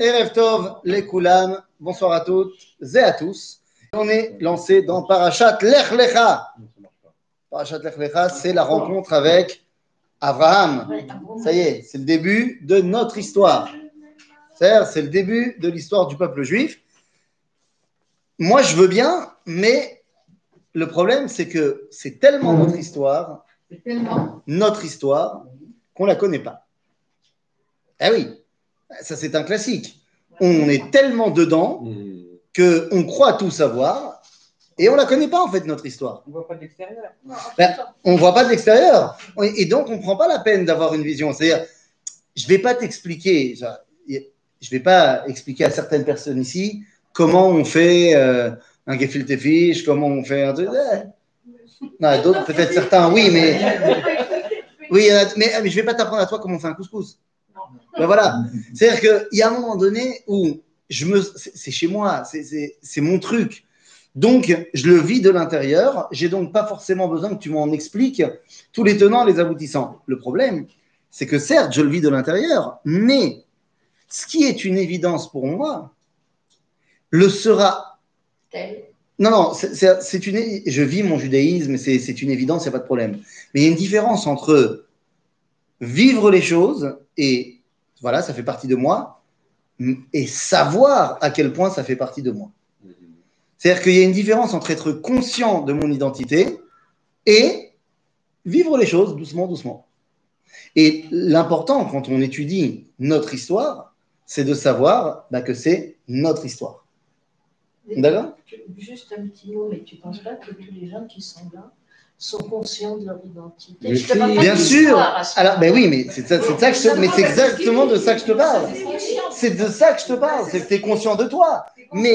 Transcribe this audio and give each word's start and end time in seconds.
Erev 0.00 0.32
Tov, 0.32 0.80
les 0.84 1.04
Koulam, 1.06 1.60
bonsoir 1.80 2.12
à 2.12 2.20
toutes 2.20 2.54
et 2.94 2.98
à 2.98 3.12
tous. 3.12 3.60
On 3.92 4.08
est 4.08 4.36
lancé 4.40 4.82
dans 4.82 5.02
Parashat 5.02 5.58
Lech 5.60 5.90
Lecha. 5.90 6.54
Parashat 7.50 7.78
Lech 7.78 7.96
Lecha, 7.96 8.28
c'est 8.28 8.52
la 8.52 8.62
rencontre 8.62 9.12
avec 9.12 9.64
Abraham. 10.20 10.88
Ça 11.42 11.52
y 11.52 11.58
est, 11.58 11.82
c'est 11.82 11.98
le 11.98 12.04
début 12.04 12.60
de 12.62 12.80
notre 12.80 13.18
histoire. 13.18 13.72
C'est 14.54 15.02
le 15.02 15.08
début 15.08 15.56
de 15.58 15.68
l'histoire 15.68 16.06
du 16.06 16.16
peuple 16.16 16.42
juif. 16.44 16.80
Moi, 18.38 18.62
je 18.62 18.76
veux 18.76 18.88
bien, 18.88 19.32
mais 19.46 20.04
le 20.74 20.86
problème, 20.86 21.26
c'est 21.26 21.48
que 21.48 21.88
c'est 21.90 22.20
tellement 22.20 22.52
notre 22.52 22.76
histoire, 22.76 23.44
notre 24.46 24.84
histoire, 24.84 25.44
qu'on 25.94 26.04
ne 26.04 26.10
la 26.10 26.14
connaît 26.14 26.38
pas. 26.38 26.66
Eh 28.00 28.10
oui, 28.10 28.37
ça 29.02 29.16
c'est 29.16 29.34
un 29.34 29.42
classique. 29.42 30.00
On 30.40 30.68
est 30.68 30.90
tellement 30.90 31.30
dedans 31.30 31.84
qu'on 32.56 33.04
croit 33.04 33.34
tout 33.34 33.50
savoir 33.50 34.22
et 34.78 34.88
on 34.88 34.92
ne 34.92 34.98
la 34.98 35.06
connaît 35.06 35.28
pas 35.28 35.42
en 35.42 35.50
fait, 35.50 35.64
notre 35.66 35.84
histoire. 35.86 36.22
On 36.26 36.30
ne 36.30 36.34
voit 36.34 36.46
pas 36.46 36.54
de 36.54 36.60
l'extérieur. 36.60 37.02
Ben, 37.56 37.74
on 38.04 38.12
ne 38.12 38.18
voit 38.18 38.32
pas 38.32 38.44
de 38.44 38.50
l'extérieur. 38.50 39.18
Et 39.56 39.64
donc, 39.64 39.88
on 39.88 39.96
ne 39.96 40.02
prend 40.02 40.16
pas 40.16 40.28
la 40.28 40.38
peine 40.38 40.64
d'avoir 40.64 40.94
une 40.94 41.02
vision. 41.02 41.32
C'est-à-dire, 41.32 41.66
je 42.36 42.44
ne 42.44 42.48
vais 42.48 42.58
pas 42.58 42.74
t'expliquer, 42.74 43.56
je 43.56 43.64
ne 44.14 44.70
vais 44.70 44.80
pas 44.80 45.26
expliquer 45.26 45.64
à 45.64 45.70
certaines 45.70 46.04
personnes 46.04 46.40
ici 46.40 46.84
comment 47.12 47.48
on 47.48 47.64
fait 47.64 48.14
euh, 48.14 48.50
un 48.86 48.96
gefilte 48.96 49.36
fiche, 49.36 49.84
comment 49.84 50.06
on 50.06 50.22
fait 50.22 50.44
un 50.44 50.52
truc. 50.52 50.68
Non, 51.98 52.22
d'autres, 52.22 52.44
peut-être 52.44 52.72
certains, 52.72 53.12
oui, 53.12 53.30
mais. 53.32 53.58
Oui, 54.90 55.10
mais, 55.36 55.52
mais 55.62 55.68
je 55.68 55.76
ne 55.76 55.82
vais 55.82 55.82
pas 55.82 55.92
t'apprendre 55.92 56.22
à 56.22 56.26
toi 56.26 56.38
comment 56.38 56.56
on 56.56 56.58
fait 56.58 56.68
un 56.68 56.72
couscous. 56.72 57.18
Ben 57.98 58.06
voilà. 58.06 58.36
C'est-à-dire 58.74 59.00
qu'il 59.00 59.38
y 59.38 59.42
a 59.42 59.48
un 59.48 59.52
moment 59.52 59.76
donné 59.76 60.22
où 60.26 60.60
je 60.88 61.06
me, 61.06 61.20
c'est 61.20 61.70
chez 61.70 61.88
moi, 61.88 62.24
c'est 62.24 63.00
mon 63.00 63.18
truc. 63.18 63.64
Donc, 64.14 64.66
je 64.74 64.88
le 64.88 64.98
vis 64.98 65.20
de 65.20 65.30
l'intérieur. 65.30 66.08
J'ai 66.10 66.28
donc 66.28 66.52
pas 66.52 66.66
forcément 66.66 67.08
besoin 67.08 67.34
que 67.36 67.40
tu 67.40 67.50
m'en 67.50 67.70
expliques 67.72 68.22
tous 68.72 68.82
les 68.82 68.96
tenants, 68.96 69.24
les 69.24 69.38
aboutissants. 69.38 70.02
Le 70.06 70.18
problème, 70.18 70.66
c'est 71.10 71.26
que 71.26 71.38
certes, 71.38 71.72
je 71.72 71.82
le 71.82 71.90
vis 71.90 72.00
de 72.00 72.08
l'intérieur, 72.08 72.78
mais 72.84 73.44
ce 74.08 74.26
qui 74.26 74.44
est 74.44 74.64
une 74.64 74.78
évidence 74.78 75.30
pour 75.30 75.46
moi 75.46 75.92
le 77.10 77.28
sera. 77.28 77.98
Non, 79.18 79.30
non, 79.30 79.52
c'est 79.52 80.26
une. 80.26 80.62
Je 80.66 80.82
vis 80.82 81.02
mon 81.02 81.18
judaïsme, 81.18 81.76
c'est 81.76 82.22
une 82.22 82.30
évidence, 82.30 82.64
il 82.64 82.68
n'y 82.68 82.74
a 82.74 82.78
pas 82.78 82.78
de 82.78 82.84
problème. 82.84 83.18
Mais 83.52 83.60
il 83.60 83.64
y 83.64 83.66
a 83.66 83.70
une 83.70 83.76
différence 83.76 84.26
entre 84.26 84.86
vivre 85.80 86.30
les 86.30 86.42
choses 86.42 86.98
et 87.16 87.58
voilà, 88.00 88.22
ça 88.22 88.34
fait 88.34 88.42
partie 88.42 88.68
de 88.68 88.76
moi, 88.76 89.22
et 90.12 90.26
savoir 90.26 91.18
à 91.20 91.30
quel 91.30 91.52
point 91.52 91.70
ça 91.70 91.84
fait 91.84 91.96
partie 91.96 92.22
de 92.22 92.30
moi. 92.30 92.50
C'est-à-dire 93.56 93.82
qu'il 93.82 93.94
y 93.94 94.00
a 94.00 94.04
une 94.04 94.12
différence 94.12 94.54
entre 94.54 94.70
être 94.70 94.92
conscient 94.92 95.62
de 95.62 95.72
mon 95.72 95.90
identité 95.90 96.60
et 97.26 97.72
vivre 98.44 98.78
les 98.78 98.86
choses 98.86 99.16
doucement, 99.16 99.46
doucement. 99.46 99.86
Et 100.76 101.04
l'important 101.10 101.84
quand 101.84 102.08
on 102.08 102.20
étudie 102.20 102.86
notre 102.98 103.34
histoire, 103.34 103.94
c'est 104.26 104.44
de 104.44 104.54
savoir 104.54 105.26
bah, 105.30 105.42
que 105.42 105.54
c'est 105.54 105.96
notre 106.06 106.44
histoire. 106.44 106.84
D'accord? 107.96 108.36
Juste 108.76 109.12
un 109.16 109.26
petit 109.26 109.50
mot, 109.52 109.68
mais 109.70 109.82
tu 109.82 109.96
ne 109.96 110.00
penses 110.00 110.20
pas 110.20 110.34
que 110.34 110.52
tous 110.52 110.72
les 110.72 110.88
gens 110.88 111.06
qui 111.06 111.22
sont 111.22 111.50
là 111.52 111.72
sont 112.18 112.38
conscients 112.38 112.96
de 112.96 113.06
leur 113.06 113.20
identité. 113.24 113.92
Bien 114.40 114.56
sûr. 114.56 114.98
Alors, 115.36 115.58
ben 115.60 115.72
oui, 115.72 115.86
mais 115.88 116.06
c'est 116.10 116.26
ça, 116.26 116.40
ça, 116.42 116.72
que 116.72 116.76
je, 116.76 117.00
mais 117.00 117.08
c'est 117.14 117.22
exactement 117.22 117.86
de 117.86 117.96
ça 117.96 118.14
que 118.14 118.20
je 118.20 118.26
te 118.26 118.32
parle. 118.32 118.68
C'est 119.30 119.56
de 119.56 119.68
ça 119.68 119.92
que 119.92 120.02
je 120.02 120.06
te 120.06 120.12
parle. 120.14 120.46
C'est 120.50 120.60
que 120.60 120.68
tu 120.68 120.74
es 120.74 120.80
conscient 120.80 121.14
de 121.14 121.24
toi. 121.24 121.66
Mais 121.92 122.14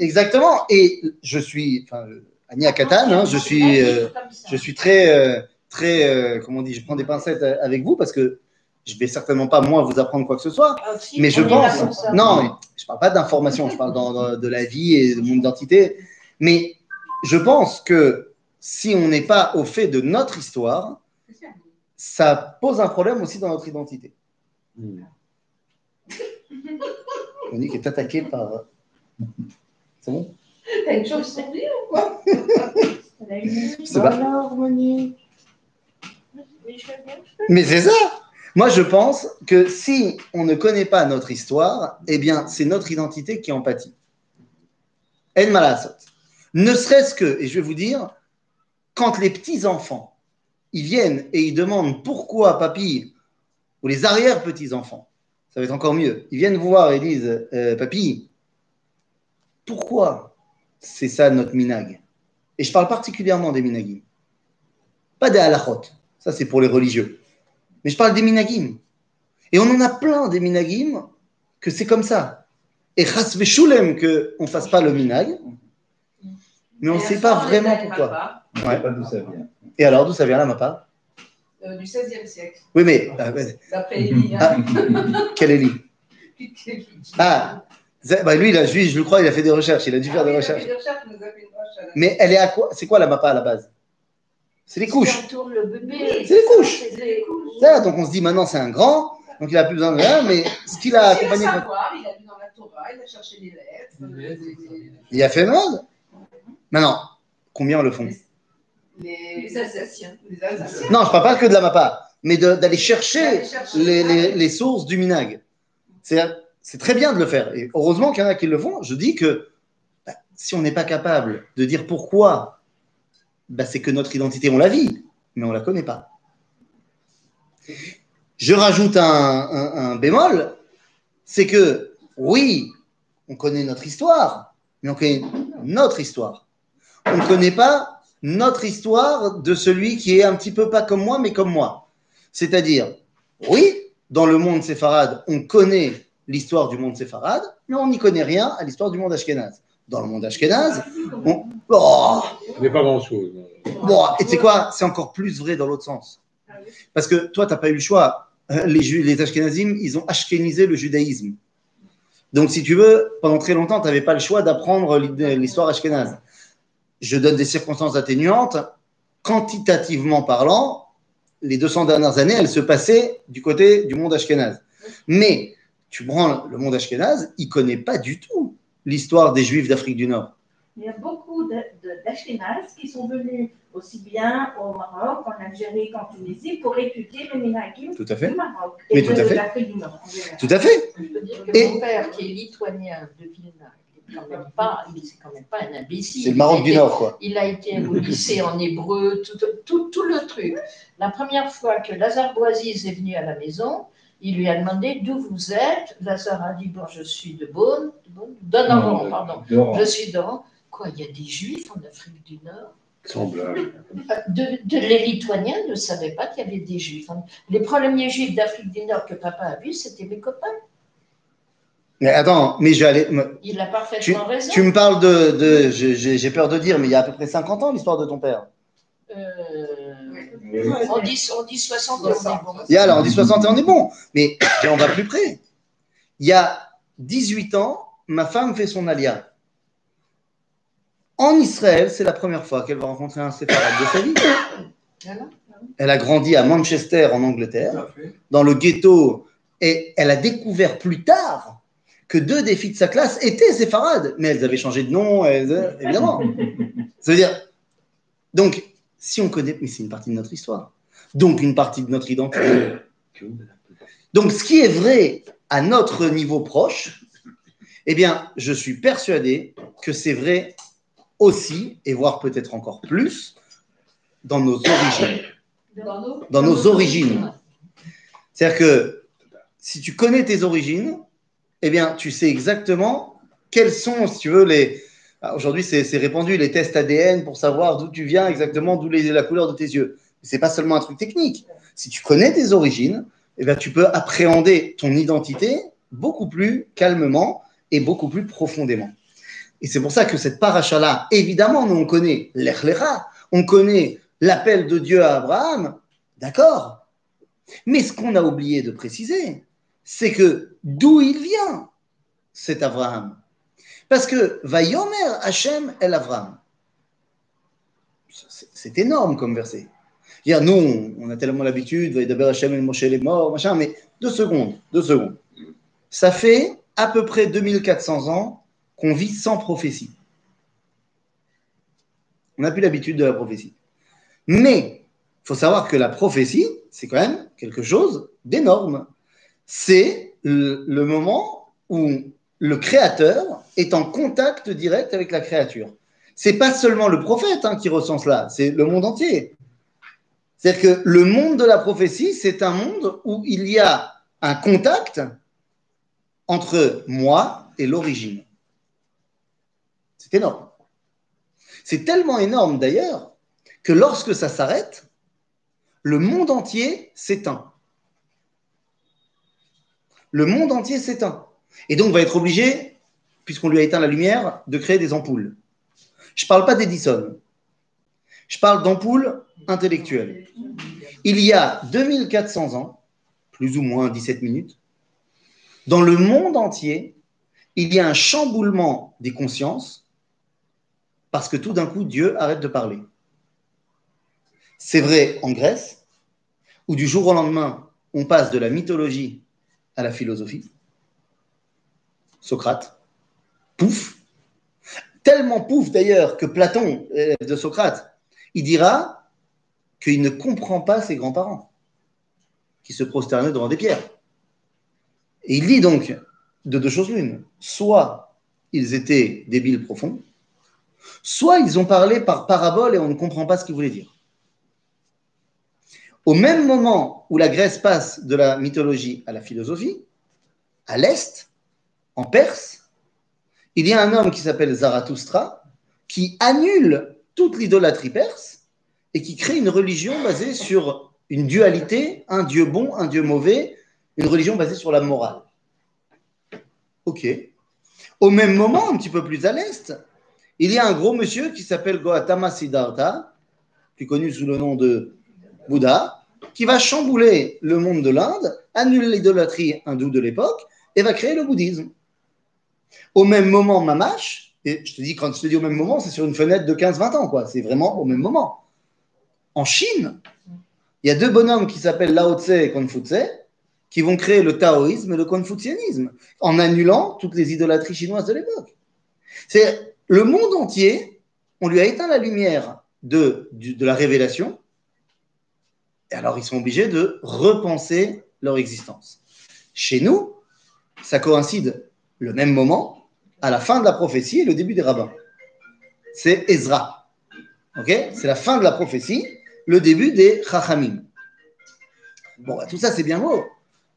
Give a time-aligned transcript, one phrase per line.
[0.00, 0.64] exactement.
[0.68, 2.06] Et je suis, enfin,
[2.48, 4.08] Ania Katan, hein, je suis, euh,
[4.50, 5.40] je suis très, euh,
[5.70, 8.40] très, euh, comment on dit, je prends des pincettes avec vous parce que
[8.84, 12.04] je vais certainement pas moi vous apprendre quoi que ce soit, ah, mais je pense,
[12.12, 15.96] non, je parle pas d'information, je parle de la vie et de mon identité,
[16.40, 16.74] mais
[17.24, 18.31] je pense que
[18.64, 21.00] si on n'est pas au fait de notre histoire,
[21.96, 24.12] ça pose un problème aussi dans notre identité.
[24.76, 25.02] Hmm.
[27.50, 28.66] Monique est attaquée par.
[30.00, 30.32] C'est bon?
[30.86, 32.22] T'as une chose à dire ou quoi?
[33.84, 34.50] C'est pas.
[37.48, 37.90] Mais c'est ça
[38.54, 42.92] Moi, je pense que si on ne connaît pas notre histoire, eh bien, c'est notre
[42.92, 43.94] identité qui en pâtit.
[45.36, 45.96] En malasot.
[46.54, 48.10] Ne serait-ce que, et je vais vous dire,
[48.94, 50.14] quand les petits-enfants,
[50.72, 53.14] ils viennent et ils demandent pourquoi papy,
[53.82, 55.08] ou les arrière-petits-enfants,
[55.50, 58.28] ça va être encore mieux, ils viennent voir et disent, euh, papy,
[59.66, 60.34] pourquoi
[60.80, 62.00] c'est ça notre minag?
[62.58, 64.00] Et je parle particulièrement des minagim.
[65.18, 65.82] Pas des halachot,
[66.18, 67.20] ça c'est pour les religieux.
[67.84, 68.78] Mais je parle des minagim.
[69.52, 71.08] Et on en a plein des minagim
[71.60, 72.46] que c'est comme ça.
[72.96, 75.38] Et chas qu'on ne fasse pas le minag,
[76.80, 78.41] mais on ne sait pas vraiment pourquoi.
[78.56, 78.80] Ouais.
[78.80, 79.46] pas d'où ça vient.
[79.78, 80.86] Et alors, d'où ça vient la mappa
[81.64, 82.60] euh, Du XVIe siècle.
[82.74, 83.10] Oui, mais.
[83.18, 84.34] Euh, D'après Élie.
[84.34, 84.38] Hein.
[84.40, 85.72] Ah, quel Élie?
[87.18, 87.64] Ah
[88.24, 89.86] bah lui, là, lui, je le crois, il a fait des recherches.
[89.86, 90.64] Il a dû faire des recherches.
[91.94, 93.70] Mais elle est à quoi C'est quoi la mappa à la base?
[94.66, 95.28] C'est les couches.
[95.28, 96.82] C'est les couches.
[97.60, 99.98] Ça, donc on se dit maintenant c'est un grand, donc il n'a plus besoin de
[99.98, 101.44] rien, mais ce qu'il a accompagné.
[101.44, 101.58] Il a
[102.18, 104.36] vu dans la Torah, il a cherché les lettres.
[105.10, 105.84] Il a fait le monde?
[106.70, 106.98] Maintenant,
[107.52, 108.08] combien le font?
[109.00, 110.16] Les, Alsaciens.
[110.90, 113.42] Non, je ne parle pas que de la MAPA, mais d'aller chercher,
[113.74, 115.40] les, sources du minag.
[116.02, 117.54] C'est très bien de le faire.
[117.54, 118.82] Et heureusement qu'il y en a qui le font.
[118.82, 119.48] Je dis que
[120.06, 122.60] bah, si on n'est pas capable de dire pourquoi,
[123.48, 125.04] bah, c'est que notre identité, on la vit,
[125.34, 126.10] mais on ne la connaît pas.
[128.36, 130.56] Je rajoute un, un bémol,
[131.24, 132.70] c'est que oui,
[133.28, 135.22] on connaît notre histoire, mais on connaît
[135.62, 136.46] notre histoire.
[137.06, 141.02] On ne connaît pas notre histoire de celui qui est un petit peu pas comme
[141.02, 141.88] moi, mais comme moi.
[142.32, 142.94] C'est-à-dire,
[143.48, 143.74] oui,
[144.10, 145.92] dans le monde séfarade, on connaît
[146.28, 149.60] l'histoire du monde séfarade, mais on n'y connaît rien à l'histoire du monde ashkénaze.
[149.88, 150.82] Dans le monde ashkénaze,
[151.24, 151.44] on...
[151.68, 152.22] Oh
[152.60, 153.30] n'est pas grand-chose.
[153.82, 154.70] Bon, et tu sais quoi?
[154.72, 156.20] C'est encore plus vrai dans l'autre sens.
[156.94, 158.28] Parce que toi, tu n'as pas eu le choix.
[158.66, 161.32] Les, les ashkénazim, ils ont ashkénisé le judaïsme.
[162.32, 166.18] Donc, si tu veux, pendant très longtemps, tu n'avais pas le choix d'apprendre l'histoire ashkénaze
[167.02, 168.56] je donne des circonstances atténuantes,
[169.22, 170.86] quantitativement parlant,
[171.42, 174.62] les 200 dernières années, elles se passaient du côté du monde ashkénaze.
[175.06, 175.54] Mais
[175.90, 178.56] tu prends le monde ashkénaze, il ne connaît pas du tout
[178.86, 180.32] l'histoire des Juifs d'Afrique du Nord.
[180.76, 181.48] Il y a beaucoup
[182.06, 187.40] d'Ashkénazes qui sont venus aussi bien au Maroc, en Algérie qu'en Tunisie pour étudier le
[187.40, 188.28] minhagim Tout à fait.
[188.30, 189.34] du Maroc Mais et tout à de fait.
[189.34, 189.98] l'Afrique du Nord.
[190.38, 190.92] Tout à fait.
[190.98, 193.72] Je peux dire que Et- mon père, qui est lituanien de Vilna,
[194.14, 196.22] quand même pas, il c'est quand même pas un imbécile.
[196.24, 197.18] C'est le Maroc du Nord, quoi.
[197.20, 200.54] Il a été au lycée en hébreu, tout, tout, tout le truc.
[200.98, 203.86] La première fois que Lazare Boisiz est venu à la maison,
[204.20, 205.96] il lui a demandé d'où vous êtes?
[206.00, 207.90] Lazare a dit Bon, je suis de Beaune.
[208.42, 209.42] De D'Oran, pardon.
[209.78, 210.44] Je suis d'Oran.
[210.70, 212.72] Quoi, il y a des juifs en Afrique du Nord?
[213.04, 213.72] Semblable.
[214.28, 217.08] De, de- Les Lituaniens ne savaient pas qu'il y avait des juifs.
[217.50, 220.46] Les premiers juifs d'Afrique du Nord que papa a vus, c'était mes copains.
[222.02, 223.06] Mais attends, mais je vais aller.
[223.10, 224.50] me- Il a parfaitement raison.
[224.52, 225.30] Tu me parles de.
[225.30, 227.70] de j'ai j'ai peur de dire, mais il y a à peu près 50 ans
[227.72, 228.46] l'histoire de ton père.
[229.16, 229.94] Euh,
[230.90, 232.54] on, dit, on dit 60 et on est bon.
[232.68, 233.90] Il y a là, on dit 60 et on est bon.
[234.14, 234.36] Mais
[234.68, 235.38] on va plus près.
[236.18, 236.58] Il y a
[236.98, 239.28] 18 ans, ma femme fait son alia.
[241.18, 244.14] En Israël, c'est la première fois qu'elle va rencontrer un séfarade de sa vie.
[245.78, 247.86] Elle a grandi à Manchester, en Angleterre,
[248.32, 249.28] dans le ghetto,
[249.60, 251.61] et elle a découvert plus tard
[252.12, 255.24] que deux des filles de sa classe étaient séfarades, mais elles avaient changé de nom,
[255.24, 256.20] elles- évidemment.
[257.00, 257.34] Ça veut dire,
[258.34, 258.62] donc,
[258.98, 260.74] si on connaît, mais c'est une partie de notre histoire,
[261.14, 262.74] donc une partie de notre identité.
[264.12, 267.06] Donc, ce qui est vrai à notre niveau proche,
[267.86, 270.54] eh bien, je suis persuadé que c'est vrai
[271.18, 273.36] aussi, et voire peut-être encore plus,
[274.22, 275.22] dans nos origines.
[276.28, 277.32] Dans nos origines.
[278.34, 279.04] C'est-à-dire que
[279.58, 280.98] si tu connais tes origines,
[281.62, 283.12] eh bien, tu sais exactement
[283.52, 284.82] quels sont, si tu veux, les.
[285.20, 289.22] Ah, Aujourd'hui, c'est répandu, les tests ADN pour savoir d'où tu viens exactement, d'où la
[289.22, 289.98] couleur de tes yeux.
[290.22, 291.46] C'est pas seulement un truc technique.
[291.76, 293.04] Si tu connais tes origines,
[293.38, 295.60] eh bien, tu peux appréhender ton identité
[295.92, 298.90] beaucoup plus calmement et beaucoup plus profondément.
[299.60, 304.66] Et c'est pour ça que cette paracha-là, évidemment, nous on connaît l'Echlecha, on connaît l'appel
[304.66, 305.76] de Dieu à Abraham,
[306.18, 306.86] d'accord?
[307.66, 309.44] Mais ce qu'on a oublié de préciser,
[309.84, 311.70] c'est que d'où il vient,
[312.32, 313.16] cet Abraham.
[313.88, 316.38] Parce que Vayomer Hachem el Abraham.
[318.08, 319.68] C'est énorme comme verset.
[320.24, 324.10] Dire, nous, on a tellement l'habitude, Vaïdaber Hachem el Moshe les morts, machin, mais deux
[324.10, 325.16] secondes, deux secondes.
[325.90, 328.44] Ça fait à peu près 2400 ans
[328.76, 329.90] qu'on vit sans prophétie.
[332.38, 333.54] On n'a plus l'habitude de la prophétie.
[334.26, 334.84] Mais
[335.24, 338.86] il faut savoir que la prophétie, c'est quand même quelque chose d'énorme.
[339.44, 341.90] C'est le, moment où
[342.38, 345.72] le créateur est en contact direct avec la créature.
[346.14, 349.36] C'est pas seulement le prophète hein, qui ressent cela, c'est le monde entier.
[350.36, 354.34] C'est-à-dire que le monde de la prophétie, c'est un monde où il y a un
[354.34, 355.00] contact
[356.26, 358.24] entre moi et l'origine.
[359.98, 360.48] C'est énorme.
[361.64, 363.12] C'est tellement énorme d'ailleurs
[363.62, 364.84] que lorsque ça s'arrête,
[365.82, 367.51] le monde entier s'éteint.
[370.12, 371.26] Le monde entier s'éteint.
[371.68, 372.76] Et donc va être obligé,
[373.24, 375.34] puisqu'on lui a éteint la lumière, de créer des ampoules.
[376.14, 377.18] Je ne parle pas d'Edison.
[378.28, 380.28] Je parle d'ampoules intellectuelles.
[381.04, 382.80] Il y a 2400 ans,
[383.32, 384.58] plus ou moins 17 minutes,
[385.66, 386.94] dans le monde entier,
[387.56, 389.86] il y a un chamboulement des consciences
[391.10, 392.78] parce que tout d'un coup, Dieu arrête de parler.
[394.58, 395.84] C'est vrai en Grèce,
[396.68, 399.20] où du jour au lendemain, on passe de la mythologie
[399.76, 400.50] à la philosophie.
[402.20, 402.78] Socrate,
[403.56, 403.98] pouf.
[405.02, 407.96] Tellement pouf d'ailleurs que Platon, euh, de Socrate,
[408.34, 409.10] il dira
[409.80, 411.50] qu'il ne comprend pas ses grands-parents
[412.62, 413.82] qui se prosternaient devant des pierres.
[415.24, 415.96] Et il dit donc
[416.44, 417.24] de deux choses l'une.
[417.40, 418.14] Soit
[418.52, 420.00] ils étaient débiles profonds,
[421.02, 423.92] soit ils ont parlé par parabole et on ne comprend pas ce qu'ils voulaient dire.
[426.04, 429.84] Au même moment où la Grèce passe de la mythologie à la philosophie,
[430.66, 431.30] à l'Est,
[431.96, 432.70] en Perse,
[433.54, 435.42] il y a un homme qui s'appelle Zarathustra
[435.86, 438.46] qui annule toute l'idolâtrie perse
[438.94, 443.56] et qui crée une religion basée sur une dualité, un Dieu bon, un Dieu mauvais,
[443.98, 445.20] une religion basée sur la morale.
[446.86, 447.06] Ok.
[448.00, 449.74] Au même moment, un petit peu plus à l'Est,
[450.38, 453.14] il y a un gros monsieur qui s'appelle Gautama Siddhartha,
[453.76, 454.96] plus connu sous le nom de
[455.48, 460.40] Bouddha, qui va chambouler le monde de l'Inde, annuler l'idolâtrie hindoue de l'époque
[460.76, 461.70] et va créer le bouddhisme.
[462.94, 465.78] Au même moment, Mamash, et je te dis, quand je te dis au même moment,
[465.78, 467.26] c'est sur une fenêtre de 15-20 ans, quoi.
[467.26, 468.44] C'est vraiment au même moment.
[469.34, 470.00] En Chine,
[470.82, 473.08] il y a deux bonhommes qui s'appellent Lao Tse et Confucius
[473.72, 478.12] qui vont créer le taoïsme et le confucianisme, en annulant toutes les idolâtries chinoises de
[478.12, 478.54] l'époque.
[479.28, 481.00] C'est le monde entier,
[481.40, 484.38] on lui a éteint la lumière de, de la révélation,
[485.92, 489.00] et alors ils sont obligés de repenser leur existence.
[489.54, 490.14] Chez nous,
[490.82, 491.68] ça coïncide
[491.98, 492.88] le même moment,
[493.20, 494.90] à la fin de la prophétie et le début des rabbins.
[495.94, 496.88] C'est Ezra.
[497.56, 497.70] Ok?
[497.92, 499.06] C'est la fin de la prophétie,
[499.46, 500.82] le début des Chachamim.
[502.18, 503.24] Bon, bah, tout ça, c'est bien beau.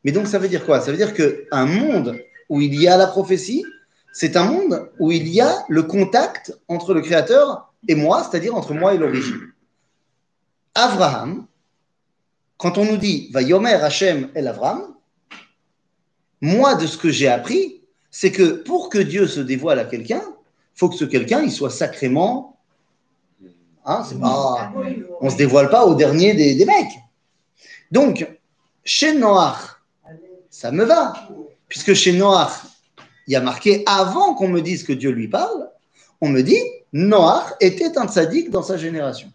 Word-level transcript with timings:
Mais 0.04 0.12
donc, 0.12 0.28
ça 0.28 0.40
veut 0.40 0.48
dire 0.48 0.66
quoi? 0.66 0.82
Ça 0.82 0.92
veut 0.92 0.98
dire 0.98 1.14
qu'un 1.14 1.66
monde 1.66 2.18
où 2.50 2.62
il 2.62 2.80
y 2.80 2.88
a 2.88 2.96
la 2.96 3.08
prophétie, 3.08 3.66
c'est 4.14 4.38
un 4.38 4.46
monde 4.46 4.90
où 5.00 5.12
il 5.12 5.28
y 5.28 5.42
a 5.42 5.66
le 5.68 5.84
contact 5.84 6.58
entre 6.68 6.94
le 6.94 7.02
Créateur 7.02 7.74
et 7.88 7.96
moi, 7.96 8.24
c'est-à-dire 8.24 8.56
entre 8.56 8.74
moi 8.74 8.94
et 8.94 8.98
l'origine. 8.98 9.52
Abraham, 10.74 11.46
quand 12.58 12.78
on 12.78 12.86
nous 12.86 12.98
dit 12.98 13.30
Va 13.32 13.42
yomer 13.42 13.74
Hachem 13.74 14.30
el 14.36 14.48
Avram, 14.48 14.96
moi, 16.42 16.76
de 16.76 16.86
ce 16.86 16.98
que 16.98 17.10
j'ai 17.10 17.28
appris, 17.28 17.82
c'est 18.12 18.32
que 18.32 18.44
pour 18.44 18.90
que 18.90 18.98
Dieu 18.98 19.28
se 19.28 19.40
dévoile 19.40 19.80
à 19.80 19.86
quelqu'un, 19.86 20.22
faut 20.76 20.90
que 20.90 20.96
ce 20.96 21.06
quelqu'un 21.06 21.42
il 21.42 21.52
soit 21.52 21.70
sacrément. 21.70 22.58
Hein, 23.86 24.04
c'est 24.08 24.20
pas, 24.20 24.74
on 25.22 25.26
ne 25.26 25.30
se 25.30 25.38
dévoile 25.38 25.70
pas 25.70 25.86
au 25.86 25.96
dernier 25.96 26.34
des, 26.34 26.56
des 26.56 26.66
mecs. 26.66 27.00
Donc, 27.92 28.28
chez 28.84 29.14
Noach, 29.14 29.80
ça 30.50 30.72
me 30.72 30.84
va, 30.84 31.14
puisque 31.68 31.94
chez 31.94 32.14
Noach, 32.14 32.52
il 33.28 33.34
y 33.34 33.36
a 33.36 33.42
marqué 33.42 33.84
avant 33.86 34.34
qu'on 34.34 34.48
me 34.48 34.62
dise 34.62 34.84
que 34.84 34.94
Dieu 34.94 35.12
lui 35.12 35.28
parle, 35.28 35.70
on 36.22 36.30
me 36.30 36.42
dit 36.42 36.62
Noach 36.94 37.54
était 37.60 37.98
un 37.98 38.08
tzaddik 38.08 38.50
dans 38.50 38.64
sa 38.64 38.78
génération. 38.78 39.32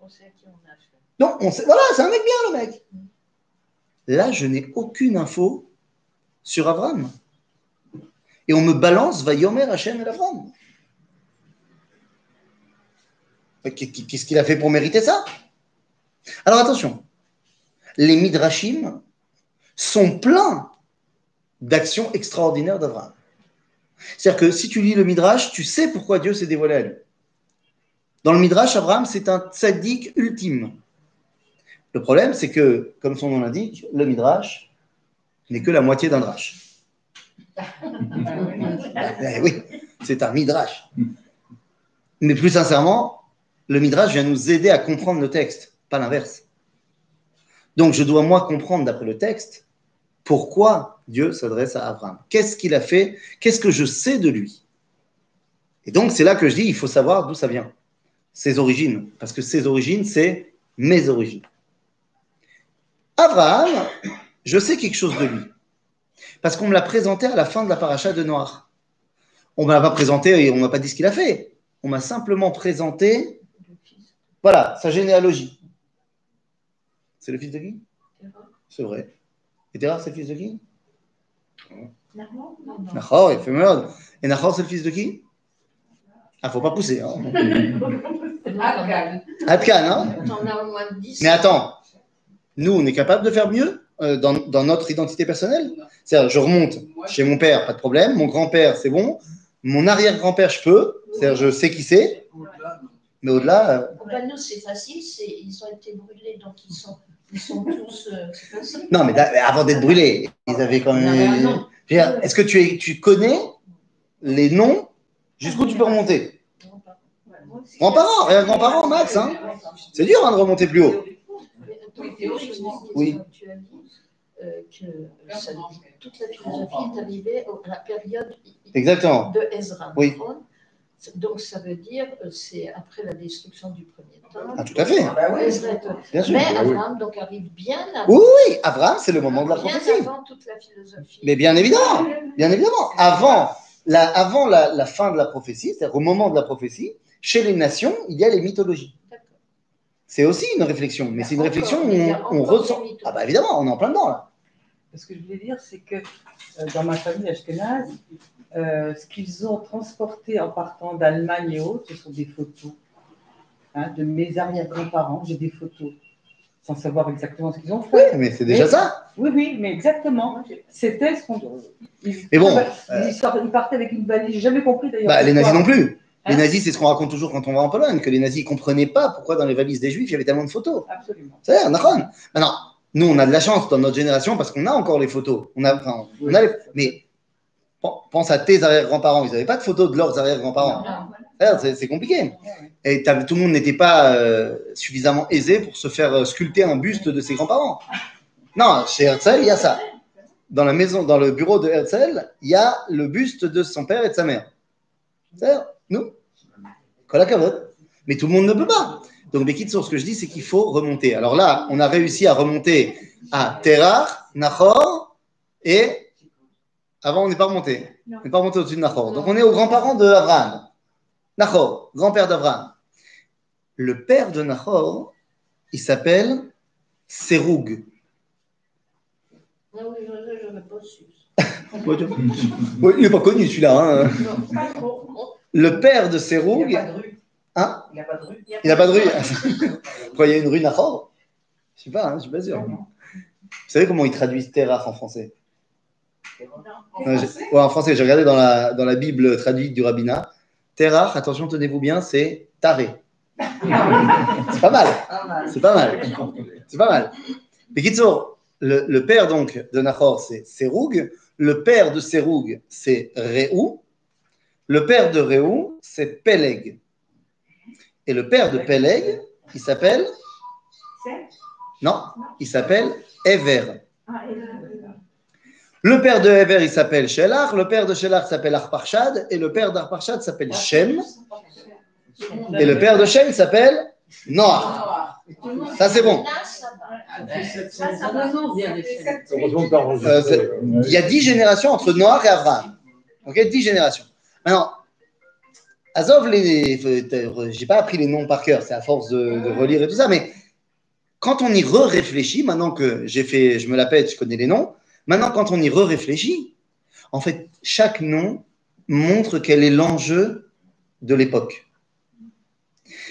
On 0.00 0.08
sait 0.08 0.24
à 0.24 0.28
qui 0.28 0.44
on 0.46 0.68
a 0.68 0.72
affaire. 0.72 1.00
Donc, 1.18 1.40
on 1.40 1.50
sait, 1.50 1.64
voilà, 1.64 1.80
c'est 1.94 2.02
un 2.02 2.10
mec 2.10 2.22
bien, 2.22 2.50
le 2.50 2.58
mec. 2.58 2.84
Là, 4.06 4.30
je 4.32 4.46
n'ai 4.46 4.70
aucune 4.74 5.16
info 5.16 5.70
sur 6.42 6.68
Avram. 6.68 7.10
Et 8.48 8.54
on 8.54 8.60
me 8.60 8.72
balance 8.72 9.24
Vayomer 9.24 9.62
Hachem 9.62 10.00
et 10.00 10.04
Avram. 10.06 10.52
Qu'est-ce 13.64 14.26
qu'il 14.26 14.38
a 14.38 14.44
fait 14.44 14.56
pour 14.56 14.70
mériter 14.70 15.00
ça? 15.00 15.24
Alors 16.44 16.60
attention, 16.60 17.04
les 17.96 18.16
Midrashim 18.16 19.00
sont 19.74 20.18
pleins 20.18 20.70
d'actions 21.60 22.12
extraordinaires 22.12 22.78
d'Avram. 22.78 23.12
C'est-à-dire 24.18 24.38
que 24.40 24.50
si 24.52 24.68
tu 24.68 24.82
lis 24.82 24.94
le 24.94 25.04
Midrash, 25.04 25.50
tu 25.52 25.64
sais 25.64 25.90
pourquoi 25.90 26.18
Dieu 26.18 26.34
s'est 26.34 26.46
dévoilé 26.46 26.74
à 26.74 26.80
lui. 26.82 26.94
Dans 28.22 28.32
le 28.32 28.38
Midrash, 28.38 28.76
Abraham, 28.76 29.06
c'est 29.06 29.28
un 29.28 29.40
tzaddik 29.52 30.12
ultime. 30.16 30.72
Le 31.96 32.02
problème, 32.02 32.34
c'est 32.34 32.50
que, 32.50 32.92
comme 33.00 33.16
son 33.16 33.30
nom 33.30 33.40
l'indique, 33.40 33.86
le 33.94 34.04
Midrash 34.04 34.70
n'est 35.48 35.62
que 35.62 35.70
la 35.70 35.80
moitié 35.80 36.10
d'un 36.10 36.20
drash. 36.20 36.82
Eh 39.22 39.40
oui, 39.40 39.62
c'est 40.04 40.22
un 40.22 40.30
Midrash. 40.30 40.90
Mais 42.20 42.34
plus 42.34 42.50
sincèrement, 42.50 43.22
le 43.68 43.80
Midrash 43.80 44.12
vient 44.12 44.24
nous 44.24 44.50
aider 44.50 44.68
à 44.68 44.76
comprendre 44.76 45.22
le 45.22 45.30
texte, 45.30 45.72
pas 45.88 45.98
l'inverse. 45.98 46.42
Donc, 47.78 47.94
je 47.94 48.02
dois, 48.02 48.22
moi, 48.22 48.46
comprendre 48.46 48.84
d'après 48.84 49.06
le 49.06 49.16
texte 49.16 49.66
pourquoi 50.22 51.00
Dieu 51.08 51.32
s'adresse 51.32 51.76
à 51.76 51.88
Abraham. 51.88 52.18
Qu'est-ce 52.28 52.58
qu'il 52.58 52.74
a 52.74 52.82
fait? 52.82 53.16
Qu'est-ce 53.40 53.58
que 53.58 53.70
je 53.70 53.86
sais 53.86 54.18
de 54.18 54.28
lui? 54.28 54.66
Et 55.86 55.92
donc, 55.92 56.12
c'est 56.12 56.24
là 56.24 56.34
que 56.34 56.46
je 56.50 56.56
dis 56.56 56.66
il 56.66 56.74
faut 56.74 56.88
savoir 56.88 57.26
d'où 57.26 57.32
ça 57.32 57.46
vient, 57.46 57.72
ses 58.34 58.58
origines. 58.58 59.08
Parce 59.18 59.32
que 59.32 59.40
ses 59.40 59.66
origines, 59.66 60.04
c'est 60.04 60.52
mes 60.76 61.08
origines. 61.08 61.40
Abraham, 63.16 63.86
je 64.44 64.58
sais 64.58 64.76
quelque 64.76 64.94
chose 64.96 65.16
de 65.18 65.24
lui. 65.24 65.44
Parce 66.42 66.56
qu'on 66.56 66.68
me 66.68 66.72
l'a 66.72 66.82
présenté 66.82 67.26
à 67.26 67.34
la 67.34 67.44
fin 67.44 67.64
de 67.64 67.68
la 67.68 67.76
paracha 67.76 68.12
de 68.12 68.22
Noir. 68.22 68.70
On 69.56 69.62
ne 69.62 69.68
m'a 69.68 69.80
pas 69.80 69.90
présenté 69.90 70.44
et 70.44 70.50
on 70.50 70.56
ne 70.56 70.60
m'a 70.60 70.68
pas 70.68 70.78
dit 70.78 70.88
ce 70.88 70.94
qu'il 70.94 71.06
a 71.06 71.12
fait. 71.12 71.52
On 71.82 71.88
m'a 71.88 72.00
simplement 72.00 72.50
présenté, 72.50 73.40
voilà, 74.42 74.76
sa 74.82 74.90
généalogie. 74.90 75.60
C'est 77.18 77.32
le 77.32 77.38
fils 77.38 77.50
de 77.50 77.58
qui? 77.58 77.80
C'est 78.68 78.82
vrai. 78.82 79.14
Et 79.74 79.78
Terah, 79.78 79.98
c'est 79.98 80.10
le 80.10 80.16
fils 80.16 80.28
de 80.28 80.34
qui? 80.34 80.60
Nahor, 82.14 83.32
il 83.32 83.38
fait 83.40 83.50
merde. 83.50 83.90
Et 84.22 84.28
Nahor, 84.28 84.54
c'est 84.54 84.62
le 84.62 84.68
fils 84.68 84.82
de 84.82 84.90
qui? 84.90 85.22
Ah, 86.42 86.50
faut 86.50 86.60
pas 86.60 86.70
pousser. 86.70 87.00
Hein. 87.00 87.14
Agag. 88.60 89.22
Adkan, 89.46 89.74
hein 89.74 90.16
T'en 90.26 90.46
as 90.46 90.62
au 90.62 90.70
moins 90.70 90.92
10. 90.98 91.22
Mais 91.22 91.28
attends, 91.28 91.75
nous, 92.56 92.72
on 92.72 92.86
est 92.86 92.92
capable 92.92 93.24
de 93.24 93.30
faire 93.30 93.50
mieux 93.50 93.82
euh, 94.00 94.16
dans, 94.16 94.34
dans 94.34 94.64
notre 94.64 94.90
identité 94.90 95.24
personnelle 95.24 95.70
C'est-à-dire, 96.04 96.28
je 96.30 96.38
remonte 96.38 96.78
chez 97.06 97.24
mon 97.24 97.38
père, 97.38 97.66
pas 97.66 97.72
de 97.72 97.78
problème. 97.78 98.14
Mon 98.16 98.26
grand-père, 98.26 98.76
c'est 98.76 98.90
bon. 98.90 99.18
Mon 99.62 99.86
arrière-grand-père, 99.86 100.50
je 100.50 100.62
peux. 100.62 101.02
C'est-à-dire, 101.12 101.36
je 101.36 101.50
sais 101.50 101.70
qui 101.70 101.82
c'est. 101.82 102.26
Mais 103.22 103.32
au-delà, 103.32 103.70
euh, 103.70 104.20
nous, 104.28 104.36
c'est 104.36 104.60
facile, 104.60 105.02
ils 105.02 105.64
ont 105.64 105.74
été 105.74 105.94
brûlés, 105.94 106.38
donc 106.44 106.54
ils 106.68 106.74
sont, 106.74 106.96
ils 107.32 107.40
sont 107.40 107.64
tous. 107.64 108.08
euh, 108.12 108.26
non, 108.92 109.04
mais 109.04 109.18
avant 109.18 109.64
d'être 109.64 109.80
brûlés, 109.80 110.30
ils 110.46 110.60
avaient 110.60 110.80
quand 110.80 110.92
même. 110.92 111.64
Est-ce 111.88 112.34
que 112.34 112.42
tu, 112.42 112.62
es, 112.62 112.76
tu 112.76 113.00
connais 113.00 113.38
les 114.22 114.50
noms 114.50 114.88
jusqu'où 115.38 115.66
tu 115.66 115.76
peux 115.76 115.84
remonter? 115.84 116.40
Grands-parents, 117.80 118.26
rien 118.26 118.42
que 118.42 118.46
grands-parents, 118.46 118.86
Max. 118.86 119.16
Hein 119.16 119.32
c'est 119.92 120.04
dur 120.04 120.18
hein, 120.24 120.30
de 120.30 120.36
remonter 120.36 120.66
plus 120.66 120.84
haut. 120.84 121.04
Attends, 121.98 122.14
théoriquement, 122.18 122.82
Oui. 122.94 123.18
tu 123.32 123.50
as 123.50 123.56
dit 123.56 123.82
euh, 124.44 124.62
que 124.70 125.34
ça- 125.38 125.52
toute 125.98 126.18
la 126.20 126.28
philosophie 126.28 126.74
est 126.96 127.00
arrivée 127.00 127.44
à 127.64 127.68
la 127.68 127.76
période 127.76 128.36
Exactement. 128.74 129.30
de 129.30 129.48
Ezra. 129.52 129.92
Oui. 129.96 130.14
Donc 131.14 131.40
ça 131.40 131.60
veut 131.60 131.76
dire 131.76 132.06
que 132.18 132.30
c'est 132.30 132.72
après 132.72 133.02
la 133.04 133.12
destruction 133.12 133.70
du 133.70 133.84
premier 133.84 134.18
temple. 134.32 134.46
Ah, 134.56 134.64
tout 134.64 134.74
à 134.76 134.84
fait. 134.84 135.02
Bien 136.12 136.22
sûr. 136.22 136.32
Mais 136.34 136.38
Bah 136.54 136.60
oui. 136.64 136.70
Abraham 136.72 136.98
donc 136.98 137.16
arrive 137.18 137.50
bien 137.52 137.78
avant, 137.94 138.12
Oui, 138.12 138.24
oui, 138.48 138.56
Abraham, 138.62 138.96
c'est 138.98 139.12
le 139.12 139.20
moment 139.20 139.44
de 139.44 139.50
la 139.50 139.56
bien 139.56 139.70
prophétie. 139.78 140.00
avant 140.00 140.22
toute 140.24 140.44
la 140.46 140.58
philosophie. 140.58 141.20
Mais 141.22 141.36
bien 141.36 141.54
évidemment, 141.54 142.04
bien 142.36 142.50
évidemment. 142.50 142.90
Avant, 142.96 143.50
la, 143.84 144.08
avant 144.18 144.46
la, 144.46 144.72
la 144.74 144.86
fin 144.86 145.12
de 145.12 145.16
la 145.16 145.26
prophétie, 145.26 145.74
c'est-à-dire 145.74 145.94
au 145.94 146.00
moment 146.00 146.28
de 146.30 146.34
la 146.34 146.42
prophétie, 146.42 146.94
chez 147.20 147.42
les 147.42 147.52
nations, 147.54 147.94
il 148.08 148.18
y 148.18 148.24
a 148.24 148.28
les 148.30 148.40
mythologies. 148.40 148.95
C'est 150.06 150.24
aussi 150.24 150.46
une 150.56 150.62
réflexion, 150.62 151.10
mais 151.12 151.24
c'est 151.24 151.34
une 151.34 151.42
réflexion 151.42 151.78
où 151.84 152.34
on, 152.34 152.42
ressent. 152.44 152.82
Ah 153.04 153.12
bah 153.12 153.24
évidemment, 153.24 153.60
on 153.60 153.66
est 153.66 153.70
en 153.70 153.76
plein 153.76 153.88
dedans 153.88 154.08
là. 154.08 154.30
Ce 154.94 155.04
que 155.06 155.14
je 155.14 155.20
voulais 155.20 155.36
dire, 155.38 155.56
c'est 155.60 155.78
que 155.78 155.96
euh, 155.96 156.64
dans 156.72 156.84
ma 156.84 156.94
famille 156.94 157.28
ashkénaze, 157.28 157.90
euh, 158.56 158.94
ce 158.94 159.06
qu'ils 159.06 159.46
ont 159.46 159.58
transporté 159.58 160.40
en 160.40 160.48
partant 160.48 160.94
d'Allemagne 160.94 161.52
et 161.52 161.60
autres, 161.60 161.84
ce 161.90 161.96
sont 161.96 162.10
des 162.10 162.24
photos 162.24 162.72
hein, 163.74 163.92
de 163.96 164.04
mes 164.04 164.38
arrière-grands-parents. 164.38 165.22
J'ai 165.26 165.36
des 165.36 165.50
photos, 165.50 165.92
sans 166.62 166.76
savoir 166.76 167.10
exactement 167.10 167.52
ce 167.52 167.58
qu'ils 167.58 167.72
ont 167.74 167.84
Oui, 167.92 168.00
fait. 168.10 168.16
mais 168.16 168.30
c'est 168.30 168.46
déjà 168.46 168.64
Mais- 168.64 168.70
ça. 168.70 169.02
Oui, 169.18 169.30
oui, 169.34 169.56
mais 169.60 169.72
exactement. 169.72 170.42
C'était 170.68 171.16
ce 171.16 171.26
qu'on. 171.26 171.40
Mais 172.04 172.38
bon, 172.38 172.56
ils, 173.06 173.12
sortent- 173.12 173.38
ils 173.44 173.50
partaient 173.50 173.76
avec 173.76 173.92
une 173.92 174.06
valise. 174.06 174.34
J'ai 174.34 174.40
jamais 174.40 174.62
compris 174.62 174.90
d'ailleurs. 174.90 175.08
Bah, 175.08 175.22
les 175.22 175.32
nazis 175.32 175.52
non 175.52 175.64
plus. 175.64 175.98
Les 176.28 176.34
Hein 176.34 176.38
nazis, 176.38 176.64
c'est 176.64 176.72
ce 176.72 176.78
qu'on 176.78 176.86
raconte 176.86 177.10
toujours 177.10 177.30
quand 177.30 177.46
on 177.46 177.52
va 177.52 177.60
en 177.60 177.68
Pologne, 177.68 178.00
que 178.00 178.10
les 178.10 178.18
nazis 178.18 178.44
ne 178.44 178.48
comprenaient 178.48 178.86
pas 178.86 179.10
pourquoi 179.10 179.36
dans 179.36 179.44
les 179.46 179.54
valises 179.54 179.80
des 179.80 179.90
juifs, 179.90 180.08
il 180.08 180.12
y 180.12 180.14
avait 180.16 180.24
tellement 180.24 180.44
de 180.44 180.50
photos. 180.50 180.84
Absolument. 180.88 181.38
C'est 181.42 181.62
vrai, 181.62 181.70
d'accord 181.70 181.96
Maintenant, 182.34 182.54
nous, 182.94 183.06
on 183.08 183.18
a 183.18 183.26
de 183.26 183.32
la 183.32 183.40
chance 183.40 183.68
dans 183.68 183.78
notre 183.78 183.94
génération 183.96 184.36
parce 184.36 184.50
qu'on 184.50 184.66
a 184.66 184.72
encore 184.72 184.98
les 184.98 185.08
photos. 185.08 185.44
On 185.56 185.64
a, 185.64 185.74
enfin, 185.76 186.06
on 186.20 186.34
a 186.34 186.42
les- 186.42 186.50
Mais 186.74 187.04
pen- 187.82 187.90
pense 188.10 188.30
à 188.30 188.38
tes 188.38 188.62
arrière-grands-parents. 188.62 189.24
Ils 189.24 189.32
n'avaient 189.32 189.44
pas 189.44 189.56
de 189.58 189.62
photos 189.62 189.90
de 189.90 189.96
leurs 189.96 190.18
arrière-grands-parents. 190.18 190.84
C'est- 191.60 191.86
compliqué. 191.88 192.32
Et 192.82 193.02
tout 193.02 193.34
le 193.34 193.40
monde 193.42 193.52
n'était 193.52 193.74
pas 193.74 194.14
euh, 194.14 194.56
suffisamment 194.74 195.26
aisé 195.28 195.60
pour 195.60 195.76
se 195.76 195.88
faire 195.88 196.12
euh, 196.14 196.24
sculpter 196.24 196.64
un 196.64 196.76
buste 196.76 197.08
de 197.08 197.20
ses 197.20 197.34
grands-parents. 197.34 197.78
Non, 198.56 198.84
chez 198.88 199.04
Herzl, 199.04 199.36
il 199.40 199.44
y 199.46 199.50
a 199.50 199.56
ça. 199.56 199.78
Dans 200.48 200.64
la 200.64 200.72
maison, 200.72 201.02
dans 201.02 201.18
le 201.18 201.32
bureau 201.32 201.58
de 201.58 201.68
Herzl, 201.68 202.30
il 202.40 202.48
y 202.48 202.54
a 202.54 202.78
le 202.88 203.06
buste 203.08 203.44
de 203.44 203.62
son 203.62 203.84
père 203.84 204.02
et 204.04 204.08
de 204.08 204.14
sa 204.14 204.24
mère. 204.24 204.50
Nous. 205.90 206.10
Mais 208.06 208.16
tout 208.16 208.26
le 208.26 208.32
monde 208.32 208.46
ne 208.46 208.52
peut 208.52 208.66
pas. 208.66 209.02
Donc, 209.32 209.44
Bekitsour, 209.46 209.84
ce 209.84 209.90
que 209.90 209.98
je 209.98 210.04
dis, 210.04 210.14
c'est 210.14 210.26
qu'il 210.28 210.42
faut 210.42 210.70
remonter. 210.70 211.14
Alors 211.14 211.34
là, 211.34 211.66
on 211.70 211.80
a 211.80 211.88
réussi 211.88 212.26
à 212.26 212.34
remonter 212.34 212.96
à 213.32 213.58
Terah, 213.62 214.06
Nahor, 214.34 215.16
et 215.64 216.10
avant, 217.02 217.24
on 217.24 217.28
n'est 217.28 217.36
pas 217.36 217.46
remonté. 217.46 217.88
On 218.10 218.22
n'est 218.24 218.30
pas 218.30 218.38
remonté 218.38 218.58
au-dessus 218.60 218.76
de 218.76 218.80
Nahor. 218.80 219.12
Donc, 219.12 219.26
on 219.26 219.36
est 219.36 219.42
aux 219.42 219.50
grands-parents 219.50 219.94
de 219.96 220.06
Abraham. 220.06 220.68
Nahor, 221.38 221.90
grand-père 221.94 222.28
d'Abraham. 222.28 222.72
Le 223.76 224.04
père 224.04 224.30
de 224.32 224.42
Nahor, 224.42 225.12
il 225.72 225.78
s'appelle 225.80 226.52
Serug. 227.08 227.84
Ah 229.78 229.82
oui, 229.88 229.96
je 230.06 230.46
n'aurais 230.46 230.62
pas 230.62 230.80
su. 230.82 231.04
Il 232.96 233.02
n'est 233.02 233.10
pas 233.10 233.20
connu 233.20 233.46
celui-là. 233.46 234.04
hein. 234.04 234.10
Non, 234.20 234.40
pas 234.54 234.72
trop. 234.72 235.35
Le 235.52 235.80
père 235.80 236.08
de 236.10 236.16
Il 236.16 236.20
Séroug, 236.20 236.66
n'y 236.66 236.76
a 236.76 236.84
pas 236.84 236.92
de 236.92 236.96
rue. 236.96 237.20
Hein 237.54 237.84
Il 237.92 237.94
n'y 237.94 238.00
a 238.00 238.04
pas 238.04 238.16
de 238.16 238.26
rue. 238.26 238.44
il 238.64 238.68
n'a 238.68 238.76
pas 238.76 238.86
de 238.86 238.92
rue. 238.92 239.00
Quoi, 240.16 240.26
il 240.26 240.30
y 240.30 240.34
a 240.34 240.38
une 240.38 240.48
rue 240.48 240.60
Nahor 240.60 241.12
Je 241.76 241.84
sais 241.84 241.90
pas, 241.90 242.08
hein, 242.08 242.14
je 242.16 242.22
suis 242.22 242.30
pas 242.30 242.42
sûr. 242.42 242.60
Vous 242.62 242.86
savez 243.68 243.86
comment 243.86 244.04
ils 244.04 244.10
traduisent 244.10 244.50
Terach 244.50 244.86
en 244.86 244.92
français 244.92 245.32
En 246.40 247.04
français 247.04 247.44
ouais, 247.52 247.60
en 247.60 247.68
français, 247.68 247.96
j'ai 247.96 248.02
regardé 248.02 248.24
dans 248.24 248.36
la, 248.36 248.74
dans 248.74 248.84
la 248.84 248.96
Bible 248.96 249.36
traduite 249.38 249.72
du 249.74 249.82
rabbinat. 249.82 250.30
Terach, 250.74 251.16
attention, 251.16 251.48
tenez-vous 251.48 251.80
bien, 251.80 252.00
c'est 252.00 252.48
taré. 252.60 252.90
C'est 254.52 254.60
pas 254.60 254.70
mal. 254.70 254.86
C'est 255.52 255.60
pas 255.60 255.74
mal. 255.74 256.00
C'est 256.66 256.78
pas 256.78 256.88
mal. 256.88 257.12
Mais 257.74 257.82
Kitsour, 257.82 258.38
le, 258.60 258.86
le 258.88 259.04
père 259.06 259.28
donc 259.28 259.62
de 259.72 259.80
Nahor, 259.80 260.20
c'est 260.20 260.46
Séroug. 260.46 261.10
Le 261.36 261.62
père 261.62 261.92
de 261.92 262.00
Séroug, 262.00 262.62
c'est 262.68 263.12
Réou. 263.14 263.82
Le 264.68 264.86
père 264.86 265.10
de 265.10 265.20
Réou, 265.20 265.78
c'est 265.80 266.22
Peleg. 266.24 266.78
Et 268.06 268.12
le 268.12 268.28
père 268.28 268.50
de 268.50 268.58
Peleg, 268.58 269.20
il 269.54 269.60
s'appelle 269.60 270.06
Non, 271.82 272.02
il 272.40 272.46
s'appelle 272.46 272.92
Ever. 273.24 273.80
Ah, 274.08 274.12
là, 274.12 274.92
Le 275.82 276.02
père 276.02 276.20
de 276.20 276.30
Ever, 276.30 276.58
il 276.62 276.70
s'appelle 276.70 277.08
Shelach. 277.08 277.52
Le 277.52 277.68
père 277.68 277.86
de 277.86 277.94
Shelach 277.94 278.26
s'appelle 278.26 278.54
Arparchad. 278.54 279.26
Et 279.30 279.38
le 279.38 279.52
père 279.52 279.72
d'Arparchad 279.72 280.20
s'appelle 280.22 280.52
Shem. 280.52 281.00
Et 282.58 282.64
le 282.64 282.78
père 282.78 282.98
de 282.98 283.04
Shem 283.04 283.32
s'appelle 283.32 283.92
Noah. 284.28 285.16
Ça, 285.76 285.88
c'est 285.88 286.02
bon. 286.02 286.24
Euh, 290.06 290.82
Il 290.84 290.90
y 290.92 290.96
a 290.96 291.02
dix 291.02 291.20
générations 291.20 291.70
entre 291.72 291.92
Noah 291.92 292.20
et 292.24 292.28
Abraham. 292.28 292.76
Ok, 293.26 293.40
dix 293.48 293.62
générations. 293.62 294.04
Maintenant, 294.46 294.70
Azov, 295.96 296.28
les, 296.28 296.78
j'ai 297.50 297.66
pas 297.66 297.78
appris 297.78 297.98
les 297.98 298.06
noms 298.06 298.28
par 298.28 298.42
cœur, 298.42 298.62
c'est 298.62 298.74
à 298.74 298.80
force 298.80 299.08
de, 299.08 299.18
de 299.18 299.58
relire 299.58 299.82
et 299.82 299.88
tout 299.88 299.96
ça, 299.96 300.06
mais 300.06 300.32
quand 301.18 301.42
on 301.42 301.52
y 301.52 301.64
re-réfléchit, 301.64 302.44
maintenant 302.44 302.70
que 302.70 303.04
j'ai 303.08 303.24
fait, 303.24 303.58
je 303.58 303.68
me 303.68 303.76
la 303.76 303.86
pète, 303.86 304.12
je 304.12 304.16
connais 304.16 304.36
les 304.36 304.46
noms, 304.46 304.74
maintenant 305.08 305.32
quand 305.32 305.50
on 305.50 305.60
y 305.60 305.68
re-réfléchit, 305.68 306.54
en 307.10 307.20
fait, 307.20 307.48
chaque 307.62 308.00
nom 308.00 308.44
montre 308.86 309.40
quel 309.40 309.64
est 309.64 309.70
l'enjeu 309.70 310.48
de 311.02 311.14
l'époque. 311.16 311.66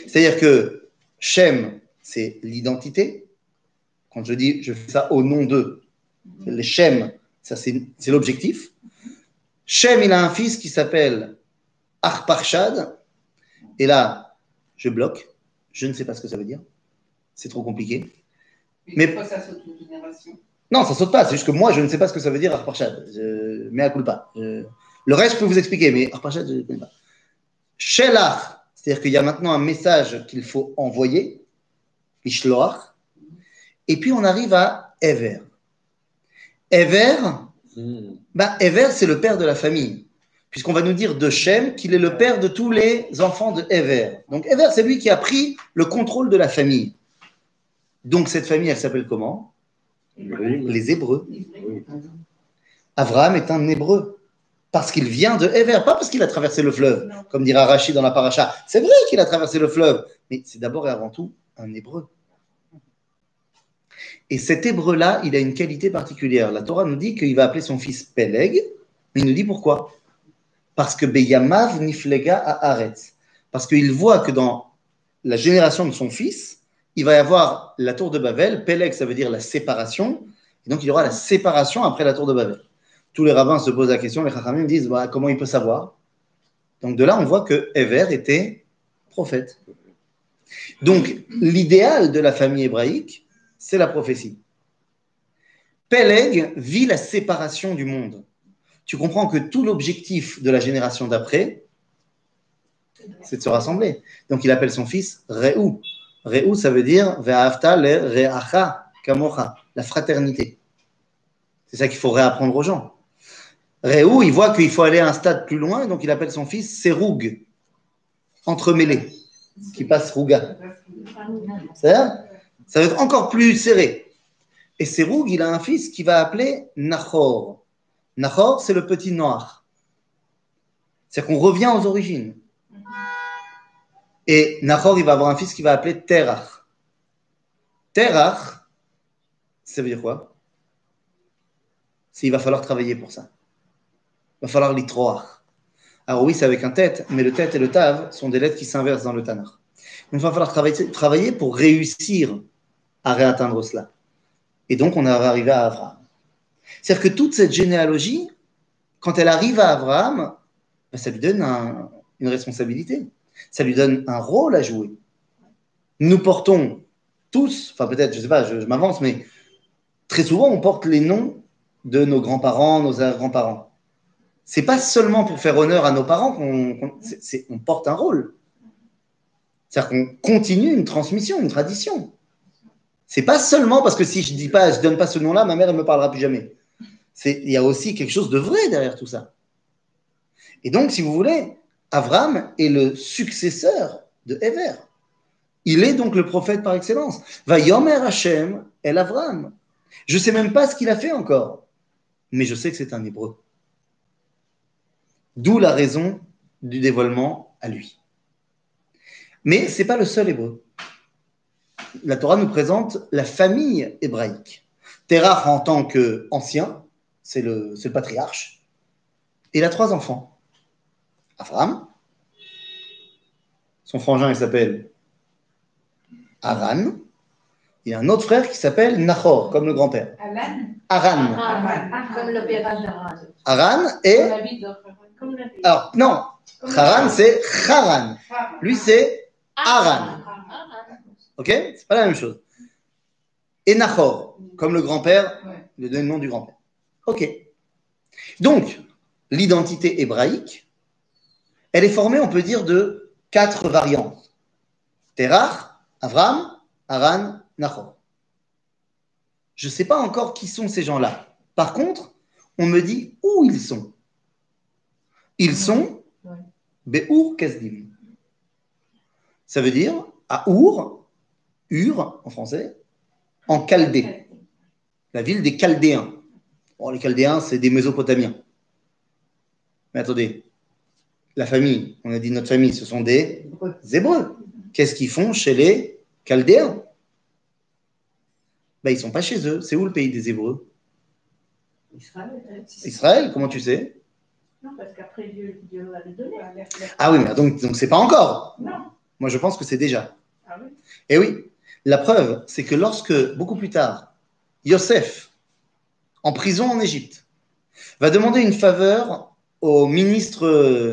C'est-à-dire 0.07 0.39
que 0.39 0.87
Shem, 1.19 1.81
c'est 2.01 2.39
l'identité. 2.43 3.25
Quand 4.13 4.23
je 4.23 4.33
dis 4.33 4.63
je 4.63 4.71
fais 4.71 4.91
ça 4.91 5.11
au 5.11 5.21
nom 5.21 5.43
d'eux, 5.43 5.81
le 6.45 6.61
Shem, 6.61 7.11
ça 7.43 7.57
c'est 7.57 7.83
l'objectif. 8.07 8.71
Shem, 9.65 10.03
il 10.03 10.11
a 10.11 10.23
un 10.23 10.29
fils 10.29 10.57
qui 10.57 10.69
s'appelle 10.69 11.37
Arparchad. 12.01 12.97
Et 13.79 13.87
là, 13.87 14.35
je 14.77 14.89
bloque. 14.89 15.27
Je 15.71 15.87
ne 15.87 15.93
sais 15.93 16.05
pas 16.05 16.13
ce 16.13 16.21
que 16.21 16.27
ça 16.27 16.37
veut 16.37 16.45
dire. 16.45 16.59
C'est 17.33 17.49
trop 17.49 17.63
compliqué. 17.63 18.05
Mais- 18.87 18.93
Mais 18.97 19.07
pourquoi 19.07 19.25
ça 19.25 19.41
saute 19.41 19.61
une 19.65 19.77
génération? 19.77 20.37
Non, 20.71 20.85
ça 20.85 20.93
saute 20.93 21.11
pas. 21.11 21.25
C'est 21.25 21.31
juste 21.31 21.45
que 21.45 21.51
moi, 21.51 21.71
je 21.71 21.81
ne 21.81 21.87
sais 21.87 21.97
pas 21.97 22.07
ce 22.07 22.13
que 22.13 22.19
ça 22.19 22.29
veut 22.29 22.39
dire 22.39 22.53
Arparchad. 22.53 23.05
Je... 23.13 23.69
Mais 23.71 23.83
à 23.83 23.89
culpa. 23.89 24.29
Je- 24.35 24.63
Le 25.07 25.15
reste, 25.15 25.35
je 25.35 25.39
peux 25.39 25.45
vous 25.45 25.57
expliquer, 25.59 25.91
mais 25.91 26.11
Arparchad, 26.13 26.47
je 26.47 26.53
ne 26.53 26.61
connais 26.63 26.79
pas. 26.79 26.89
Shelach, 27.77 28.39
c'est-à-dire 28.73 29.01
qu'il 29.01 29.11
y 29.11 29.17
a 29.17 29.21
maintenant 29.21 29.51
un 29.53 29.59
message 29.59 30.25
qu'il 30.27 30.43
faut 30.43 30.73
envoyer. 30.77 31.43
Ishloach. 32.23 32.77
Et 33.87 33.99
puis, 33.99 34.11
on 34.11 34.23
arrive 34.23 34.53
à 34.53 34.95
Ever. 35.01 35.39
Ever, 36.71 37.17
Hmm. 37.75 38.15
Bah, 38.35 38.55
Ever, 38.59 38.87
c'est 38.91 39.07
le 39.07 39.19
père 39.19 39.37
de 39.37 39.45
la 39.45 39.55
famille. 39.55 40.05
Puisqu'on 40.51 40.73
va 40.73 40.81
nous 40.81 40.93
dire 40.93 41.15
de 41.15 41.29
Shem 41.29 41.75
qu'il 41.75 41.93
est 41.93 41.99
le 41.99 42.17
père 42.17 42.39
de 42.39 42.47
tous 42.47 42.71
les 42.71 43.07
enfants 43.19 43.51
de 43.51 43.65
Ever. 43.69 44.19
Donc, 44.29 44.45
Ever, 44.45 44.67
c'est 44.73 44.83
lui 44.83 44.99
qui 44.99 45.09
a 45.09 45.17
pris 45.17 45.57
le 45.73 45.85
contrôle 45.85 46.29
de 46.29 46.37
la 46.37 46.47
famille. 46.47 46.93
Donc, 48.03 48.29
cette 48.29 48.45
famille, 48.45 48.69
elle 48.69 48.77
s'appelle 48.77 49.07
comment? 49.07 49.51
Les 50.17 50.91
Hébreux. 50.91 51.27
Oui. 51.29 51.47
Abraham 52.95 53.35
est 53.35 53.51
un 53.51 53.67
Hébreu. 53.67 54.19
Parce 54.71 54.91
qu'il 54.91 55.05
vient 55.05 55.37
de 55.37 55.47
Ever, 55.47 55.79
pas 55.85 55.93
parce 55.93 56.09
qu'il 56.09 56.21
a 56.21 56.27
traversé 56.27 56.61
le 56.61 56.69
fleuve, 56.69 57.09
comme 57.29 57.45
dira 57.45 57.65
Rachid 57.65 57.95
dans 57.95 58.01
la 58.01 58.11
paracha. 58.11 58.53
C'est 58.67 58.81
vrai 58.81 58.91
qu'il 59.09 59.21
a 59.21 59.25
traversé 59.25 59.57
le 59.57 59.69
fleuve, 59.69 60.05
mais 60.29 60.41
c'est 60.45 60.59
d'abord 60.59 60.85
et 60.87 60.91
avant 60.91 61.09
tout 61.09 61.31
un 61.57 61.73
Hébreu. 61.73 62.09
Et 64.29 64.37
cet 64.37 64.65
Hébreu-là, 64.65 65.21
il 65.23 65.35
a 65.35 65.39
une 65.39 65.53
qualité 65.53 65.89
particulière. 65.89 66.51
La 66.51 66.61
Torah 66.61 66.85
nous 66.85 66.95
dit 66.95 67.15
qu'il 67.15 67.35
va 67.35 67.45
appeler 67.45 67.61
son 67.61 67.77
fils 67.77 68.03
Peleg, 68.03 68.61
mais 69.13 69.21
il 69.21 69.27
nous 69.27 69.33
dit 69.33 69.43
pourquoi? 69.43 69.91
Parce 70.75 70.95
que 70.95 71.05
Beyamav 71.05 71.81
niflega 71.81 72.37
à 72.37 72.71
Aretz. 72.71 73.13
Parce 73.51 73.67
qu'il 73.67 73.91
voit 73.91 74.19
que 74.19 74.31
dans 74.31 74.71
la 75.23 75.37
génération 75.37 75.85
de 75.85 75.91
son 75.91 76.09
fils, 76.09 76.59
il 76.95 77.05
va 77.05 77.13
y 77.13 77.17
avoir 77.17 77.75
la 77.77 77.93
tour 77.93 78.11
de 78.11 78.19
Babel. 78.19 78.65
Peleg, 78.65 78.93
ça 78.93 79.05
veut 79.05 79.13
dire 79.13 79.29
la 79.29 79.39
séparation. 79.39 80.25
Et 80.65 80.69
donc, 80.69 80.83
il 80.83 80.87
y 80.87 80.91
aura 80.91 81.03
la 81.03 81.11
séparation 81.11 81.83
après 81.83 82.03
la 82.03 82.13
tour 82.13 82.25
de 82.25 82.33
Babel. 82.33 82.59
Tous 83.13 83.23
les 83.23 83.31
rabbins 83.31 83.59
se 83.59 83.71
posent 83.71 83.89
la 83.89 83.97
question, 83.97 84.23
les 84.23 84.31
chachamim 84.31 84.65
disent 84.65 84.89
bah, 84.89 85.07
comment 85.07 85.29
il 85.29 85.37
peut 85.37 85.45
savoir? 85.45 85.97
Donc, 86.81 86.97
de 86.97 87.03
là, 87.03 87.17
on 87.19 87.25
voit 87.25 87.41
que 87.41 87.69
Ever 87.75 88.07
était 88.11 88.65
prophète. 89.09 89.61
Donc, 90.81 91.23
l'idéal 91.29 92.11
de 92.11 92.19
la 92.19 92.31
famille 92.31 92.65
hébraïque, 92.65 93.24
c'est 93.57 93.77
la 93.77 93.87
prophétie. 93.87 94.39
Peleg 95.89 96.53
vit 96.57 96.85
la 96.85 96.97
séparation 96.97 97.75
du 97.75 97.85
monde. 97.85 98.23
Tu 98.85 98.97
comprends 98.97 99.27
que 99.27 99.37
tout 99.37 99.63
l'objectif 99.63 100.41
de 100.41 100.49
la 100.51 100.59
génération 100.59 101.07
d'après, 101.07 101.63
c'est 103.23 103.37
de 103.37 103.41
se 103.41 103.49
rassembler. 103.49 104.01
Donc, 104.29 104.43
il 104.43 104.51
appelle 104.51 104.71
son 104.71 104.85
fils 104.85 105.23
Réou. 105.29 105.81
Réou, 106.23 106.55
ça 106.55 106.71
veut 106.71 106.83
dire 106.83 107.21
Ve'afta 107.21 107.77
le 107.77 108.09
re'acha 108.09 108.85
kamocha, 109.03 109.55
la 109.75 109.83
fraternité. 109.83 110.57
C'est 111.67 111.77
ça 111.77 111.87
qu'il 111.87 111.97
faut 111.97 112.11
réapprendre 112.11 112.55
aux 112.55 112.63
gens. 112.63 112.95
Réou, 113.83 114.23
il 114.23 114.31
voit 114.31 114.55
qu'il 114.55 114.69
faut 114.71 114.81
aller 114.81 114.99
à 114.99 115.07
un 115.07 115.13
stade 115.13 115.45
plus 115.45 115.59
loin, 115.59 115.85
donc 115.85 116.03
il 116.03 116.09
appelle 116.09 116.31
son 116.31 116.45
fils 116.45 116.81
Séroug, 116.81 117.41
entremêlé, 118.45 119.11
qui 119.75 119.85
passe 119.85 120.11
Rouga. 120.11 120.57
C'est-à-dire, 121.75 122.15
ça? 122.15 122.24
Va 122.73 122.81
être 122.85 122.99
encore 122.99 123.29
plus 123.29 123.57
serré. 123.57 124.13
Et 124.79 124.85
Séroug, 124.85 125.29
il 125.29 125.41
a 125.41 125.49
un 125.49 125.59
fils 125.59 125.89
qui 125.89 126.03
va 126.03 126.19
appeler 126.19 126.67
Nahor. 126.75 127.65
Nahor, 128.17 128.61
c'est 128.61 128.73
le 128.73 128.85
petit 128.85 129.11
noir. 129.11 129.65
C'est-à-dire 131.09 131.27
qu'on 131.27 131.39
revient 131.39 131.71
aux 131.75 131.85
origines. 131.85 132.35
Et 134.27 134.59
Nahor, 134.63 134.97
il 134.97 135.05
va 135.05 135.13
avoir 135.13 135.29
un 135.29 135.35
fils 135.35 135.53
qui 135.53 135.61
va 135.61 135.71
appeler 135.71 136.01
Terach. 136.01 136.65
Terach, 137.93 138.65
ça 139.63 139.81
veut 139.81 139.89
dire 139.89 140.01
quoi? 140.01 140.35
C'est 142.11 142.27
il 142.27 142.31
va 142.31 142.39
falloir 142.39 142.61
travailler 142.61 142.95
pour 142.95 143.11
ça. 143.11 143.29
Il 144.41 144.45
va 144.45 144.47
falloir 144.47 144.73
l'itroar. 144.73 145.43
Alors 146.07 146.23
oui, 146.23 146.33
c'est 146.33 146.45
avec 146.45 146.63
un 146.63 146.71
tête, 146.71 147.05
mais 147.09 147.23
le 147.23 147.31
tête 147.31 147.55
et 147.55 147.59
le 147.59 147.71
tav 147.71 148.11
sont 148.11 148.29
des 148.29 148.39
lettres 148.39 148.57
qui 148.57 148.65
s'inversent 148.65 149.03
dans 149.03 149.13
le. 149.13 149.21
Donc 149.21 149.47
il 150.11 150.19
va 150.19 150.31
falloir 150.31 150.53
travailler 150.53 151.31
pour 151.31 151.55
réussir 151.55 152.41
à 153.05 153.13
réatteindre 153.13 153.63
cela. 153.63 153.91
Et 154.67 154.75
donc 154.75 154.97
on 154.97 155.03
va 155.03 155.29
arriver 155.29 155.51
à 155.51 155.67
Abraham. 155.67 155.97
C'est-à-dire 156.81 157.03
que 157.03 157.15
toute 157.15 157.33
cette 157.33 157.53
généalogie, 157.53 158.27
quand 158.99 159.17
elle 159.19 159.27
arrive 159.27 159.59
à 159.59 159.69
Abraham, 159.69 160.33
ben, 160.91 160.97
ça 160.97 161.11
lui 161.11 161.19
donne 161.19 161.41
un- 161.41 161.89
une 162.19 162.27
responsabilité. 162.27 163.07
Ça 163.51 163.63
lui 163.63 163.75
donne 163.75 164.03
un 164.07 164.17
rôle 164.17 164.55
à 164.55 164.61
jouer. 164.61 164.91
Nous 165.99 166.19
portons 166.19 166.81
tous, 167.31 167.71
enfin 167.73 167.87
peut-être, 167.87 168.13
je 168.13 168.17
ne 168.17 168.23
sais 168.23 168.27
pas, 168.27 168.43
je, 168.43 168.65
m'avance, 168.65 169.01
mais 169.01 169.25
très 170.07 170.23
souvent 170.23 170.47
on 170.47 170.59
porte 170.59 170.85
les 170.85 170.99
noms 170.99 171.43
de 171.83 172.03
nos 172.05 172.21
grands-parents, 172.21 172.81
nos 172.81 172.93
grands-parents. 172.93 173.71
C'est 174.45 174.63
pas 174.63 174.79
seulement 174.79 175.25
pour 175.25 175.39
faire 175.39 175.57
honneur 175.57 175.85
à 175.85 175.91
nos 175.91 176.03
parents 176.03 176.31
qu'on 176.33 177.59
porte 177.59 177.87
un 177.87 177.93
rôle. 177.93 178.33
C'est-à-dire 179.69 179.89
qu'on 179.89 180.15
continue 180.21 180.73
une 180.73 180.85
transmission, 180.85 181.41
une 181.41 181.49
tradition. 181.49 182.11
C'est 183.15 183.21
pas 183.21 183.39
seulement 183.39 183.81
parce 183.81 183.95
que 183.95 184.03
si 184.03 184.21
je 184.21 184.33
dis 184.33 184.49
pas, 184.49 184.73
je 184.73 184.81
donne 184.81 184.97
pas 184.97 185.07
ce 185.07 185.19
nom-là, 185.19 185.45
ma 185.45 185.55
mère 185.55 185.69
elle 185.69 185.75
me 185.77 185.85
parlera 185.85 186.11
plus 186.11 186.19
jamais. 186.19 186.53
Il 187.23 187.49
y 187.49 187.55
a 187.55 187.63
aussi 187.63 187.95
quelque 187.95 188.11
chose 188.11 188.29
de 188.29 188.37
vrai 188.37 188.67
derrière 188.67 188.97
tout 188.97 189.05
ça. 189.05 189.31
Et 190.65 190.69
donc, 190.69 190.91
si 190.91 191.01
vous 191.01 191.13
voulez, 191.13 191.53
Avram 191.91 192.51
est 192.59 192.67
le 192.67 192.93
successeur 192.93 194.03
de 194.25 194.37
Ever. 194.41 194.73
Il 195.63 195.85
est 195.85 195.93
donc 195.93 196.13
le 196.13 196.25
prophète 196.25 196.61
par 196.61 196.73
excellence. 196.73 197.21
Va 197.47 197.57
Yomer 197.57 197.93
Hashem 197.93 198.65
el 198.83 198.97
Avram. 198.97 199.53
Je 200.07 200.17
sais 200.17 200.33
même 200.33 200.51
pas 200.51 200.67
ce 200.67 200.75
qu'il 200.75 200.89
a 200.89 200.97
fait 200.97 201.13
encore, 201.13 201.65
mais 202.33 202.43
je 202.43 202.53
sais 202.53 202.69
que 202.69 202.75
c'est 202.75 202.91
un 202.91 203.05
hébreu. 203.05 203.37
D'où 205.37 205.57
la 205.57 205.71
raison 205.71 206.19
du 206.61 206.81
dévoilement 206.81 207.55
à 207.61 207.69
lui. 207.69 207.97
Mais 209.45 209.69
ce 209.69 209.81
n'est 209.81 209.87
pas 209.87 209.95
le 209.95 210.03
seul 210.03 210.27
hébreu. 210.27 210.64
La 212.03 212.17
Torah 212.17 212.35
nous 212.35 212.47
présente 212.47 212.97
la 213.11 213.23
famille 213.23 213.97
hébraïque. 214.01 214.67
Terach 215.07 215.47
en 215.47 215.59
tant 215.59 215.85
qu'ancien, 215.85 216.83
c'est 217.21 217.41
le, 217.41 217.75
c'est 217.75 217.89
le 217.89 217.93
patriarche. 217.93 218.63
Et 219.53 219.59
il 219.59 219.63
a 219.63 219.69
trois 219.69 219.93
enfants. 219.93 220.37
Abraham, 221.37 221.87
son 223.83 223.99
frangin 223.99 224.29
il 224.29 224.35
s'appelle 224.35 224.89
Aran. 226.41 226.93
Il 227.85 227.93
a 227.93 227.99
un 227.99 228.09
autre 228.09 228.23
frère 228.23 228.49
qui 228.49 228.57
s'appelle 228.57 229.03
Nahor, 229.05 229.51
comme 229.51 229.65
le 229.67 229.73
grand-père. 229.73 230.15
Aran. 230.89 231.27
Comme 232.15 232.33
d'Aran. 232.73 233.15
Aran 233.45 233.87
et. 234.03 234.21
Alors, 235.63 235.91
non, 235.95 236.23
Haran 236.75 237.09
c'est. 237.09 237.41
Haran. 237.69 238.15
Lui 238.61 238.75
c'est 238.75 239.31
Aran. 239.55 240.17
Ok? 241.37 241.47
C'est 241.47 241.87
pas 241.87 241.95
la 241.95 242.05
même 242.05 242.15
chose. 242.15 242.39
Et 243.65 243.75
Nahor, 243.75 244.37
comme 244.57 244.73
le 244.73 244.81
grand-père, 244.81 245.41
Ouais. 245.45 245.67
le 245.77 246.01
nom 246.01 246.17
du 246.19 246.29
grand-père. 246.29 246.55
Ok. 247.07 247.27
Donc, 248.39 248.79
l'identité 249.31 250.01
hébraïque, 250.01 250.67
elle 251.71 251.83
est 251.83 251.89
formée, 251.89 252.19
on 252.19 252.29
peut 252.29 252.41
dire, 252.43 252.63
de 252.63 253.11
quatre 253.31 253.67
variantes. 253.69 254.31
Terach, 255.15 255.71
Avram, 256.01 256.57
Haran, 256.87 257.39
Nahor. 257.57 257.95
Je 259.55 259.67
ne 259.67 259.71
sais 259.71 259.85
pas 259.85 259.99
encore 259.99 260.33
qui 260.33 260.47
sont 260.47 260.67
ces 260.67 260.83
gens-là. 260.83 261.35
Par 261.55 261.73
contre, 261.73 262.13
on 262.57 262.65
me 262.65 262.81
dit 262.81 263.17
où 263.23 263.45
ils 263.45 263.59
sont. 263.59 263.93
Ils 265.37 265.55
sont. 265.55 266.03
Be'ur 266.85 267.35
Kasdim. 267.35 267.85
Ça 269.47 269.61
veut 269.61 269.71
dire 269.71 270.05
à 270.29 270.47
Our, 270.49 270.94
Ur 271.69 272.21
en 272.23 272.29
français, 272.29 272.77
en 273.47 273.65
Chaldée, 273.67 274.27
la 275.13 275.21
ville 275.21 275.41
des 275.41 275.57
Chaldéens. 275.57 276.13
Bon, 276.77 276.89
les 276.89 276.99
Chaldéens, 276.99 277.39
c'est 277.39 277.57
des 277.59 277.69
Mésopotamiens. 277.69 278.35
Mais 279.93 280.01
attendez, 280.01 280.43
la 281.35 281.45
famille, 281.45 281.97
on 282.03 282.11
a 282.11 282.19
dit 282.19 282.31
notre 282.31 282.47
famille, 282.47 282.73
ce 282.73 282.85
sont 282.85 283.01
des 283.01 283.49
Hébreux. 283.91 284.37
Qu'est-ce 284.73 284.95
qu'ils 284.95 285.09
font 285.09 285.33
chez 285.33 285.53
les 285.53 285.99
Chaldéens? 286.25 286.83
Ben, 288.83 288.91
Ils 288.91 288.95
ne 288.95 288.99
sont 288.99 289.11
pas 289.11 289.21
chez 289.21 289.47
eux. 289.47 289.61
C'est 289.61 289.75
où 289.75 289.85
le 289.85 289.93
pays 289.93 290.09
des 290.11 290.29
Hébreux 290.29 290.67
Israël, 292.83 293.31
comment 293.33 293.47
tu 293.47 293.59
sais? 293.59 293.95
Non, 294.61 294.71
parce 294.77 294.93
qu'après 294.93 295.29
Dieu, 295.29 295.61
Dieu 295.71 295.85
va 295.85 295.99
le 296.05 296.11
donner. 296.11 296.37
Ah 296.97 297.11
oui, 297.11 297.19
mais 297.19 297.33
donc 297.35 297.61
donc 297.61 297.75
c'est 297.75 297.87
pas 297.87 297.97
encore. 297.97 298.57
Non. 298.59 298.91
Moi, 299.19 299.29
je 299.29 299.37
pense 299.37 299.57
que 299.57 299.63
c'est 299.63 299.77
déjà. 299.77 300.15
Ah 300.47 300.57
oui. 300.61 300.69
Et 301.07 301.17
oui, 301.17 301.45
la 301.85 301.99
preuve, 301.99 302.43
c'est 302.47 302.63
que 302.63 302.75
lorsque, 302.75 303.35
beaucoup 303.35 303.55
plus 303.55 303.69
tard, 303.69 304.13
Yosef, 304.65 305.31
en 306.23 306.33
prison 306.33 306.69
en 306.69 306.79
Égypte, 306.79 307.25
va 307.99 308.09
demander 308.09 308.41
une 308.41 308.53
faveur 308.53 309.35
au 309.61 309.85
ministre 309.87 310.47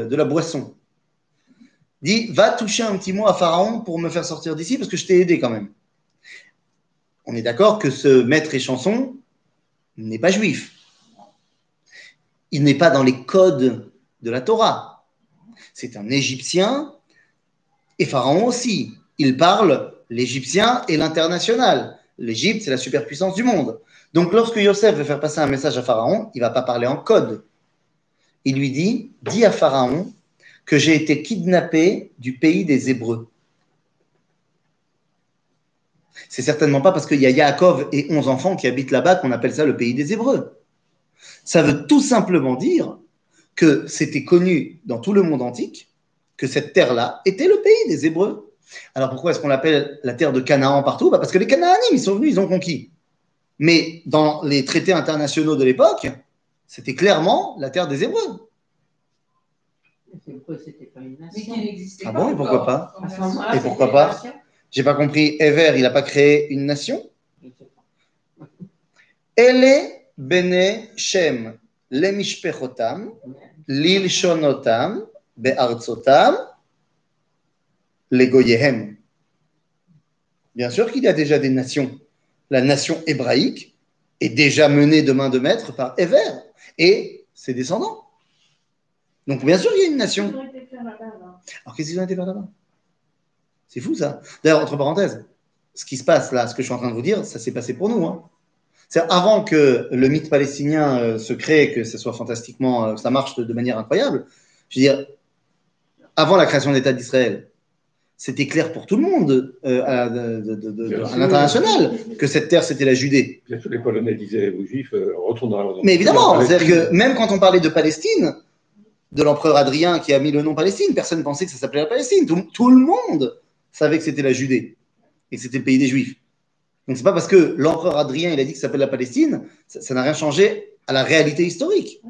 de 0.05 0.17
la 0.17 0.25
boisson, 0.25 0.75
dit 2.03 2.27
Va 2.33 2.51
toucher 2.51 2.83
un 2.83 2.97
petit 2.99 3.13
mot 3.13 3.27
à 3.27 3.35
Pharaon 3.35 3.81
pour 3.81 3.99
me 3.99 4.11
faire 4.11 4.25
sortir 4.25 4.55
d'ici 4.55 4.77
parce 4.77 4.91
que 4.91 4.97
je 4.97 5.07
t'ai 5.07 5.21
aidé 5.21 5.41
quand 5.41 5.51
même. 5.51 5.73
On 7.25 7.35
est 7.35 7.43
d'accord 7.43 7.79
que 7.79 7.91
ce 7.91 8.23
maître 8.23 8.55
et 8.55 8.59
chanson 8.59 9.17
n'est 9.97 10.19
pas 10.19 10.31
juif. 10.31 10.73
Il 12.51 12.65
n'est 12.65 12.75
pas 12.75 12.91
dans 12.91 13.03
les 13.03 13.25
codes 13.25 13.91
de 14.21 14.31
la 14.31 14.41
Torah. 14.41 15.05
C'est 15.73 15.97
un 15.97 16.11
Égyptien 16.11 16.93
et 17.99 18.05
Pharaon 18.05 18.45
aussi. 18.45 18.95
Il 19.19 19.37
parle 19.37 19.95
l'égyptien 20.13 20.83
et 20.89 20.97
l'international. 20.97 21.99
L'Égypte, 22.19 22.63
c'est 22.63 22.71
la 22.71 22.77
superpuissance 22.77 23.35
du 23.35 23.43
monde. 23.43 23.81
Donc, 24.13 24.33
lorsque 24.33 24.57
Yosef 24.57 24.95
veut 24.95 25.05
faire 25.05 25.21
passer 25.21 25.41
un 25.41 25.47
message 25.47 25.79
à 25.79 25.83
Pharaon, 25.83 26.31
il 26.35 26.39
ne 26.39 26.47
va 26.47 26.51
pas 26.51 26.63
parler 26.63 26.87
en 26.87 26.97
code. 26.97 27.45
Il 28.45 28.57
lui 28.57 28.71
dit 28.71 29.11
Dis 29.23 29.45
à 29.45 29.51
Pharaon 29.51 30.13
que 30.67 30.79
j'ai 30.79 30.95
été 30.95 31.23
kidnappé 31.23 32.13
du 32.19 32.35
pays 32.35 32.65
des 32.65 32.91
Hébreux. 32.91 33.29
C'est 36.29 36.43
certainement 36.43 36.81
pas 36.81 36.93
parce 36.93 37.07
qu'il 37.07 37.21
y 37.21 37.27
a 37.27 37.31
Yaakov 37.31 37.89
et 37.93 38.07
11 38.11 38.29
enfants 38.29 38.57
qui 38.57 38.67
habitent 38.67 38.91
là-bas 38.91 39.17
qu'on 39.17 39.33
appelle 39.33 39.55
ça 39.55 39.65
le 39.65 39.77
pays 39.77 39.95
des 39.95 40.13
Hébreux. 40.13 40.59
Ça 41.45 41.63
veut 41.63 41.87
tout 41.87 42.01
simplement 42.01 42.55
dire 42.55 42.99
que 43.57 43.87
c'était 43.87 44.25
connu 44.25 44.81
dans 44.85 44.99
tout 44.99 45.13
le 45.13 45.23
monde 45.23 45.43
antique 45.43 45.89
que 46.37 46.47
cette 46.47 46.73
terre-là 46.73 47.21
était 47.25 47.49
le 47.49 47.61
pays 47.63 47.89
des 47.89 48.07
Hébreux. 48.07 48.52
Alors 48.95 49.11
pourquoi 49.11 49.31
est-ce 49.31 49.41
qu'on 49.41 49.49
l'appelle 49.49 49.99
la 50.03 50.15
terre 50.15 50.33
de 50.33 50.41
Canaan 50.41 50.83
partout? 50.83 51.11
Bah, 51.11 51.19
Parce 51.19 51.33
que 51.33 51.39
les 51.39 51.47
Canaanimes, 51.47 51.93
ils 51.93 52.01
sont 52.01 52.15
venus, 52.17 52.33
ils 52.33 52.41
ont 52.41 52.49
conquis. 52.49 52.91
Mais 53.59 54.03
dans 54.07 54.43
les 54.43 54.65
traités 54.65 54.93
internationaux 54.93 55.57
de 55.57 55.65
l'époque, 55.65 56.09
c'était 56.67 56.95
clairement 56.95 57.57
la 57.59 57.71
terre 57.71 57.87
des 57.89 58.03
Hébreux. 58.05 58.49
C'était 60.65 60.87
pas 60.87 61.01
une 61.01 61.19
nation. 61.19 61.57
n'existait 61.57 62.05
Ah 62.07 62.13
pas. 62.13 62.21
bon, 62.25 62.33
et 62.33 62.37
pourquoi 62.37 62.67
pas? 62.67 62.95
Et 63.55 63.61
pourquoi 63.61 63.91
pas? 63.91 64.23
J'ai 64.71 64.83
pas 64.83 64.95
compris. 64.95 65.37
Ever, 65.39 65.73
il 65.77 65.83
n'a 65.83 65.91
pas 65.91 66.03
créé 66.03 66.53
une 66.53 66.67
nation? 66.67 67.03
Je 67.43 67.49
sais 67.49 67.69
pas. 68.39 68.47
Ele 69.37 69.91
bene 70.19 70.89
Shem 70.97 71.59
lemishpechotam 71.91 73.13
lilshonotam 73.69 75.07
be'artzotam 75.37 76.37
legoyehem. 78.13 78.97
Bien 80.55 80.71
sûr 80.71 80.93
qu'il 80.93 81.03
y 81.03 81.09
a 81.09 81.13
déjà 81.13 81.39
des 81.39 81.49
nations. 81.49 81.99
La 82.51 82.61
nation 82.61 83.03
hébraïque 83.07 83.75
est 84.21 84.29
déjà 84.29 84.69
menée 84.69 85.03
de 85.03 85.13
main 85.13 85.31
de 85.31 85.39
maître 85.39 85.75
par 85.75 85.95
Ever 85.99 86.19
et 86.79 87.25
ses 87.35 87.55
descendants. 87.55 88.05
Donc 89.27 89.45
bien 89.45 89.59
sûr 89.59 89.73
qu'il 89.73 89.83
y 89.83 89.87
a 89.87 89.89
une 89.89 89.97
nation. 89.97 90.31
Ils 90.31 90.37
ont 90.37 90.45
été 90.45 90.67
faire 90.67 90.85
là-bas, 90.85 91.05
là. 91.21 91.41
Alors 91.65 91.75
qu'est-ce 91.75 91.89
qu'ils 91.91 92.01
ont 92.01 92.05
été 92.05 92.15
faire 92.15 92.27
là-bas 92.27 92.47
C'est 93.67 93.81
fou 93.81 93.95
ça. 93.95 94.21
D'ailleurs, 94.45 94.61
entre 94.61 94.77
parenthèses, 94.77 95.25
ce 95.75 95.87
qui 95.87 95.97
se 95.97 96.05
passe 96.05 96.33
là, 96.33 96.47
ce 96.47 96.55
que 96.55 96.63
je 96.63 96.67
suis 96.67 96.75
en 96.75 96.79
train 96.79 96.91
de 96.91 96.95
vous 96.95 97.03
dire, 97.03 97.25
ça 97.25 97.39
s'est 97.39 97.53
passé 97.53 97.73
pour 97.73 97.89
nous. 97.89 98.05
Hein. 98.05 98.23
C'est 98.91 99.01
avant 99.11 99.43
que 99.43 99.89
le 99.91 100.09
mythe 100.09 100.29
palestinien 100.29 100.99
euh, 100.99 101.19
se 101.19 101.33
crée, 101.33 101.73
que 101.73 101.83
ce 101.83 101.97
soit 101.97 102.13
fantastiquement, 102.13 102.85
euh, 102.85 102.97
ça 102.97 103.11
marche 103.11 103.37
de, 103.37 103.45
de 103.45 103.53
manière 103.55 103.79
incroyable. 103.79 104.27
Je 104.69 104.81
veux 104.81 104.83
dire, 104.83 105.07
avant 106.15 106.37
la 106.37 106.45
création 106.45 106.71
de 106.71 106.77
l'État 106.77 106.93
d'Israël, 106.93 107.49
c'était 108.25 108.47
clair 108.47 108.73
pour 108.73 108.87
tout 108.87 108.95
le 108.95 109.03
monde 109.03 109.31
euh, 109.65 109.83
à, 109.85 110.09
de- 110.09 110.41
de- 110.49 110.55
de- 110.55 110.71
de- 110.71 110.89
Bien 110.91 111.03
à 111.03 111.09
sûr. 111.09 111.19
l'international 111.19 111.81
que 112.21 112.29
cette 112.29 112.47
terre 112.49 112.63
c'était 112.63 112.85
la 112.85 112.95
Judée. 112.95 113.43
Bien 113.49 113.59
sûr, 113.61 113.69
les 113.69 113.81
Polonais 113.81 114.15
disaient 114.15 114.51
aux 114.51 114.65
Juifs, 114.65 114.93
euh, 114.95 115.13
retourne 115.29 115.51
dans 115.51 115.61
la 115.61 115.83
Mais 115.83 115.95
évidemment, 115.95 116.41
c'est-à-dire 116.41 116.69
que 116.69 116.93
même 116.93 117.17
quand 117.17 117.33
on 117.33 117.41
parlait 117.41 117.59
de 117.59 117.69
Palestine, 117.69 118.27
de 119.11 119.23
l'empereur 119.25 119.57
Adrien 119.57 119.99
qui 119.99 120.13
a 120.13 120.21
mis 120.21 120.31
le 120.31 120.41
nom 120.41 120.55
Palestine, 120.55 120.95
personne 120.95 121.19
ne 121.19 121.25
pensait 121.25 121.47
que 121.47 121.51
ça 121.51 121.59
s'appelait 121.59 121.81
la 121.81 121.87
Palestine. 121.95 122.25
Tout, 122.25 122.43
tout 122.55 122.71
le 122.71 122.77
monde 122.77 123.25
savait 123.73 123.99
que 123.99 124.05
c'était 124.05 124.23
la 124.23 124.33
Judée 124.33 124.77
et 125.33 125.37
que 125.37 125.43
c'était 125.43 125.59
le 125.59 125.65
pays 125.65 125.79
des 125.79 125.89
Juifs. 125.89 126.15
Donc 126.87 126.97
c'est 126.97 127.03
pas 127.03 127.13
parce 127.13 127.27
que 127.27 127.57
l'empereur 127.59 127.97
Adrien 127.97 128.33
il 128.35 128.39
a 128.39 128.45
dit 128.45 128.53
que 128.53 128.59
ça 128.59 128.69
s'appelle 128.69 128.81
la 128.81 128.87
Palestine, 128.87 129.43
ça 129.67 129.95
n'a 129.95 130.03
rien 130.03 130.15
changé 130.15 130.75
à 130.87 130.93
la 130.93 131.03
réalité 131.03 131.45
historique. 131.45 132.01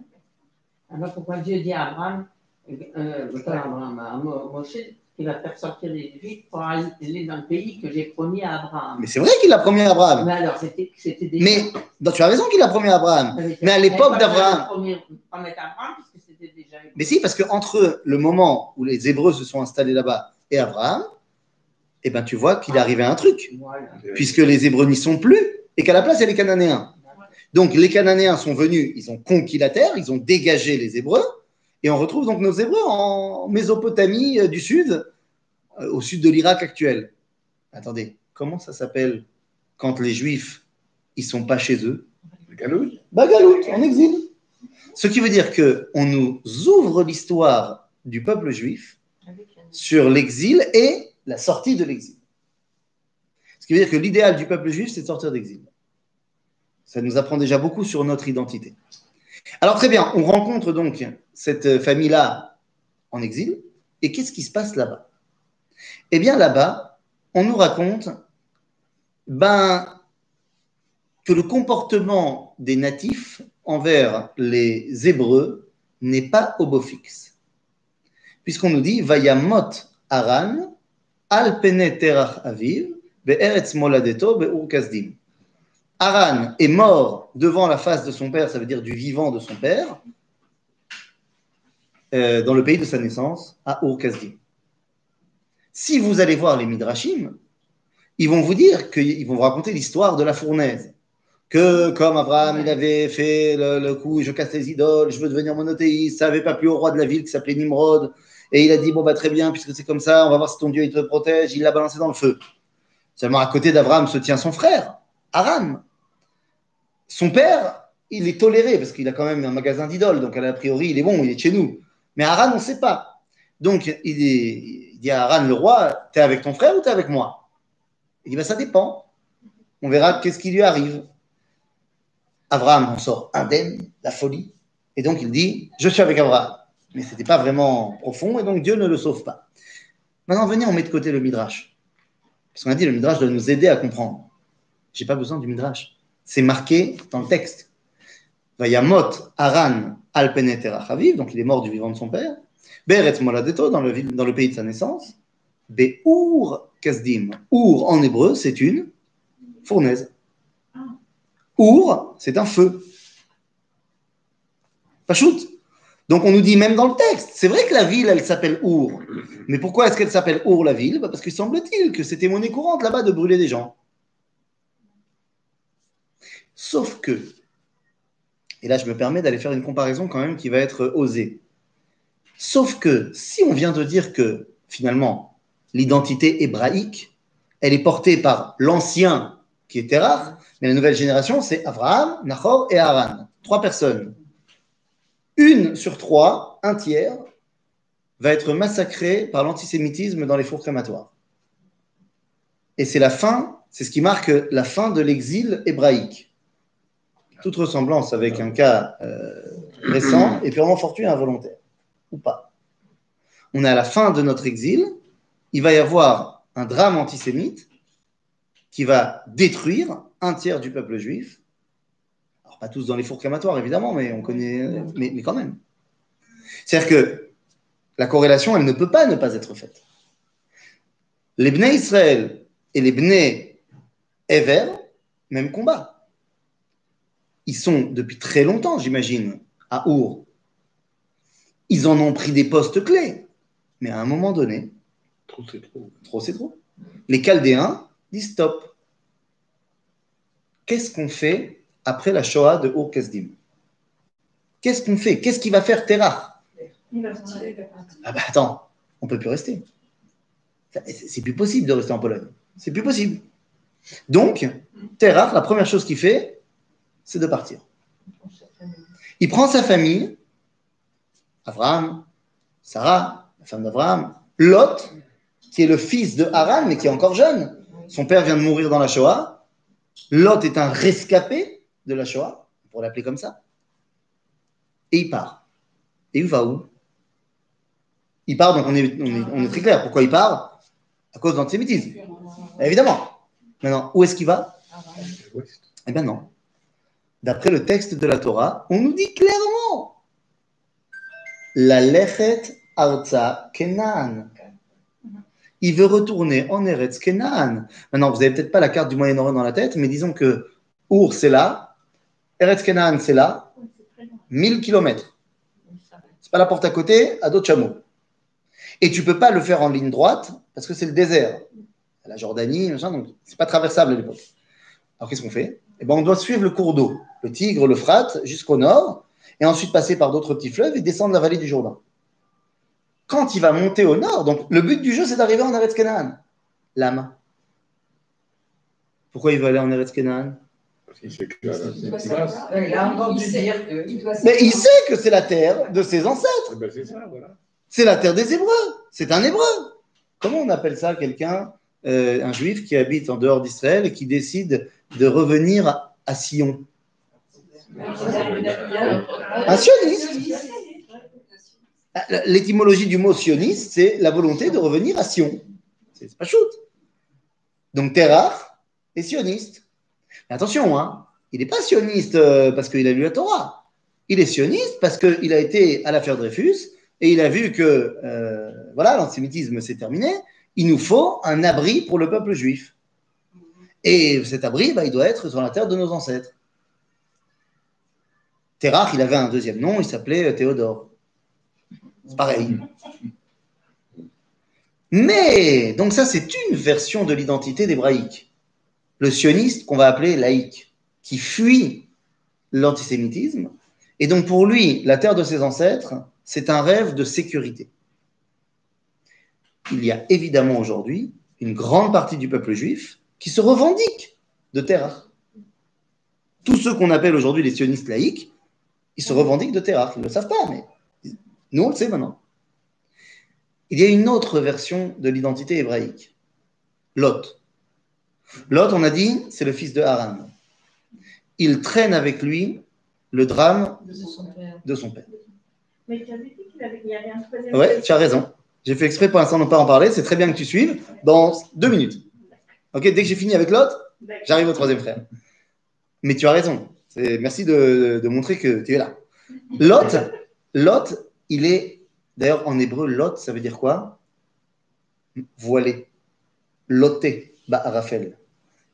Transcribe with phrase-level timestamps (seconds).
[0.94, 2.26] Alors pourquoi Dieu dit à Abraham,
[2.70, 4.76] euh, pas à Abraham, à Mo- Moshe,
[5.14, 8.60] qu'il va faire sortir les Juifs pour aller dans le pays que j'ai promis à
[8.60, 8.98] Abraham.
[9.00, 10.24] Mais c'est vrai qu'il l'a promis à Abraham.
[10.24, 11.44] Mais alors, c'était déjà.
[11.44, 11.64] Mais
[12.00, 13.36] non, tu as raison qu'il l'a promis à Abraham.
[13.60, 14.66] mais à l'époque d'Abraham-
[16.40, 16.78] déjà.
[16.96, 20.58] Mais si, parce que entre le moment où les Hébreux se sont installés là-bas et
[20.58, 21.04] Abraham,
[22.04, 23.50] eh ben tu vois qu'il est arrivé un truc.
[23.58, 23.88] Voilà.
[24.14, 25.38] puisque les Hébreux n'y sont plus,
[25.76, 26.94] et qu'à la place, il y a les Cananéens.
[27.54, 31.22] Donc les Cananéens sont venus, ils ont conquis la terre, ils ont dégagé les Hébreux,
[31.82, 35.04] et on retrouve donc nos Hébreux en Mésopotamie euh, du Sud,
[35.80, 37.12] euh, au sud de l'Irak actuel.
[37.72, 39.24] Attendez, comment ça s'appelle
[39.76, 40.64] quand les Juifs,
[41.16, 42.06] ils sont pas chez eux?
[42.50, 43.00] Galoute.
[43.12, 44.14] Bagalout, en exil.
[44.94, 48.98] Ce qui veut dire que on nous ouvre l'histoire du peuple juif
[49.70, 52.16] sur l'exil et la sortie de l'exil.
[53.58, 55.62] Ce qui veut dire que l'idéal du peuple juif, c'est de sortir d'exil.
[56.84, 58.74] Ça nous apprend déjà beaucoup sur notre identité.
[59.60, 62.58] Alors très bien, on rencontre donc cette famille-là
[63.10, 63.62] en exil.
[64.02, 65.08] Et qu'est-ce qui se passe là-bas?
[66.10, 66.98] Eh bien là-bas,
[67.34, 68.08] on nous raconte,
[69.26, 70.00] ben,
[71.24, 77.36] que le comportement des natifs envers les Hébreux n'est pas au beau fixe.
[78.42, 79.70] Puisqu'on nous dit Vayamot
[80.10, 80.76] Aran,
[81.30, 82.88] al pene terach aviv,
[83.24, 84.66] be'eretz moladeto be'ur.
[86.02, 89.38] Aran est mort devant la face de son père, ça veut dire du vivant de
[89.38, 90.00] son père,
[92.12, 93.96] euh, dans le pays de sa naissance, à Ur.
[95.72, 97.36] Si vous allez voir les Midrashim,
[98.18, 100.92] ils vont vous dire qu'ils vont vous raconter l'histoire de la fournaise.
[101.48, 105.28] Que comme Abraham, il avait fait le, le coup, je casse les idoles, je veux
[105.28, 108.12] devenir monothéiste, ça n'avait pas plu au roi de la ville qui s'appelait Nimrod.
[108.50, 110.50] Et il a dit, bon, bah, très bien, puisque c'est comme ça, on va voir
[110.50, 111.54] si ton Dieu il te protège.
[111.54, 112.40] Il l'a balancé dans le feu.
[113.14, 114.98] Seulement à côté d'Abraham se tient son frère,
[115.32, 115.84] Aram.
[117.14, 120.52] Son père, il est toléré parce qu'il a quand même un magasin d'idoles, donc a
[120.54, 121.78] priori, il est bon, il est chez nous.
[122.16, 123.20] Mais Aran, on ne sait pas.
[123.60, 127.50] Donc, il dit à Aran, le roi, t'es avec ton frère ou t'es avec moi?
[128.24, 129.04] Il dit, bah, ça dépend.
[129.82, 131.04] On verra qu'est-ce qui lui arrive.
[132.48, 134.54] Abraham en sort indemne, la folie.
[134.96, 136.56] Et donc, il dit, je suis avec Abraham.
[136.94, 139.48] Mais ce n'était pas vraiment profond, et donc Dieu ne le sauve pas.
[140.28, 141.76] Maintenant, venez, on met de côté le Midrash.
[142.54, 144.30] Parce qu'on a dit, le Midrash doit nous aider à comprendre.
[144.94, 145.98] J'ai pas besoin du Midrash.
[146.34, 147.68] C'est marqué dans le texte.
[148.58, 152.36] Vayamot Aran al penetera chaviv, donc il est mort du vivant de son père.
[152.86, 155.12] Be'eretz moladeto, dans le, dans le pays de sa naissance.
[155.68, 157.32] Be'ur kasdim.
[157.52, 158.88] Ur en hébreu, c'est une
[159.62, 160.10] fournaise.
[161.58, 162.82] Ur, c'est un feu.
[165.06, 165.38] Pas shoot.
[166.08, 168.58] Donc on nous dit même dans le texte, c'est vrai que la ville, elle s'appelle
[168.62, 169.00] Our.
[169.48, 170.98] Mais pourquoi est-ce qu'elle s'appelle Our, la ville?
[170.98, 173.76] Bah, Parce qu'il semble-t-il que c'était monnaie courante là-bas de brûler des gens.
[176.64, 177.18] Sauf que,
[178.62, 181.40] et là je me permets d'aller faire une comparaison quand même qui va être osée.
[182.38, 185.40] Sauf que si on vient de dire que finalement
[185.74, 187.18] l'identité hébraïque,
[187.60, 192.68] elle est portée par l'ancien qui est Terach, mais la nouvelle génération c'est Abraham, Nahor
[192.70, 193.28] et Haran.
[193.42, 194.14] Trois personnes.
[195.36, 197.18] Une sur trois, un tiers,
[198.20, 201.12] va être massacrée par l'antisémitisme dans les fours crématoires.
[202.78, 206.31] Et c'est la fin, c'est ce qui marque la fin de l'exil hébraïque.
[207.42, 209.42] Toute ressemblance avec un cas euh,
[209.82, 211.56] récent est purement fortuit et involontaire,
[212.12, 212.52] ou pas.
[213.52, 214.86] On est à la fin de notre exil,
[215.52, 217.68] il va y avoir un drame antisémite
[218.70, 221.40] qui va détruire un tiers du peuple juif.
[222.44, 225.56] Alors, pas tous dans les fours crématoires, évidemment, mais on connaît, mais, mais quand même.
[226.64, 227.30] C'est-à-dire que
[227.98, 229.82] la corrélation, elle ne peut pas ne pas être faite.
[231.38, 233.60] Les Bnei Israël et les Bnei
[234.28, 234.72] Ever,
[235.30, 235.91] même combat.
[237.46, 240.24] Ils sont depuis très longtemps, j'imagine, à Our.
[241.68, 243.26] Ils en ont pris des postes clés.
[243.80, 244.70] Mais à un moment donné,
[245.26, 245.90] Trop, c'est trop.
[246.04, 246.56] trop c'est trop.
[247.08, 248.76] Les Chaldéens disent stop.
[250.66, 253.28] Qu'est-ce qu'on fait après la Shoah de Ur Kasdim
[254.60, 255.20] Qu'est-ce qu'on fait?
[255.20, 257.56] Qu'est-ce qui va faire aller.
[258.04, 258.68] Ah bah attends,
[259.00, 259.64] on peut plus rester.
[260.86, 262.28] C'est plus possible de rester en Pologne.
[262.56, 263.20] C'est plus possible.
[264.08, 264.48] Donc,
[264.98, 266.40] Terach, la première chose qu'il fait,
[267.04, 267.60] c'est de partir.
[269.20, 270.16] Il prend sa famille,
[271.44, 272.04] Abraham,
[272.62, 274.92] Sarah, la femme d'Abraham, Lot,
[275.52, 277.56] qui est le fils de Haran, mais qui est encore jeune.
[277.88, 279.44] Son père vient de mourir dans la Shoah.
[280.10, 283.42] Lot est un rescapé de la Shoah, pour l'appeler comme ça.
[284.90, 285.46] Et il part.
[286.14, 286.66] Et il va où?
[288.26, 289.82] Il part, donc on est, on est- très clair.
[289.82, 290.60] Pourquoi il part?
[291.14, 291.92] À cause de l'antisémitisme.
[292.60, 293.10] Évidemment.
[293.62, 294.58] Maintenant, où est-ce qu'il va?
[295.86, 296.28] Eh bien non.
[297.22, 300.02] D'après le texte de la Torah, on nous dit clairement
[301.54, 302.42] la lechet
[302.76, 304.28] arza Kenan.
[305.60, 307.68] Il veut retourner en Eretz Kenan.
[307.92, 310.48] Maintenant, vous n'avez peut-être pas la carte du Moyen-Orient dans la tête, mais disons que
[310.90, 311.76] Our, c'est là,
[312.40, 313.52] Eretz Kenan, c'est là,
[314.30, 315.16] 1000 kilomètres.
[316.20, 317.76] C'est pas la porte à côté, à d'autres chameaux.
[318.80, 321.40] Et tu peux pas le faire en ligne droite parce que c'est le désert.
[322.06, 324.18] La Jordanie, machin, donc c'est pas traversable à l'époque.
[324.98, 325.60] Alors qu'est-ce qu'on fait?
[325.82, 329.04] Eh ben, on doit suivre le cours d'eau, le Tigre, l'Euphrate, jusqu'au nord,
[329.40, 331.76] et ensuite passer par d'autres petits fleuves et descendre la vallée du Jourdain.
[333.08, 335.74] Quand il va monter au nord, donc le but du jeu, c'est d'arriver en Eretz
[335.74, 336.12] Canaan.
[336.76, 337.12] L'âme.
[339.10, 340.34] Pourquoi il veut aller en Eretz Canaan?
[341.02, 341.48] Il sait- que.
[344.24, 346.52] Mais il sait que c'est la terre de ses ancêtres.
[346.52, 347.36] Eh ben, c'est ça, voilà.
[347.68, 348.46] C'est la terre des Hébreux.
[348.92, 349.42] C'est un Hébreu.
[350.20, 351.52] Comment on appelle ça quelqu'un,
[351.86, 355.68] euh, un juif qui habite en dehors d'Israël et qui décide de revenir
[356.06, 356.64] à- Sion
[359.46, 360.08] Un sioniste.
[362.26, 365.40] L'étymologie du mot sioniste, c'est la volonté de revenir à Sion.
[365.92, 366.48] C'est pas shoot.
[367.74, 368.34] Donc Terach
[368.96, 369.62] est sioniste.
[370.28, 373.64] Mais attention, hein, il n'est pas sioniste euh, parce qu'il a lu la Torah.
[374.08, 376.56] Il est sioniste parce qu'il a été à l'affaire Dreyfus
[377.00, 380.12] et il a vu que euh, voilà l'antisémitisme s'est terminé.
[380.56, 382.74] Il nous faut un abri pour le peuple juif.
[383.84, 386.30] Et cet abri, bah, il doit être sur la terre de nos ancêtres.
[388.58, 390.88] Terach, il avait un deuxième nom, il s'appelait Théodore.
[392.06, 392.58] C'est pareil.
[394.92, 398.30] Mais, donc ça, c'est une version de l'identité d'hébraïque.
[398.98, 401.88] Le sioniste, qu'on va appeler laïque, qui fuit
[402.52, 403.50] l'antisémitisme.
[403.98, 407.68] Et donc, pour lui, la terre de ses ancêtres, c'est un rêve de sécurité.
[409.72, 414.18] Il y a évidemment aujourd'hui une grande partie du peuple juif qui se revendique
[414.52, 414.94] de Terach.
[416.42, 418.32] Tous ceux qu'on appelle aujourd'hui les sionistes laïques,
[418.96, 419.92] ils se revendiquent de Terach.
[419.94, 420.64] Ils ne le savent pas, mais
[421.52, 422.18] nous, on le sait maintenant.
[423.70, 426.16] Il y a une autre version de l'identité hébraïque,
[426.96, 427.38] Lot.
[428.50, 430.16] Lot, on a dit, c'est le fils de Haran.
[431.38, 432.60] Il traîne avec lui
[433.12, 434.58] le drame De son père.
[434.66, 435.04] de son père.
[435.86, 437.54] Mais tu avais dit qu'il avait- il y avait un troisième.
[437.54, 438.28] Ouais, tu as raison.
[438.64, 439.92] J'ai fait exprès pour l'instant de ne pas en parler.
[439.92, 440.82] C'est très bien que tu suives.
[441.04, 442.04] Dans deux minutes.
[442.74, 443.68] Ok, dès que j'ai fini avec Lot,
[444.00, 444.24] D'accord.
[444.26, 445.04] j'arrive au troisième frère.
[446.02, 446.68] Mais tu as raison.
[446.96, 448.96] Merci de, de montrer que tu es là.
[449.58, 449.96] Lot,
[450.54, 450.94] Lot,
[451.28, 451.80] il est.
[452.16, 453.98] D'ailleurs, en hébreu, Lot, ça veut dire quoi?
[455.38, 455.88] Voilé.
[456.68, 458.16] Loté, bah, Raphaël.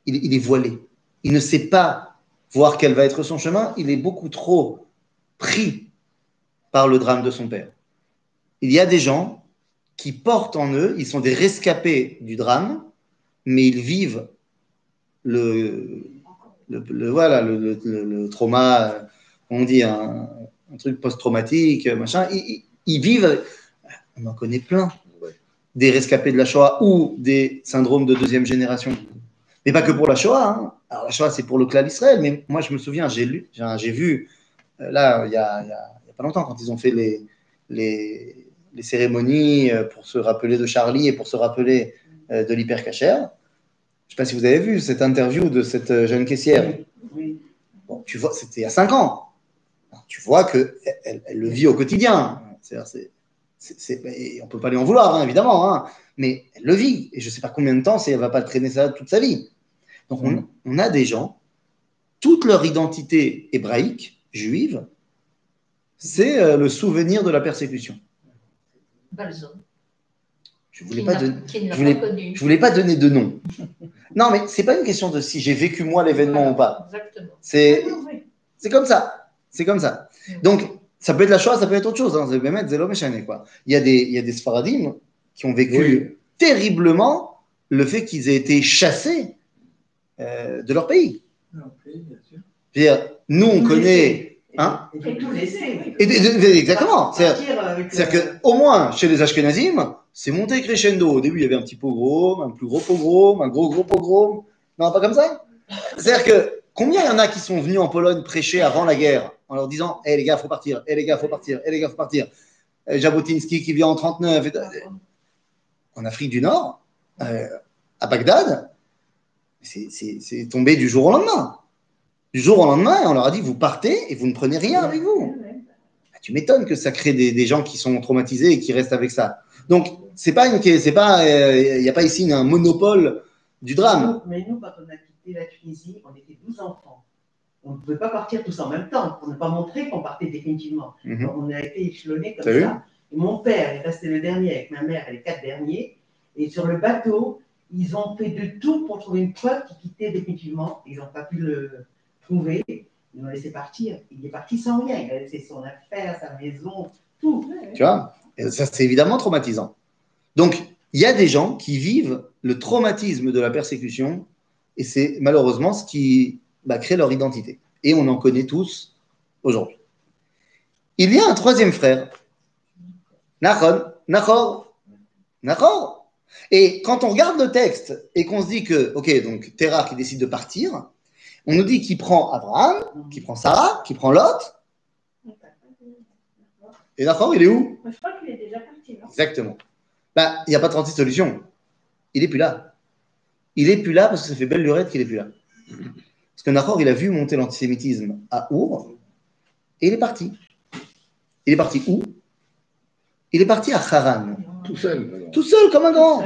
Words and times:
Il, 0.06 0.24
il 0.24 0.34
est 0.34 0.38
voilé. 0.38 0.78
Il 1.22 1.32
ne 1.32 1.40
sait 1.40 1.68
pas 1.68 2.16
voir 2.52 2.78
quel 2.78 2.94
va 2.94 3.04
être 3.04 3.22
son 3.22 3.38
chemin. 3.38 3.74
Il 3.76 3.90
est 3.90 3.96
beaucoup 3.96 4.28
trop 4.28 4.86
pris 5.38 5.90
par 6.72 6.88
le 6.88 6.98
drame 6.98 7.22
de 7.22 7.30
son 7.30 7.48
père. 7.48 7.68
Il 8.60 8.72
y 8.72 8.80
a 8.80 8.86
des 8.86 8.98
gens 8.98 9.44
qui 9.96 10.12
portent 10.12 10.56
en 10.56 10.72
eux, 10.72 10.94
ils 10.98 11.06
sont 11.06 11.20
des 11.20 11.34
rescapés 11.34 12.18
du 12.20 12.36
drame, 12.36 12.84
mais 13.46 13.66
ils 13.66 13.80
vivent 13.80 14.28
le, 15.24 16.04
le, 16.68 16.84
le- 16.88 17.10
voilà, 17.10 17.42
le, 17.42 18.28
trauma, 18.28 19.08
on 19.50 19.64
dit 19.64 19.82
un, 19.82 20.28
un 20.72 20.76
truc 20.78 21.00
post-traumatique, 21.00 21.86
machin. 21.88 22.28
Ils, 22.86 23.00
vivent, 23.00 23.42
on 24.16 24.26
en 24.26 24.34
connaît 24.34 24.58
plein, 24.58 24.90
des 25.74 25.90
rescapés 25.90 26.32
de 26.32 26.36
la 26.38 26.44
Shoah 26.44 26.82
ou 26.82 27.14
des 27.18 27.60
syndromes 27.64 28.06
de 28.06 28.14
deuxième 28.14 28.46
génération. 28.46 28.92
Mais 29.64 29.72
pas 29.72 29.82
que 29.82 29.92
pour 29.92 30.08
la 30.08 30.14
Shoah. 30.14 30.48
hein. 30.48 30.72
Alors 30.90 31.04
la 31.04 31.10
Shoah, 31.10 31.30
c'est 31.30 31.42
pour 31.44 31.58
le 31.58 31.66
clan 31.66 31.82
d'Israël, 31.82 32.20
mais 32.20 32.44
moi, 32.48 32.60
je 32.62 32.72
me 32.72 32.78
souviens, 32.78 33.08
j'ai 33.08 33.26
lu, 33.26 33.48
j'ai 33.52 33.90
vu, 33.90 34.28
euh, 34.80 34.90
là, 34.90 35.26
il 35.26 35.32
y 35.32 35.36
a, 35.36 35.62
il 35.62 35.68
y 35.68 36.12
pas 36.14 36.22
longtemps, 36.24 36.44
quand 36.44 36.56
ils 36.60 36.72
ont 36.72 36.78
fait 36.78 36.90
les, 36.90 37.26
les, 37.68 38.46
les 38.74 38.82
cérémonies 38.82 39.70
euh, 39.70 39.84
pour 39.84 40.06
se 40.06 40.18
rappeler 40.18 40.56
de 40.58 40.66
Charlie 40.66 41.08
et 41.08 41.12
pour 41.12 41.26
se 41.26 41.36
rappeler 41.36 41.94
de 42.30 42.54
l'hypercachère. 42.54 43.18
Je 43.18 43.24
ne 43.24 44.10
sais 44.10 44.16
pas 44.16 44.24
si 44.24 44.34
vous 44.34 44.44
avez 44.44 44.58
vu 44.58 44.80
cette 44.80 45.02
interview 45.02 45.48
de 45.50 45.62
cette 45.62 45.90
euh, 45.90 46.06
jeune 46.06 46.24
caissière. 46.24 46.78
Oui. 47.14 47.40
Bon, 47.86 48.02
tu 48.06 48.18
vois, 48.18 48.32
c'était 48.32 48.60
il 48.60 48.64
y 48.64 48.66
a 48.66 48.70
cinq 48.70 48.92
ans. 48.92 49.28
Alors, 49.92 50.04
tu 50.06 50.20
vois 50.20 50.44
qu'elle 50.44 50.74
elle, 51.04 51.22
elle 51.26 51.38
le 51.38 51.48
vit 51.48 51.66
au 51.66 51.74
quotidien. 51.74 52.42
C'est- 52.62 52.78
on 54.42 54.44
ne 54.44 54.48
peut 54.48 54.60
pas 54.60 54.70
lui 54.70 54.76
en 54.76 54.84
vouloir, 54.84 55.14
hein, 55.14 55.24
évidemment, 55.24 55.72
hein, 55.74 55.86
mais 56.16 56.44
elle 56.54 56.62
le 56.64 56.74
vit. 56.74 57.10
Et 57.12 57.20
je 57.20 57.28
ne 57.28 57.30
sais 57.32 57.40
pas 57.40 57.48
combien 57.48 57.74
de 57.74 57.82
temps, 57.82 57.98
si 57.98 58.10
elle 58.10 58.16
ne 58.16 58.20
va 58.20 58.30
pas 58.30 58.42
traîner 58.42 58.70
ça 58.70 58.88
toute 58.90 59.08
sa 59.08 59.20
vie. 59.20 59.48
Donc, 60.08 60.22
on, 60.22 60.46
on 60.64 60.78
a 60.78 60.88
des 60.90 61.04
gens, 61.04 61.38
toute 62.20 62.44
leur 62.44 62.64
identité 62.64 63.48
hébraïque, 63.52 64.22
juive, 64.32 64.86
c'est 65.96 66.38
euh, 66.38 66.56
le 66.56 66.68
souvenir 66.68 67.24
de 67.24 67.30
la 67.30 67.40
persécution. 67.40 67.98
Balzon. 69.12 69.50
Je 70.78 70.84
ne 70.84 70.88
voulais 70.88 71.04
pas 71.04 71.18
je 71.18 71.74
voulais- 71.76 71.94
pas 71.94 72.08
connu. 72.08 72.32
Je 72.34 72.40
voulais 72.40 72.58
pas 72.58 72.70
donner 72.70 72.94
de 72.96 73.08
nom. 73.08 73.40
Non, 74.14 74.30
mais 74.30 74.42
c'est 74.46 74.62
pas 74.62 74.78
une 74.78 74.84
question 74.84 75.10
de 75.10 75.20
si 75.20 75.40
j'ai 75.40 75.54
vécu 75.54 75.82
moi 75.82 76.04
l'événement 76.04 76.50
ou 76.50 76.54
pas. 76.54 76.86
Exactement. 76.86 77.32
C'est 77.40 77.84
c'est 78.58 78.70
comme 78.70 78.86
ça. 78.86 79.28
C'est 79.50 79.64
comme 79.64 79.80
ça. 79.80 80.08
Donc, 80.42 80.62
ça 81.00 81.14
peut 81.14 81.24
être 81.24 81.30
la 81.30 81.38
Shoah, 81.38 81.58
ça 81.58 81.66
peut 81.66 81.74
être 81.74 81.86
autre 81.86 81.96
chose. 81.96 82.16
Hein. 82.16 82.28
Quoi. 83.26 83.44
Il 83.66 83.72
y 83.72 83.76
a 83.76 83.80
des, 83.80 83.96
il 83.96 84.10
y 84.12 84.18
a 84.18 84.22
des 84.22 84.32
Sfaradim 84.32 84.94
qui 85.34 85.46
ont 85.46 85.54
vécu 85.54 85.78
Oui. 85.78 86.16
terriblement 86.38 87.40
le 87.70 87.84
fait 87.84 88.04
qu'ils 88.04 88.28
aient 88.28 88.36
été 88.36 88.62
chassés 88.62 89.34
euh, 90.20 90.62
de 90.62 90.74
leur 90.74 90.86
pays. 90.86 91.22
Je 91.54 91.58
veux 92.80 92.86
dire, 92.86 93.08
nous, 93.28 93.46
on 93.46 93.64
connaît. 93.64 94.38
Hein 94.56 94.90
Et 94.94 95.16
tout 95.18 95.30
laisser. 95.30 95.80
oui. 95.98 96.44
Exactement. 96.58 97.12
C'est-à-dire 97.12 97.60
euh, 97.62 98.04
que, 98.06 98.18
au 98.42 98.54
moins, 98.54 98.90
chez 98.92 99.06
les 99.08 99.22
Ashkenazim, 99.22 99.94
c'est 100.20 100.32
monté 100.32 100.60
crescendo. 100.62 101.08
Au 101.12 101.20
début, 101.20 101.38
il 101.38 101.42
y 101.42 101.46
avait 101.46 101.54
un 101.54 101.62
petit 101.62 101.76
pogrom, 101.76 102.40
un 102.42 102.50
plus 102.50 102.66
gros 102.66 102.80
pogrom, 102.80 103.40
un 103.40 103.46
gros 103.46 103.68
gros 103.70 103.84
pogrom. 103.84 104.42
Non, 104.76 104.90
pas 104.90 105.00
comme 105.00 105.14
ça? 105.14 105.44
C'est-à-dire 105.96 106.24
que, 106.24 106.60
combien 106.74 107.04
il 107.04 107.06
y 107.06 107.08
en 107.08 107.20
a 107.20 107.28
qui 107.28 107.38
sont 107.38 107.60
venus 107.60 107.78
en 107.78 107.86
Pologne 107.86 108.24
prêcher 108.24 108.60
avant 108.60 108.84
la 108.84 108.96
guerre 108.96 109.30
en 109.48 109.54
leur 109.54 109.68
disant 109.68 110.00
Hé 110.04 110.16
les 110.16 110.24
gars, 110.24 110.36
faut 110.36 110.48
partir, 110.48 110.82
hé 110.88 110.96
les 110.96 111.04
gars, 111.04 111.18
faut 111.18 111.28
partir, 111.28 111.60
hé 111.64 111.70
les 111.70 111.78
gars, 111.78 111.88
faut 111.88 111.94
partir? 111.94 112.26
Euh, 112.88 112.98
Jabotinsky 112.98 113.62
qui 113.62 113.72
vient 113.72 113.86
en 113.86 113.94
39. 113.94 114.44
et- 114.48 114.52
En 115.94 116.04
Afrique 116.04 116.30
du 116.30 116.40
Nord, 116.40 116.80
euh, 117.22 117.46
à 118.00 118.08
Bagdad, 118.08 118.70
c'est- 119.62 120.48
tombé 120.50 120.74
du 120.74 120.88
jour 120.88 121.06
au 121.06 121.12
lendemain. 121.12 121.58
Du 122.34 122.40
jour 122.40 122.58
au 122.58 122.64
lendemain, 122.64 123.02
on 123.06 123.14
leur 123.14 123.26
a 123.26 123.30
dit 123.30 123.40
Vous 123.40 123.54
partez 123.54 124.10
et 124.10 124.16
vous 124.16 124.26
ne 124.26 124.34
prenez 124.34 124.58
rien 124.58 124.82
avec 124.82 125.00
vous. 125.00 125.36
Ouais, 125.38 125.44
ouais. 125.46 125.54
Ah, 126.12 126.18
tu 126.20 126.32
m'étonnes 126.32 126.64
que 126.64 126.74
ça 126.74 126.90
crée 126.90 127.12
des, 127.12 127.30
des 127.30 127.46
gens 127.46 127.62
qui 127.62 127.78
sont 127.78 128.00
traumatisés 128.00 128.50
et 128.50 128.58
qui 128.58 128.72
restent 128.72 128.92
avec 128.92 129.12
ça. 129.12 129.42
Donc, 129.68 129.97
c'est 130.18 130.32
pas 130.32 130.48
une, 130.48 130.60
c'est 130.60 130.92
pas, 130.92 131.24
il 131.24 131.80
n'y 131.80 131.88
a 131.88 131.92
pas 131.92 132.02
ici 132.02 132.30
un 132.32 132.42
monopole 132.42 133.22
du 133.62 133.76
drame. 133.76 134.20
mais 134.26 134.44
nous, 134.48 134.58
quand 134.58 134.72
on 134.78 134.88
a 134.92 134.96
quitté 134.96 135.38
la 135.38 135.46
Tunisie, 135.46 136.02
on 136.04 136.12
était 136.16 136.36
12 136.44 136.60
enfants. 136.60 137.04
On 137.62 137.72
ne 137.72 137.76
pouvait 137.76 137.98
pas 137.98 138.08
partir 138.08 138.42
tous 138.42 138.58
en 138.58 138.68
même 138.68 138.88
temps 138.88 139.12
pour 139.20 139.28
ne 139.28 139.34
pas 139.34 139.48
montrer 139.48 139.88
qu'on 139.88 140.02
partait 140.02 140.26
définitivement. 140.26 140.94
Mhm. 141.04 141.30
On 141.36 141.50
a 141.50 141.60
été 141.60 141.86
échelonnés 141.86 142.36
comme 142.36 142.52
ça. 142.52 142.82
Et 143.12 143.16
mon 143.16 143.38
père 143.38 143.74
est 143.74 143.80
resté 143.80 144.08
le 144.08 144.20
dernier 144.20 144.56
avec 144.56 144.70
ma 144.72 144.82
mère 144.82 145.08
et 145.08 145.12
les 145.12 145.22
quatre 145.22 145.40
derniers. 145.40 145.96
Et 146.36 146.50
sur 146.50 146.66
le 146.66 146.78
bateau, 146.78 147.40
ils 147.72 147.96
ont 147.96 148.16
fait 148.16 148.30
de 148.30 148.58
tout 148.58 148.86
pour 148.86 148.98
trouver 148.98 149.20
une 149.20 149.32
preuve 149.32 149.66
qui 149.66 149.76
quittait 149.82 150.10
définitivement. 150.10 150.82
Ils 150.84 150.98
n'ont 150.98 151.12
pas 151.12 151.22
pu 151.22 151.36
le 151.36 151.86
trouver. 152.22 152.64
Ils 152.68 153.22
l'ont 153.22 153.28
laissé 153.28 153.52
partir. 153.52 153.98
Il 154.10 154.26
est 154.26 154.30
parti 154.30 154.58
sans 154.58 154.84
rien. 154.84 154.98
Il 154.98 155.10
a 155.12 155.20
laissé 155.20 155.38
son 155.48 155.62
affaire, 155.62 156.18
sa 156.20 156.36
maison, 156.38 156.90
tout. 157.20 157.48
Tu 157.72 157.84
vois 157.84 158.14
Et 158.36 158.50
Ça, 158.50 158.66
c'est 158.66 158.84
évidemment 158.84 159.16
traumatisant. 159.16 159.76
Donc, 160.38 160.62
il 160.92 161.00
y 161.00 161.04
a 161.04 161.12
des 161.12 161.26
gens 161.26 161.56
qui 161.56 161.78
vivent 161.78 162.22
le 162.42 162.60
traumatisme 162.60 163.32
de 163.32 163.40
la 163.40 163.50
persécution 163.50 164.24
et 164.76 164.84
c'est 164.84 165.18
malheureusement 165.20 165.72
ce 165.72 165.84
qui 165.84 166.38
bah, 166.64 166.78
crée 166.78 166.96
leur 166.96 167.10
identité. 167.10 167.58
Et 167.82 167.92
on 167.92 168.06
en 168.06 168.16
connaît 168.18 168.46
tous 168.46 168.94
aujourd'hui. 169.42 169.78
Il 170.96 171.12
y 171.12 171.18
a 171.18 171.28
un 171.28 171.34
troisième 171.34 171.72
frère, 171.72 172.08
Nachon, 173.42 173.82
Nachor, 174.06 174.72
Nachor. 175.42 176.08
Et 176.52 176.82
quand 176.82 177.02
on 177.02 177.08
regarde 177.08 177.40
le 177.40 177.50
texte 177.50 178.08
et 178.14 178.24
qu'on 178.24 178.40
se 178.40 178.46
dit 178.46 178.62
que, 178.62 178.92
ok, 178.94 179.24
donc 179.24 179.56
Terah 179.56 179.88
qui 179.88 179.96
décide 179.96 180.20
de 180.20 180.26
partir, 180.26 180.88
on 181.46 181.54
nous 181.56 181.64
dit 181.64 181.80
qu'il 181.80 181.98
prend 181.98 182.30
Abraham, 182.30 182.84
qu'il 183.10 183.24
prend 183.24 183.34
Sarah, 183.34 183.82
qu'il 183.84 183.96
prend 183.96 184.12
Lot, 184.12 184.54
et 186.96 187.04
Nachor, 187.04 187.34
il 187.34 187.42
est 187.42 187.48
où? 187.48 187.80
Je 187.84 187.96
crois 187.96 188.12
qu'il 188.20 188.30
est 188.30 188.36
déjà 188.36 188.60
parti, 188.60 188.98
non? 189.00 189.08
Exactement. 189.08 189.58
Ben, 190.16 190.42
il 190.46 190.50
n'y 190.50 190.56
a 190.56 190.60
pas 190.60 190.68
36 190.68 190.92
solutions. 190.92 191.42
Il 192.14 192.22
n'est 192.22 192.28
plus 192.28 192.38
là. 192.38 192.74
Il 193.56 193.68
n'est 193.68 193.76
plus 193.78 193.92
là 193.92 194.08
parce 194.08 194.22
que 194.22 194.28
ça 194.28 194.34
fait 194.34 194.46
belle 194.46 194.62
lurette 194.62 194.90
qu'il 194.90 195.00
n'est 195.00 195.06
plus 195.06 195.16
là. 195.16 195.26
Parce 195.68 196.42
que 196.44 196.50
Nahor, 196.50 196.80
il 196.80 196.88
a 196.88 196.94
vu 196.94 197.10
monter 197.10 197.36
l'antisémitisme 197.36 198.18
à 198.30 198.52
Our 198.52 198.92
et 199.80 199.88
il 199.88 199.92
est 199.92 199.98
parti. 199.98 200.32
Il 201.46 201.52
est 201.52 201.56
parti 201.56 201.82
où? 201.86 202.02
Il 203.32 203.42
est 203.42 203.46
parti 203.46 203.72
à 203.72 203.78
Haran. 203.78 204.36
Tout 204.64 204.76
seul. 204.76 205.28
Tout 205.32 205.42
seul 205.42 205.70
comme 205.70 205.86
un 205.86 205.92
grand. 205.92 206.24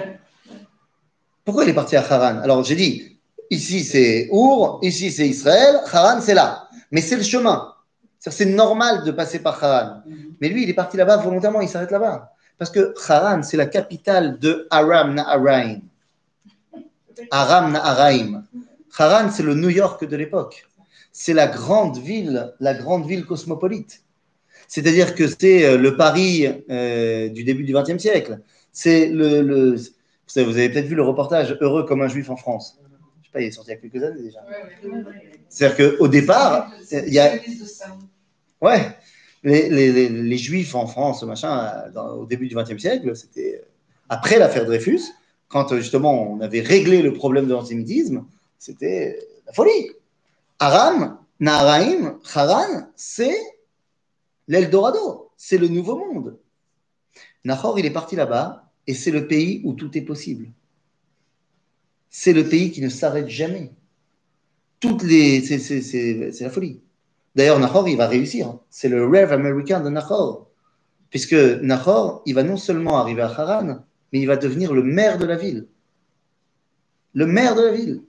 Pourquoi 1.44 1.64
il 1.64 1.70
est 1.70 1.74
parti 1.74 1.96
à 1.96 2.00
Haran 2.00 2.40
Alors 2.40 2.62
j'ai 2.64 2.76
dit, 2.76 3.12
Ici, 3.52 3.84
c'est 3.84 4.28
Our, 4.30 4.78
ici, 4.80 5.10
c'est 5.10 5.28
Israël, 5.28 5.82
Haran, 5.92 6.22
c'est 6.22 6.32
là. 6.32 6.68
Mais 6.90 7.02
c'est 7.02 7.16
le 7.16 7.22
chemin. 7.22 7.74
C'est 8.18 8.46
normal 8.46 9.04
de 9.04 9.10
passer 9.10 9.40
par 9.40 9.62
Haran. 9.62 10.00
Mais 10.40 10.48
lui, 10.48 10.62
il 10.62 10.70
est 10.70 10.74
parti 10.74 10.96
là-bas 10.96 11.18
volontairement, 11.18 11.60
il 11.60 11.68
s'arrête 11.68 11.90
là-bas. 11.90 12.32
Parce 12.62 12.70
que 12.70 12.94
Haran, 13.08 13.42
c'est 13.42 13.56
la 13.56 13.66
capitale 13.66 14.38
de 14.38 14.68
Aram 14.70 15.14
Naharaim. 15.14 15.80
Aram 17.32 17.72
Naharaim. 17.72 18.44
Haran, 18.96 19.32
c'est 19.32 19.42
le 19.42 19.56
New 19.56 19.68
York 19.68 20.04
de 20.04 20.16
l'époque. 20.16 20.68
C'est 21.10 21.32
la 21.32 21.48
grande 21.48 21.98
ville, 21.98 22.54
la 22.60 22.74
grande 22.74 23.04
ville 23.04 23.24
cosmopolite. 23.26 24.04
C'est-à-dire 24.68 25.16
que 25.16 25.26
c'est 25.26 25.64
euh, 25.64 25.76
le 25.76 25.96
Paris 25.96 26.46
euh, 26.70 27.28
du 27.30 27.42
début 27.42 27.64
du 27.64 27.74
XXe 27.74 27.98
siècle. 27.98 28.38
C'est 28.70 29.08
le, 29.08 29.74
vous 30.36 30.56
avez 30.56 30.68
peut-être 30.68 30.86
vu 30.86 30.94
le 30.94 31.02
reportage 31.02 31.58
Heureux 31.60 31.84
comme 31.84 32.00
un 32.00 32.06
juif 32.06 32.30
en 32.30 32.36
France. 32.36 32.78
Je 33.22 33.26
sais 33.26 33.32
pas, 33.32 33.40
il 33.40 33.48
est 33.48 33.50
sorti 33.50 33.72
il 33.72 33.74
y 33.74 33.76
a 33.76 33.80
quelques 33.80 34.04
années 34.04 34.22
déjà. 34.22 34.38
C'est-à-dire 35.48 35.98
qu'au 35.98 36.06
départ, 36.06 36.70
il 36.92 37.12
y 37.12 37.18
a, 37.18 37.32
Ouais, 38.62 38.96
les, 39.44 40.36
juifs 40.36 40.74
en 40.74 40.86
France, 40.86 41.22
machin, 41.24 41.84
au 42.16 42.26
début 42.26 42.48
du 42.48 42.54
XXe 42.54 42.78
siècle, 42.78 43.14
c'était 43.16 43.60
euh, 43.62 43.68
après 44.08 44.38
l'affaire 44.38 44.66
Dreyfus, 44.66 45.02
quand 45.48 45.72
euh, 45.72 45.78
justement 45.78 46.32
on 46.32 46.40
avait 46.40 46.60
réglé 46.60 47.02
le 47.02 47.12
problème 47.12 47.46
de 47.46 47.52
l'antisémitisme, 47.52 48.24
c'était 48.58 49.18
la 49.46 49.52
folie. 49.52 49.90
Aram, 50.58 51.18
Naharaim, 51.40 52.18
Haran, 52.34 52.86
c'est 52.94 53.36
l'Eldorado, 54.46 55.30
c'est 55.36 55.58
le 55.58 55.68
nouveau 55.68 55.96
monde. 55.96 56.38
Nahor, 57.44 57.78
il 57.78 57.86
est 57.86 57.90
parti 57.90 58.14
là-bas 58.14 58.70
et 58.86 58.94
c'est 58.94 59.10
le 59.10 59.26
pays 59.26 59.60
où 59.64 59.72
tout 59.72 59.96
est 59.98 60.02
possible. 60.02 60.48
C'est 62.10 62.32
le 62.32 62.48
pays 62.48 62.70
qui 62.70 62.80
ne 62.80 62.88
s'arrête 62.88 63.28
jamais. 63.28 63.72
Toutes 64.78 65.02
les, 65.02 65.40
c'est 65.40 66.40
la 66.40 66.50
folie. 66.50 66.80
D'ailleurs, 67.34 67.58
Nahor, 67.58 67.88
il 67.88 67.96
va 67.96 68.06
réussir. 68.06 68.48
hein. 68.48 68.60
C'est 68.70 68.88
le 68.88 69.06
rêve 69.06 69.32
américain 69.32 69.80
de 69.80 69.88
Nahor. 69.88 70.48
Puisque 71.10 71.34
Nahor, 71.34 72.22
il 72.26 72.34
va 72.34 72.42
non 72.42 72.56
seulement 72.56 72.98
arriver 72.98 73.22
à 73.22 73.26
Haran, 73.26 73.78
mais 74.12 74.20
il 74.20 74.26
va 74.26 74.36
devenir 74.36 74.72
le 74.72 74.82
maire 74.82 75.18
de 75.18 75.26
la 75.26 75.36
ville. 75.36 75.66
Le 77.14 77.26
maire 77.26 77.54
de 77.54 77.62
la 77.62 77.72
ville. 77.72 78.02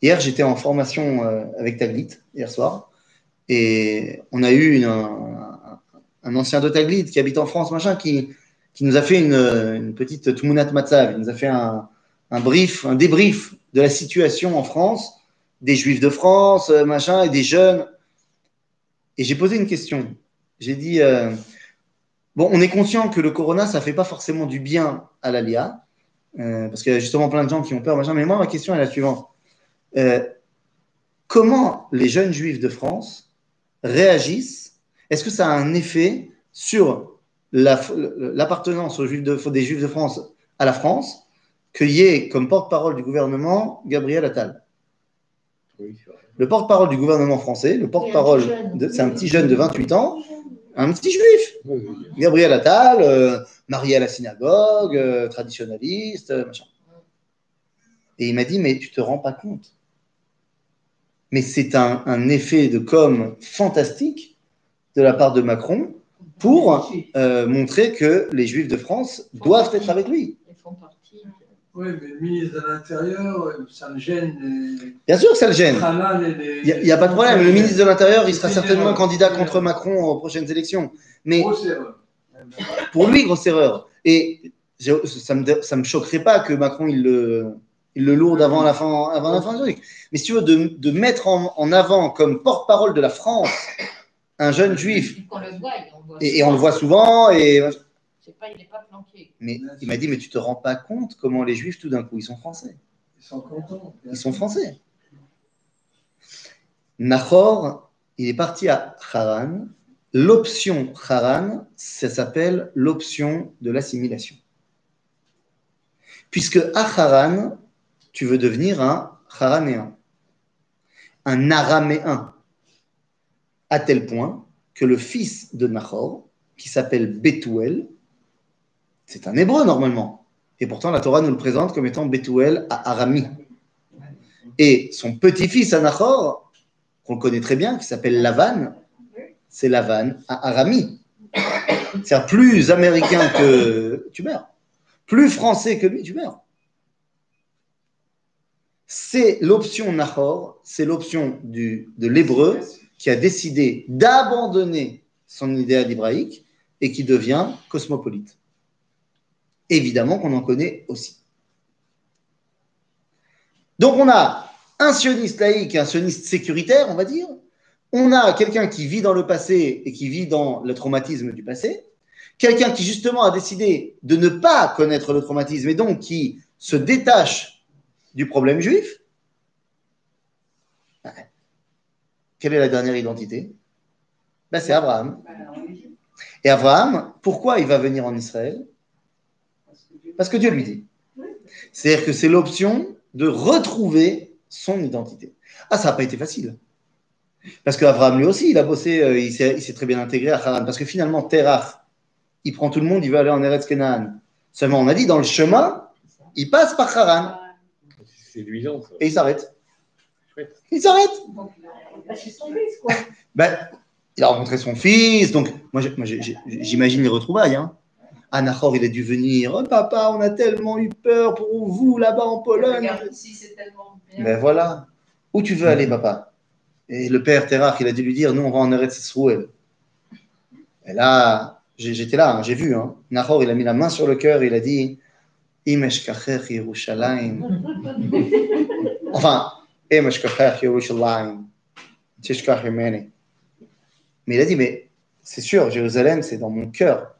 Hier, 0.00 0.20
j'étais 0.20 0.42
en 0.42 0.56
formation 0.56 1.24
euh, 1.24 1.44
avec 1.58 1.78
Taglit, 1.78 2.08
hier 2.34 2.50
soir, 2.50 2.90
et 3.48 4.22
on 4.32 4.42
a 4.42 4.50
eu 4.52 4.84
un, 4.84 5.80
ancien 6.24 6.60
de 6.60 6.68
Taglit 6.68 7.04
qui 7.04 7.20
habite 7.20 7.38
en 7.38 7.46
France, 7.46 7.70
machin, 7.70 7.96
qui, 7.96 8.30
qui 8.72 8.84
nous 8.84 8.96
a 8.96 9.02
fait 9.02 9.20
une, 9.20 9.34
une 9.34 9.94
petite 9.94 10.34
Tmunat 10.34 10.72
Matzav. 10.72 11.12
Il 11.12 11.18
nous 11.18 11.28
a 11.28 11.34
fait 11.34 11.46
un, 11.46 11.88
un 12.30 12.40
brief, 12.40 12.84
un 12.84 12.94
débrief 12.94 13.54
de 13.74 13.80
la 13.82 13.90
situation 13.90 14.58
en 14.58 14.62
France, 14.62 15.20
des 15.60 15.76
Juifs 15.76 16.00
de 16.00 16.08
France, 16.08 16.70
euh, 16.70 16.84
machin, 16.84 17.24
et 17.24 17.28
des 17.28 17.42
jeunes. 17.42 17.86
Et 19.18 19.24
j'ai 19.24 19.34
posé 19.34 19.56
une 19.56 19.66
question. 19.66 20.14
J'ai 20.60 20.74
dit, 20.74 21.00
euh, 21.00 21.34
bon, 22.36 22.48
on 22.52 22.60
est 22.60 22.68
conscient 22.68 23.08
que 23.08 23.20
le 23.20 23.30
corona, 23.30 23.66
ça 23.66 23.80
fait 23.80 23.92
pas 23.92 24.04
forcément 24.04 24.46
du 24.46 24.60
bien 24.60 25.08
à 25.22 25.30
l'ALIA, 25.30 25.84
euh, 26.38 26.68
parce 26.68 26.82
qu'il 26.82 26.92
y 26.92 26.96
a 26.96 26.98
justement 26.98 27.28
plein 27.28 27.44
de 27.44 27.50
gens 27.50 27.62
qui 27.62 27.74
ont 27.74 27.82
peur, 27.82 27.96
machin. 27.96 28.14
Mais 28.14 28.24
moi, 28.24 28.38
ma 28.38 28.46
question 28.46 28.74
est 28.74 28.78
la 28.78 28.86
suivante. 28.86 29.28
Euh, 29.96 30.24
comment 31.26 31.88
les 31.92 32.08
jeunes 32.08 32.32
juifs 32.32 32.60
de 32.60 32.68
France 32.68 33.32
réagissent? 33.82 34.80
Est-ce 35.10 35.22
que 35.22 35.30
ça 35.30 35.48
a 35.48 35.56
un 35.56 35.74
effet 35.74 36.30
sur 36.52 37.18
la- 37.52 37.80
l'appartenance 38.18 39.00
des 39.00 39.62
juifs 39.62 39.80
de 39.82 39.86
France 39.86 40.20
à 40.58 40.64
la 40.64 40.72
France 40.72 41.28
qu'il 41.72 41.90
y 41.90 42.02
ait 42.02 42.28
comme 42.28 42.48
porte-parole 42.48 42.96
du 42.96 43.02
gouvernement 43.02 43.82
Gabriel 43.86 44.24
Attal? 44.24 44.64
Oui, 45.78 45.96
c'est 46.02 46.10
vrai. 46.10 46.23
Le 46.36 46.48
porte-parole 46.48 46.88
du 46.88 46.96
gouvernement 46.96 47.38
français, 47.38 47.76
le 47.76 47.88
porte-parole, 47.90 48.42
c'est 48.90 49.00
un 49.00 49.10
petit 49.10 49.28
jeune 49.28 49.46
de 49.48 49.54
28 49.54 49.92
ans, 49.92 50.18
un 50.76 50.92
petit 50.92 51.10
juif. 51.12 51.56
Gabriel 52.18 52.52
Attal, 52.52 52.98
euh, 53.02 53.38
marié 53.68 53.96
à 53.96 54.00
la 54.00 54.08
synagogue, 54.08 54.96
euh, 54.96 55.28
traditionnaliste, 55.28 56.30
euh, 56.32 56.46
machin. 56.46 56.64
Et 58.18 58.28
il 58.28 58.34
m'a 58.34 58.44
dit, 58.44 58.58
mais 58.58 58.78
tu 58.78 58.90
te 58.90 59.00
rends 59.00 59.18
pas 59.18 59.32
compte. 59.32 59.72
Mais 61.30 61.42
c'est 61.42 61.74
un, 61.74 62.02
un 62.06 62.28
effet 62.28 62.68
de 62.68 62.78
com 62.78 63.34
fantastique 63.40 64.36
de 64.96 65.02
la 65.02 65.12
part 65.12 65.32
de 65.32 65.40
Macron 65.42 65.94
pour 66.38 66.88
euh, 67.16 67.46
montrer 67.46 67.92
que 67.92 68.28
les 68.32 68.46
juifs 68.46 68.68
de 68.68 68.76
France 68.76 69.28
doivent 69.34 69.74
être 69.74 69.90
avec 69.90 70.08
lui. 70.08 70.38
Ils 70.48 70.54
font 70.62 70.74
partie. 70.74 71.16
de- 71.24 71.30
Oui, 71.76 71.88
mais 72.00 72.08
le 72.08 72.20
ministre 72.20 72.62
de 72.62 72.68
l'Intérieur, 72.72 73.52
ça 73.68 73.88
me 73.88 73.98
gêne. 73.98 74.36
les- 74.40 74.94
Bien 75.08 75.18
sûr 75.18 75.32
que 75.32 75.36
ça 75.38 75.48
le 75.48 75.52
gêne. 75.52 75.74
Il 75.76 76.80
n'y 76.84 76.92
a, 76.92 76.96
pas 76.96 77.08
de 77.08 77.14
problème. 77.14 77.42
Le 77.42 77.50
ministre 77.50 77.78
de 77.78 77.82
l'Intérieur, 77.84 78.28
il 78.28 78.34
sera 78.34 78.48
certainement 78.48 78.94
candidat 78.94 79.28
contre. 79.30 79.60
Macron 79.60 80.02
aux 80.04 80.16
prochaines 80.18 80.48
élections. 80.50 80.92
Mais 81.24 81.40
Grosse 81.40 81.64
erreur. 81.66 81.98
pour 82.92 83.08
lui, 83.08 83.24
grosse 83.24 83.46
erreur. 83.46 83.88
Et 84.04 84.52
je- 84.78 85.04
ça 85.06 85.34
ne 85.34 85.40
me, 85.42 85.62
ça 85.62 85.74
me 85.76 85.82
choquerait 85.84 86.20
pas 86.22 86.38
que 86.40 86.52
Macron, 86.52 86.86
il 86.86 87.02
le, 87.02 87.54
il 87.96 88.04
le 88.04 88.14
lourde 88.14 88.40
avant 88.42 88.62
la 88.62 88.74
fin, 88.74 89.08
avant 89.12 89.32
la 89.32 89.42
fin 89.42 89.52
du 89.54 89.58
truc. 89.60 89.78
Mais 90.12 90.18
si 90.18 90.24
tu 90.26 90.32
veux, 90.34 90.42
de, 90.42 90.72
de 90.78 90.90
mettre 90.92 91.26
en, 91.26 91.52
en 91.56 91.72
avant 91.72 92.10
comme 92.10 92.42
porte-parole 92.42 92.94
de 92.94 93.00
la 93.00 93.08
France 93.10 93.48
un 94.38 94.52
jeune 94.52 94.76
juif, 94.76 95.16
Qu'on 95.28 95.38
le 95.38 95.46
voit, 95.60 95.70
on 95.94 95.98
le 96.00 96.06
voit 96.06 96.18
et, 96.20 96.38
et 96.38 96.44
on 96.44 96.50
le 96.52 96.56
voit 96.58 96.72
souvent, 96.72 97.30
et, 97.30 97.60
C'est 98.24 98.38
pas, 98.38 98.48
il 98.48 98.56
n'est 98.56 98.64
pas 98.64 98.80
planqué. 98.88 99.34
mais 99.38 99.60
il 99.82 99.86
m'a 99.86 99.98
dit, 99.98 100.08
mais 100.08 100.16
tu 100.16 100.30
te 100.30 100.38
rends 100.38 100.54
pas 100.54 100.76
compte 100.76 101.14
comment 101.16 101.44
les 101.44 101.54
juifs, 101.54 101.78
tout 101.78 101.90
d'un 101.90 102.02
coup, 102.02 102.16
ils 102.16 102.22
sont 102.22 102.38
français. 102.38 102.78
Ils 103.18 103.22
sont 103.22 103.42
contents. 103.42 103.94
Ils 104.06 104.16
sont 104.16 104.32
français. 104.32 104.80
Nahor, 106.98 107.92
il 108.16 108.28
est 108.28 108.34
parti 108.34 108.70
à 108.70 108.96
Haran. 109.12 109.66
L'option 110.14 110.94
Haran, 111.06 111.66
ça 111.76 112.08
s'appelle 112.08 112.72
l'option 112.74 113.52
de 113.60 113.70
l'assimilation. 113.70 114.36
Puisque 116.30 116.56
à 116.74 116.80
Haran, 116.80 117.58
tu 118.12 118.24
veux 118.24 118.38
devenir 118.38 118.80
un 118.80 119.20
Haranéen, 119.38 119.98
un 121.26 121.50
Araméen, 121.50 122.32
à 123.68 123.80
tel 123.80 124.06
point 124.06 124.46
que 124.72 124.86
le 124.86 124.96
fils 124.96 125.54
de 125.54 125.66
Nahor, 125.66 126.26
qui 126.56 126.70
s'appelle 126.70 127.20
Bethuel, 127.20 127.88
c'est 129.06 129.26
un 129.26 129.36
hébreu 129.36 129.64
normalement, 129.64 130.24
et 130.60 130.66
pourtant 130.66 130.90
la 130.90 131.00
Torah 131.00 131.20
nous 131.20 131.30
le 131.30 131.36
présente 131.36 131.74
comme 131.74 131.86
étant 131.86 132.06
Bethuel 132.06 132.66
à 132.70 132.90
Arami. 132.90 133.24
Et 134.58 134.90
son 134.92 135.16
petit-fils 135.16 135.72
Anachor, 135.72 136.52
qu'on 137.04 137.18
connaît 137.18 137.40
très 137.40 137.56
bien, 137.56 137.76
qui 137.76 137.84
s'appelle 137.84 138.22
Lavan, 138.22 138.72
c'est 139.48 139.68
Lavan 139.68 140.14
à 140.28 140.48
Arami. 140.48 141.00
C'est 142.04 142.26
plus 142.26 142.70
américain 142.70 143.28
que 143.28 144.08
tu 144.12 144.22
meurs. 144.22 144.48
Plus 145.06 145.30
français 145.30 145.78
que 145.78 145.86
lui, 145.86 146.02
tu 146.02 146.14
meurs. 146.14 146.40
C'est 148.86 149.38
l'option 149.40 149.92
Nahor, 149.92 150.60
c'est 150.62 150.84
l'option 150.84 151.38
de 151.42 152.06
l'hébreu 152.06 152.60
qui 152.98 153.10
a 153.10 153.16
décidé 153.16 153.84
d'abandonner 153.88 155.04
son 155.26 155.54
idéal 155.56 155.90
hébraïque 155.90 156.44
et 156.80 156.92
qui 156.92 157.04
devient 157.04 157.48
cosmopolite. 157.68 158.36
Évidemment 159.74 160.20
qu'on 160.20 160.32
en 160.32 160.40
connaît 160.40 160.84
aussi. 160.86 161.16
Donc 163.80 163.96
on 163.96 164.08
a 164.08 164.52
un 164.78 164.92
sioniste 164.92 165.40
laïque 165.40 165.74
et 165.74 165.80
un 165.80 165.84
sioniste 165.84 166.26
sécuritaire, 166.26 166.86
on 166.90 166.94
va 166.94 167.04
dire. 167.04 167.26
On 167.90 168.12
a 168.12 168.32
quelqu'un 168.34 168.68
qui 168.68 168.86
vit 168.86 169.02
dans 169.02 169.12
le 169.12 169.26
passé 169.26 169.82
et 169.84 169.92
qui 169.92 170.08
vit 170.08 170.28
dans 170.28 170.62
le 170.62 170.74
traumatisme 170.74 171.32
du 171.32 171.42
passé. 171.42 171.84
Quelqu'un 172.38 172.70
qui 172.70 172.84
justement 172.84 173.24
a 173.24 173.32
décidé 173.32 173.96
de 174.04 174.14
ne 174.14 174.28
pas 174.28 174.72
connaître 174.76 175.12
le 175.12 175.20
traumatisme 175.20 175.68
et 175.68 175.74
donc 175.74 175.98
qui 175.98 176.40
se 176.56 176.76
détache 176.76 177.64
du 178.14 178.28
problème 178.28 178.60
juif. 178.60 179.00
Quelle 182.38 182.54
est 182.54 182.60
la 182.60 182.68
dernière 182.68 182.94
identité? 182.94 183.50
Ben, 184.52 184.60
C'est 184.60 184.72
Abraham. 184.72 185.20
Et 186.44 186.50
Abraham, 186.50 187.12
pourquoi 187.22 187.58
il 187.58 187.66
va 187.66 187.78
venir 187.78 188.06
en 188.06 188.14
Israël? 188.14 188.64
Parce 190.16 190.28
que 190.28 190.36
Dieu 190.36 190.50
lui 190.50 190.64
dit. 190.64 190.84
C'est-à-dire 191.72 192.04
que 192.06 192.12
c'est 192.12 192.28
l'option 192.28 192.96
de 193.14 193.28
retrouver 193.28 194.32
son 194.48 194.82
identité. 194.82 195.32
Ah, 195.70 195.78
ça 195.78 195.90
n'a 195.90 195.96
pas 195.96 196.02
été 196.02 196.16
facile. 196.16 196.56
Parce 197.62 197.76
qu'Abraham, 197.76 198.18
lui 198.18 198.26
aussi, 198.26 198.50
il 198.50 198.58
a 198.58 198.62
bossé, 198.62 199.02
euh, 199.02 199.18
il 199.18 199.32
s'est 199.32 199.74
très 199.74 199.86
bien 199.86 199.98
intégré 200.00 200.30
à 200.30 200.36
Haran. 200.38 200.64
Parce 200.64 200.78
que 200.78 200.84
finalement, 200.84 201.22
Terach, 201.22 201.80
il 202.44 202.52
prend 202.52 202.70
tout 202.70 202.80
le 202.80 202.86
monde, 202.86 203.04
il 203.04 203.10
veut 203.10 203.18
aller 203.18 203.30
en 203.30 203.42
Eretz 203.42 203.66
Canaan. 203.66 204.14
Seulement, 204.52 204.80
on 204.80 204.88
a 204.88 204.94
dit, 204.94 205.06
dans 205.06 205.18
le 205.18 205.24
chemin, 205.24 205.88
il 206.36 206.50
passe 206.50 206.74
par 206.74 206.96
Haran 206.96 207.38
C'est 208.06 208.38
séduisant, 208.40 208.80
ça. 208.82 208.88
et 209.00 209.06
il 209.06 209.12
s'arrête. 209.12 209.54
Il 210.70 210.80
s'arrête. 210.80 211.10
C'est 212.16 212.30
son 212.30 212.46
fils, 212.48 212.78
quoi. 212.82 212.94
Ben, 213.34 213.56
il 214.16 214.24
a 214.24 214.28
rencontré 214.28 214.58
son 214.58 214.74
fils, 214.74 215.32
donc 215.32 215.48
moi, 215.72 215.82
j'imagine 215.82 217.02
les 217.02 217.08
retrouvailles. 217.08 217.56
hein. 217.56 217.76
Nahor, 218.42 218.76
il 218.76 218.84
a 218.84 218.88
dû 218.88 219.02
venir. 219.02 219.54
Oh, 219.54 219.62
papa, 219.62 220.10
on 220.12 220.20
a 220.20 220.30
tellement 220.30 220.78
eu 220.78 220.88
peur 220.88 221.34
pour 221.34 221.68
vous 221.68 221.98
là-bas 221.98 222.24
en 222.24 222.38
Pologne. 222.38 222.76
Regarde 222.76 223.08
ici, 223.10 223.34
c'est 223.34 223.54
tellement 223.54 224.00
bien. 224.08 224.24
Mais 224.24 224.36
voilà. 224.36 224.86
Où 225.32 225.42
tu 225.42 225.54
veux 225.54 225.68
aller, 225.68 225.86
papa? 225.86 226.32
Et 226.88 227.08
le 227.08 227.22
père 227.22 227.46
Terach, 227.46 227.76
il 227.80 227.86
a 227.86 227.92
dû 227.92 228.02
lui 228.02 228.14
dire 228.14 228.34
Nous, 228.34 228.42
on 228.42 228.50
va 228.50 228.58
en 228.58 228.72
Eretz 228.72 228.98
Israël. 228.98 229.46
Et 230.86 230.92
là, 230.92 231.60
j'étais 231.78 232.16
là, 232.16 232.36
hein, 232.36 232.42
j'ai 232.42 232.54
vu. 232.54 232.74
Hein. 232.74 232.94
Nahor, 233.10 233.42
il 233.42 233.50
a 233.50 233.54
mis 233.54 233.64
la 233.64 233.72
main 233.72 233.88
sur 233.88 234.06
le 234.06 234.16
cœur, 234.16 234.42
il 234.42 234.52
a 234.52 234.60
dit 234.60 234.98
Im 235.66 235.82
eshkacher 235.82 236.40
Yerushalayim. 236.50 237.40
Enfin, 239.12 239.52
Im 239.90 240.08
eshkacher 240.08 240.58
Yerushalayim. 240.62 241.46
Mais 244.26 244.34
il 244.36 244.40
a 244.40 244.44
dit 244.44 244.56
Mais 244.56 244.88
c'est 245.22 245.40
sûr, 245.40 245.70
Jérusalem, 245.70 246.22
c'est 246.22 246.38
dans 246.38 246.50
mon 246.50 246.70
cœur. 246.70 247.13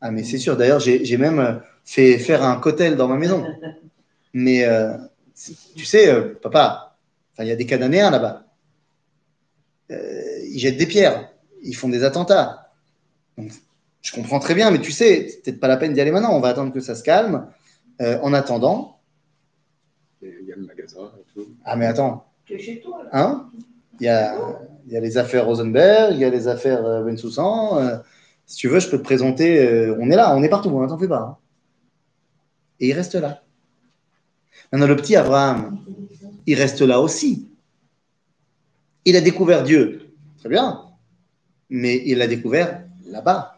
Ah, 0.00 0.10
mais 0.10 0.22
c'est 0.24 0.38
sûr. 0.38 0.56
D'ailleurs, 0.56 0.80
j'ai 0.80 1.16
même 1.16 1.38
euh, 1.40 1.54
fait 1.84 2.18
faire 2.18 2.42
un 2.44 2.56
cotel 2.60 2.96
dans 2.96 3.08
ma 3.08 3.16
maison. 3.16 3.44
Mais 4.34 4.64
euh, 4.64 4.92
tu 5.74 5.84
sais, 5.86 6.08
euh, 6.12 6.34
papa, 6.40 6.96
enfin, 7.32 7.44
il 7.44 7.48
y 7.48 7.50
a 7.52 7.56
des 7.56 7.64
Cananéens 7.66 8.10
là-bas. 8.10 8.44
Euh, 9.90 10.20
ils 10.50 10.58
jettent 10.58 10.76
des 10.76 10.86
pierres, 10.86 11.30
ils 11.62 11.74
font 11.74 11.88
des 11.88 12.04
attentats. 12.04 12.70
Donc, 13.38 13.50
je 14.02 14.12
comprends 14.12 14.38
très 14.38 14.54
bien, 14.54 14.70
mais 14.70 14.80
tu 14.80 14.92
sais, 14.92 15.28
c'est 15.30 15.42
peut-être 15.42 15.60
pas 15.60 15.66
la 15.68 15.78
peine 15.78 15.94
d'y 15.94 16.00
aller 16.00 16.10
maintenant. 16.10 16.34
On 16.36 16.40
va 16.40 16.48
attendre 16.48 16.72
que 16.72 16.80
ça 16.80 16.94
se 16.94 17.02
calme. 17.02 17.48
Euh, 18.00 18.18
en 18.22 18.32
attendant, 18.34 19.00
Il 20.22 20.44
y 20.46 20.52
a 20.52 20.56
le 20.56 20.62
magasin 20.66 21.10
et 21.18 21.24
tout. 21.34 21.48
ah 21.64 21.74
mais 21.74 21.86
attends, 21.86 22.26
Tu 22.44 22.54
es 22.54 22.58
chez 22.58 22.80
toi, 22.80 23.02
là. 23.04 23.10
hein? 23.12 23.50
Il 23.98 24.04
y 24.04 24.08
a, 24.08 24.36
il 24.86 24.92
y 24.92 24.96
a 24.96 25.00
les 25.00 25.16
affaires 25.18 25.46
Rosenberg, 25.46 26.12
il 26.12 26.20
y 26.20 26.24
a 26.24 26.30
les 26.30 26.46
affaires 26.46 26.84
euh, 26.84 27.02
Bensoussan. 27.02 28.02
Si 28.48 28.56
tu 28.56 28.68
veux, 28.68 28.80
je 28.80 28.88
peux 28.88 28.98
te 28.98 29.04
présenter. 29.04 29.60
euh, 29.60 29.96
on 30.00 30.10
est 30.10 30.16
là, 30.16 30.34
on 30.34 30.42
est 30.42 30.48
partout, 30.48 30.76
hein, 30.80 30.88
t'en 30.88 30.98
fais 30.98 31.06
pas. 31.06 31.38
Et 32.80 32.88
il 32.88 32.92
reste 32.94 33.14
là. 33.14 33.42
Maintenant, 34.72 34.86
le 34.86 34.96
petit 34.96 35.16
Abraham, 35.16 35.78
il 36.46 36.54
reste 36.54 36.80
là 36.80 37.00
aussi. 37.00 37.48
Il 39.04 39.16
a 39.16 39.20
découvert 39.20 39.62
Dieu, 39.62 40.14
très 40.38 40.48
bien, 40.48 40.82
mais 41.68 42.02
il 42.06 42.18
l'a 42.18 42.26
découvert 42.26 42.84
là-bas. 43.06 43.54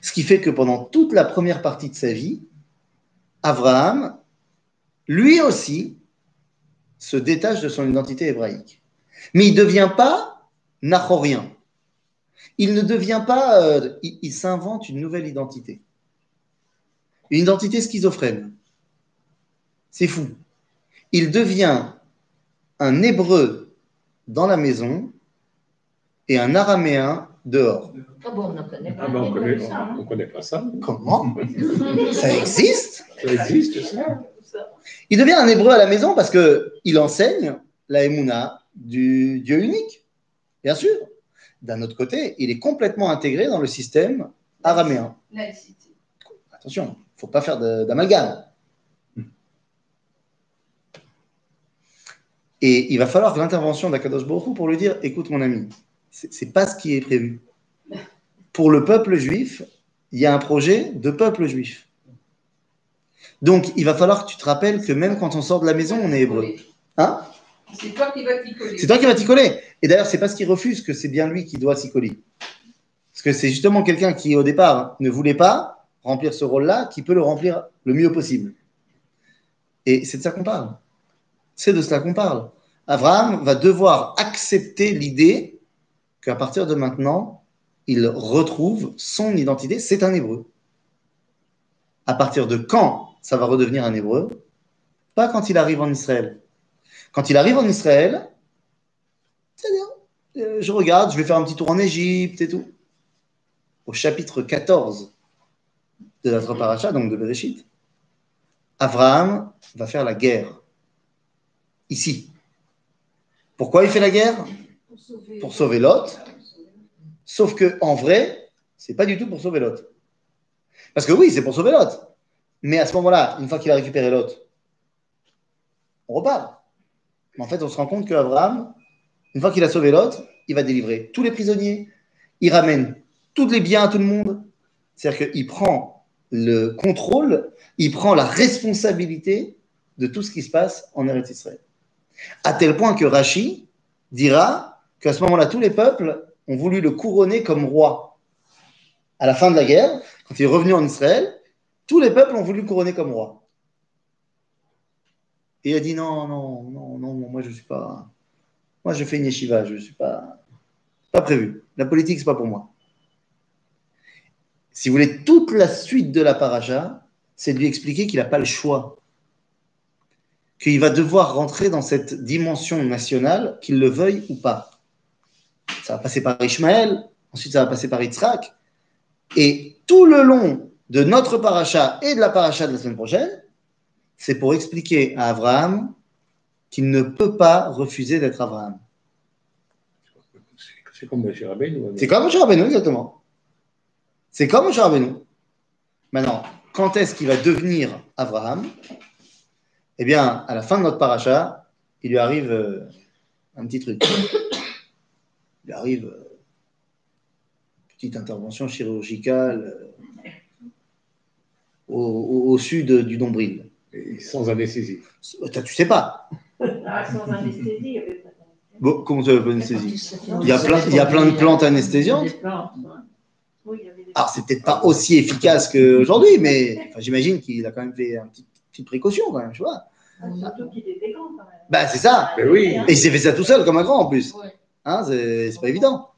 Ce 0.00 0.12
qui 0.12 0.22
fait 0.22 0.40
que 0.40 0.50
pendant 0.50 0.84
toute 0.84 1.12
la 1.12 1.24
première 1.24 1.62
partie 1.62 1.88
de 1.88 1.94
sa 1.94 2.12
vie, 2.12 2.42
Abraham, 3.42 4.16
lui 5.06 5.40
aussi, 5.40 5.98
se 6.98 7.16
détache 7.16 7.60
de 7.60 7.68
son 7.68 7.88
identité 7.88 8.28
hébraïque. 8.28 8.82
Mais 9.34 9.46
il 9.46 9.54
ne 9.54 9.60
devient 9.60 9.90
pas 9.96 10.48
nachorien. 10.82 11.51
Il 12.64 12.74
ne 12.74 12.82
devient 12.82 13.24
pas. 13.26 13.60
euh, 13.60 13.98
il 14.04 14.20
il 14.22 14.32
s'invente 14.32 14.88
une 14.88 15.00
nouvelle 15.00 15.26
identité. 15.26 15.80
Une 17.28 17.40
identité 17.40 17.80
schizophrène. 17.80 18.52
C'est 19.90 20.06
fou. 20.06 20.28
Il 21.10 21.32
devient 21.32 21.78
un 22.78 23.02
hébreu 23.02 23.74
dans 24.28 24.46
la 24.46 24.56
maison 24.56 25.10
et 26.28 26.38
un 26.38 26.54
araméen 26.54 27.28
dehors. 27.44 27.92
Ah 28.24 28.30
bon, 28.30 28.54
on 28.56 28.62
connaît 28.62 28.92
pas. 28.92 29.04
Ah 29.06 29.08
ben, 29.08 29.20
on 29.22 29.32
connaît, 29.32 29.58
ça, 29.58 29.76
hein. 29.76 29.96
on 29.98 30.04
connaît 30.04 30.28
pas 30.28 30.42
ça. 30.42 30.64
Comment? 30.80 31.34
Ça 32.12 32.32
existe? 32.32 33.04
Ça 33.24 33.32
existe, 33.32 33.82
ça. 33.86 34.22
Il 35.10 35.18
devient 35.18 35.32
un 35.32 35.48
hébreu 35.48 35.70
à 35.70 35.78
la 35.78 35.88
maison 35.88 36.14
parce 36.14 36.30
qu'il 36.30 36.98
enseigne 36.98 37.56
la 37.88 38.04
Emouna 38.04 38.60
du 38.76 39.40
Dieu 39.40 39.58
unique, 39.64 40.06
bien 40.62 40.76
sûr. 40.76 40.96
D'un 41.62 41.80
autre 41.82 41.96
côté, 41.96 42.34
il 42.38 42.50
est 42.50 42.58
complètement 42.58 43.10
intégré 43.10 43.46
dans 43.46 43.60
le 43.60 43.66
système 43.66 44.28
araméen. 44.64 45.14
Laïcité. 45.32 45.90
Attention, 46.52 46.84
il 46.84 46.88
ne 46.88 47.20
faut 47.20 47.28
pas 47.28 47.40
faire 47.40 47.58
d'amalgame. 47.58 48.44
Et 52.60 52.92
il 52.92 52.98
va 52.98 53.06
falloir 53.06 53.36
l'intervention 53.36 53.90
d'Akadosh 53.90 54.24
Baruch 54.24 54.54
pour 54.54 54.68
lui 54.68 54.76
dire 54.76 54.96
écoute, 55.02 55.30
mon 55.30 55.40
ami, 55.40 55.68
c'est 56.10 56.32
c'est 56.32 56.52
pas 56.52 56.66
ce 56.66 56.76
qui 56.76 56.94
est 56.94 57.00
prévu. 57.00 57.40
Pour 58.52 58.70
le 58.70 58.84
peuple 58.84 59.16
juif, 59.16 59.62
il 60.12 60.20
y 60.20 60.26
a 60.26 60.34
un 60.34 60.38
projet 60.38 60.92
de 60.92 61.10
peuple 61.10 61.46
juif. 61.46 61.88
Donc, 63.40 63.72
il 63.76 63.84
va 63.84 63.94
falloir 63.94 64.24
que 64.24 64.30
tu 64.30 64.36
te 64.36 64.44
rappelles 64.44 64.84
que 64.84 64.92
même 64.92 65.18
quand 65.18 65.34
on 65.34 65.42
sort 65.42 65.60
de 65.60 65.66
la 65.66 65.74
maison, 65.74 65.98
on 66.00 66.12
est 66.12 66.20
hébreu. 66.20 66.44
Hein? 66.96 67.20
C'est 67.78 67.94
toi 67.94 68.10
qui 68.12 68.24
vas 68.24 68.38
t'y 68.38 68.54
coller. 68.54 68.78
C'est 68.78 68.86
toi 68.86 68.98
qui 68.98 69.06
vas 69.06 69.14
t'y 69.14 69.24
coller. 69.24 69.60
Et 69.80 69.88
d'ailleurs, 69.88 70.06
c'est 70.06 70.18
parce 70.18 70.34
qu'il 70.34 70.48
refuse 70.48 70.82
que 70.82 70.92
c'est 70.92 71.08
bien 71.08 71.26
lui 71.26 71.44
qui 71.44 71.56
doit 71.56 71.76
s'y 71.76 71.90
coller. 71.90 72.20
Parce 73.12 73.22
que 73.22 73.32
c'est 73.32 73.50
justement 73.50 73.82
quelqu'un 73.82 74.12
qui, 74.12 74.36
au 74.36 74.42
départ, 74.42 74.96
ne 75.00 75.10
voulait 75.10 75.34
pas 75.34 75.86
remplir 76.02 76.34
ce 76.34 76.44
rôle-là, 76.44 76.86
qui 76.86 77.02
peut 77.02 77.14
le 77.14 77.22
remplir 77.22 77.64
le 77.84 77.94
mieux 77.94 78.12
possible. 78.12 78.54
Et 79.86 80.04
c'est 80.04 80.18
de 80.18 80.22
ça 80.22 80.30
qu'on 80.30 80.44
parle. 80.44 80.76
C'est 81.54 81.72
de 81.72 81.82
cela 81.82 82.00
qu'on 82.00 82.14
parle. 82.14 82.50
Abraham 82.86 83.44
va 83.44 83.54
devoir 83.54 84.14
accepter 84.18 84.92
l'idée 84.92 85.60
qu'à 86.20 86.34
partir 86.34 86.66
de 86.66 86.74
maintenant, 86.74 87.44
il 87.86 88.06
retrouve 88.06 88.94
son 88.96 89.36
identité. 89.36 89.78
C'est 89.78 90.02
un 90.02 90.12
hébreu. 90.12 90.46
À 92.06 92.14
partir 92.14 92.46
de 92.46 92.56
quand 92.56 93.10
ça 93.22 93.36
va 93.36 93.46
redevenir 93.46 93.84
un 93.84 93.94
hébreu? 93.94 94.28
Pas 95.14 95.28
quand 95.28 95.48
il 95.48 95.58
arrive 95.58 95.80
en 95.80 95.90
Israël. 95.90 96.41
Quand 97.12 97.28
il 97.28 97.36
arrive 97.36 97.58
en 97.58 97.68
Israël, 97.68 98.28
c'est-à-dire, 99.54 99.86
euh, 100.38 100.60
je 100.60 100.72
regarde, 100.72 101.12
je 101.12 101.16
vais 101.16 101.24
faire 101.24 101.36
un 101.36 101.44
petit 101.44 101.54
tour 101.54 101.70
en 101.70 101.78
Égypte 101.78 102.40
et 102.40 102.48
tout. 102.48 102.66
Au 103.86 103.92
chapitre 103.92 104.42
14 104.42 105.12
de 106.24 106.30
notre 106.30 106.54
paracha, 106.54 106.92
donc 106.92 107.10
de 107.10 107.16
Bereshit, 107.16 107.66
Abraham 108.78 109.52
va 109.76 109.86
faire 109.86 110.04
la 110.04 110.14
guerre. 110.14 110.60
Ici. 111.90 112.30
Pourquoi 113.56 113.84
il 113.84 113.90
fait 113.90 114.00
la 114.00 114.10
guerre? 114.10 114.44
Pour 114.88 114.98
sauver. 114.98 115.38
Pour 115.38 115.54
sauver 115.54 115.78
Lot. 115.78 116.18
Sauf 117.24 117.54
que 117.54 117.76
en 117.80 117.94
vrai, 117.94 118.50
c'est 118.76 118.94
pas 118.94 119.06
du 119.06 119.18
tout 119.18 119.26
pour 119.26 119.40
sauver 119.40 119.60
Lot. 119.60 119.84
Parce 120.94 121.06
que 121.06 121.12
oui, 121.12 121.30
c'est 121.30 121.42
pour 121.42 121.54
sauver 121.54 121.72
Lot. 121.72 121.88
Mais 122.62 122.78
à 122.78 122.86
ce 122.86 122.94
moment-là, 122.94 123.36
une 123.40 123.48
fois 123.48 123.58
qu'il 123.58 123.70
a 123.70 123.74
récupéré 123.74 124.10
Lot, 124.10 124.46
on 126.08 126.14
repart. 126.14 126.61
Mais 127.36 127.44
en 127.44 127.48
fait, 127.48 127.62
on 127.62 127.68
se 127.68 127.76
rend 127.76 127.86
compte 127.86 128.08
qu'Abraham, 128.08 128.72
une 129.34 129.40
fois 129.40 129.50
qu'il 129.50 129.64
a 129.64 129.68
sauvé 129.68 129.90
Lot, 129.90 130.22
il 130.48 130.54
va 130.54 130.62
délivrer 130.62 131.10
tous 131.12 131.22
les 131.22 131.30
prisonniers, 131.30 131.88
il 132.40 132.52
ramène 132.52 132.96
tous 133.34 133.48
les 133.48 133.60
biens 133.60 133.84
à 133.84 133.88
tout 133.88 133.98
le 133.98 134.04
monde. 134.04 134.42
C'est-à-dire 134.96 135.30
qu'il 135.30 135.46
prend 135.46 136.04
le 136.30 136.70
contrôle, 136.70 137.50
il 137.78 137.90
prend 137.90 138.14
la 138.14 138.24
responsabilité 138.24 139.56
de 139.98 140.06
tout 140.06 140.22
ce 140.22 140.30
qui 140.30 140.42
se 140.42 140.50
passe 140.50 140.90
en 140.94 141.06
Eretz 141.08 141.30
Israël. 141.30 141.60
À 142.44 142.52
tel 142.52 142.76
point 142.76 142.94
que 142.94 143.04
Rashi 143.04 143.68
dira 144.10 144.82
qu'à 145.00 145.12
ce 145.12 145.22
moment-là, 145.24 145.46
tous 145.46 145.60
les 145.60 145.70
peuples 145.70 146.26
ont 146.48 146.56
voulu 146.56 146.80
le 146.80 146.90
couronner 146.90 147.42
comme 147.42 147.64
roi. 147.64 148.18
À 149.18 149.26
la 149.26 149.34
fin 149.34 149.50
de 149.50 149.56
la 149.56 149.64
guerre, 149.64 150.00
quand 150.26 150.38
il 150.38 150.42
est 150.42 150.46
revenu 150.46 150.72
en 150.72 150.84
Israël, 150.84 151.32
tous 151.86 152.00
les 152.00 152.10
peuples 152.10 152.36
ont 152.36 152.42
voulu 152.42 152.62
le 152.62 152.66
couronner 152.66 152.92
comme 152.92 153.12
roi. 153.12 153.41
Et 155.64 155.70
il 155.70 155.76
a 155.76 155.80
dit 155.80 155.94
non, 155.94 156.26
non, 156.26 156.62
non, 156.64 156.98
non, 156.98 157.14
moi 157.28 157.42
je 157.42 157.50
suis 157.50 157.64
pas. 157.64 158.08
Moi 158.84 158.94
je 158.94 159.04
fais 159.04 159.16
une 159.16 159.26
yeshiva, 159.26 159.64
je 159.64 159.74
ne 159.74 159.78
suis 159.78 159.94
pas. 159.94 160.42
Pas 161.12 161.22
prévu. 161.22 161.62
La 161.76 161.84
politique, 161.84 162.18
c'est 162.18 162.24
pas 162.24 162.34
pour 162.34 162.46
moi. 162.46 162.70
Si 164.72 164.88
vous 164.88 164.94
voulez, 164.94 165.22
toute 165.24 165.52
la 165.52 165.68
suite 165.68 166.12
de 166.12 166.22
la 166.22 166.34
paracha, 166.34 167.06
c'est 167.36 167.52
de 167.52 167.58
lui 167.58 167.66
expliquer 167.66 168.06
qu'il 168.06 168.18
n'a 168.18 168.24
pas 168.24 168.38
le 168.38 168.44
choix. 168.44 168.96
Qu'il 170.58 170.80
va 170.80 170.90
devoir 170.90 171.34
rentrer 171.34 171.70
dans 171.70 171.82
cette 171.82 172.24
dimension 172.24 172.82
nationale, 172.82 173.58
qu'il 173.60 173.78
le 173.78 173.88
veuille 173.88 174.24
ou 174.28 174.36
pas. 174.36 174.70
Ça 175.84 175.96
va 175.96 176.02
passer 176.02 176.22
par 176.22 176.40
Ishmaël, 176.42 177.04
ensuite 177.32 177.52
ça 177.52 177.64
va 177.64 177.70
passer 177.70 177.88
par 177.88 178.02
Yitzhak. 178.02 178.54
Et 179.36 179.76
tout 179.86 180.06
le 180.06 180.22
long 180.22 180.70
de 180.88 181.04
notre 181.04 181.36
paracha 181.36 181.98
et 182.02 182.14
de 182.14 182.20
la 182.20 182.30
paracha 182.30 182.66
de 182.66 182.72
la 182.72 182.78
semaine 182.78 182.96
prochaine, 182.96 183.41
c'est 184.24 184.36
pour 184.38 184.54
expliquer 184.54 185.16
à 185.16 185.30
Abraham 185.30 185.92
qu'il 186.70 186.90
ne 186.90 187.02
peut 187.02 187.36
pas 187.36 187.68
refuser 187.70 188.20
d'être 188.20 188.40
Abraham. 188.40 188.78
C'est 190.92 191.06
comme 191.08 191.26
M. 191.26 191.34
Rabbeinu. 191.48 191.82
C'est 191.96 192.06
comme 192.06 192.22
Moshe 192.22 192.36
Rabbeinu, 192.36 192.62
exactement. 192.62 193.20
C'est 194.30 194.46
comme 194.46 194.66
Moshe 194.66 194.78
Rabbeinu. 194.78 195.14
Maintenant, 196.12 196.44
quand 196.72 196.96
est-ce 196.96 197.16
qu'il 197.16 197.26
va 197.26 197.36
devenir 197.36 198.00
Abraham? 198.16 198.64
Eh 199.98 200.04
bien, 200.04 200.44
à 200.46 200.54
la 200.54 200.62
fin 200.62 200.78
de 200.78 200.84
notre 200.84 200.98
paracha, 200.98 201.68
il 202.04 202.10
lui 202.10 202.18
arrive 202.18 202.52
euh, 202.52 202.88
un 203.56 203.66
petit 203.66 203.80
truc. 203.80 204.04
Il 204.04 205.66
lui 205.66 205.72
arrive 205.72 206.04
euh, 206.06 206.28
une 207.88 207.94
petite 207.96 208.16
intervention 208.16 208.68
chirurgicale 208.68 209.90
euh, 210.24 210.30
au, 211.88 212.00
au- 212.04 212.50
au 212.52 212.58
sud 212.58 212.92
du 213.04 213.18
nombril. 213.18 213.68
Et 213.92 214.18
Sans 214.20 214.48
anesthésie. 214.48 215.00
Ça, 215.20 215.62
tu 215.62 215.74
sais 215.74 215.86
pas. 215.86 216.28
Ah, 216.86 217.04
sans 217.04 217.30
anesthésie, 217.32 217.78
il 217.80 217.90
n'y 217.90 217.98
avait 217.98 218.14
pas 218.14 218.30
d'anesthésie. 218.30 218.78
Bon, 218.80 219.02
comment 219.02 219.22
ça 219.22 219.32
veut 219.32 219.44
pas 219.44 219.50
anesthésie 219.50 220.18
Il 220.40 220.48
y 220.48 220.52
a 220.52 220.58
plein, 220.58 220.80
il 220.86 220.94
y 220.94 221.00
a 221.00 221.06
plein 221.06 221.26
de 221.26 221.32
plantes 221.32 221.62
anesthésiantes. 221.62 222.24
Des 222.24 222.30
plantes, 222.30 222.72
y 222.76 223.76
des 223.76 224.12
Alors, 224.14 224.28
c'est 224.30 224.46
peut-être 224.46 224.64
pas 224.64 224.82
aussi 224.84 225.18
efficace 225.18 225.70
qu'aujourd'hui, 225.70 226.38
mais 226.40 226.86
enfin, 226.88 227.00
j'imagine 227.00 227.40
qu'il 227.40 227.66
a 227.66 227.70
quand 227.70 227.82
même 227.82 227.94
fait 227.94 228.14
une 228.14 228.28
petite, 228.30 228.48
petite 228.70 228.86
précaution, 228.86 229.24
quand 229.30 229.38
même, 229.38 229.52
tu 229.52 229.62
vois. 229.62 229.84
Surtout 230.38 230.70
qu'il 230.70 230.88
était 230.88 231.12
grand 231.12 231.28
quand 231.28 231.44
même. 231.44 231.60
Bah, 231.68 231.86
c'est 231.88 231.98
ça. 231.98 232.32
Mais 232.36 232.44
oui. 232.44 232.76
Et 232.88 232.92
il 232.92 232.96
s'est 232.96 233.10
fait 233.10 233.18
ça 233.18 233.32
tout 233.32 233.44
seul, 233.44 233.64
comme 233.64 233.76
un 233.76 233.82
grand, 233.82 234.00
en 234.00 234.06
plus. 234.06 234.32
Ouais. 234.34 234.52
Hein, 234.84 235.04
c'est 235.06 235.52
c'est 235.52 235.60
pas 235.60 235.68
évident. 235.68 236.08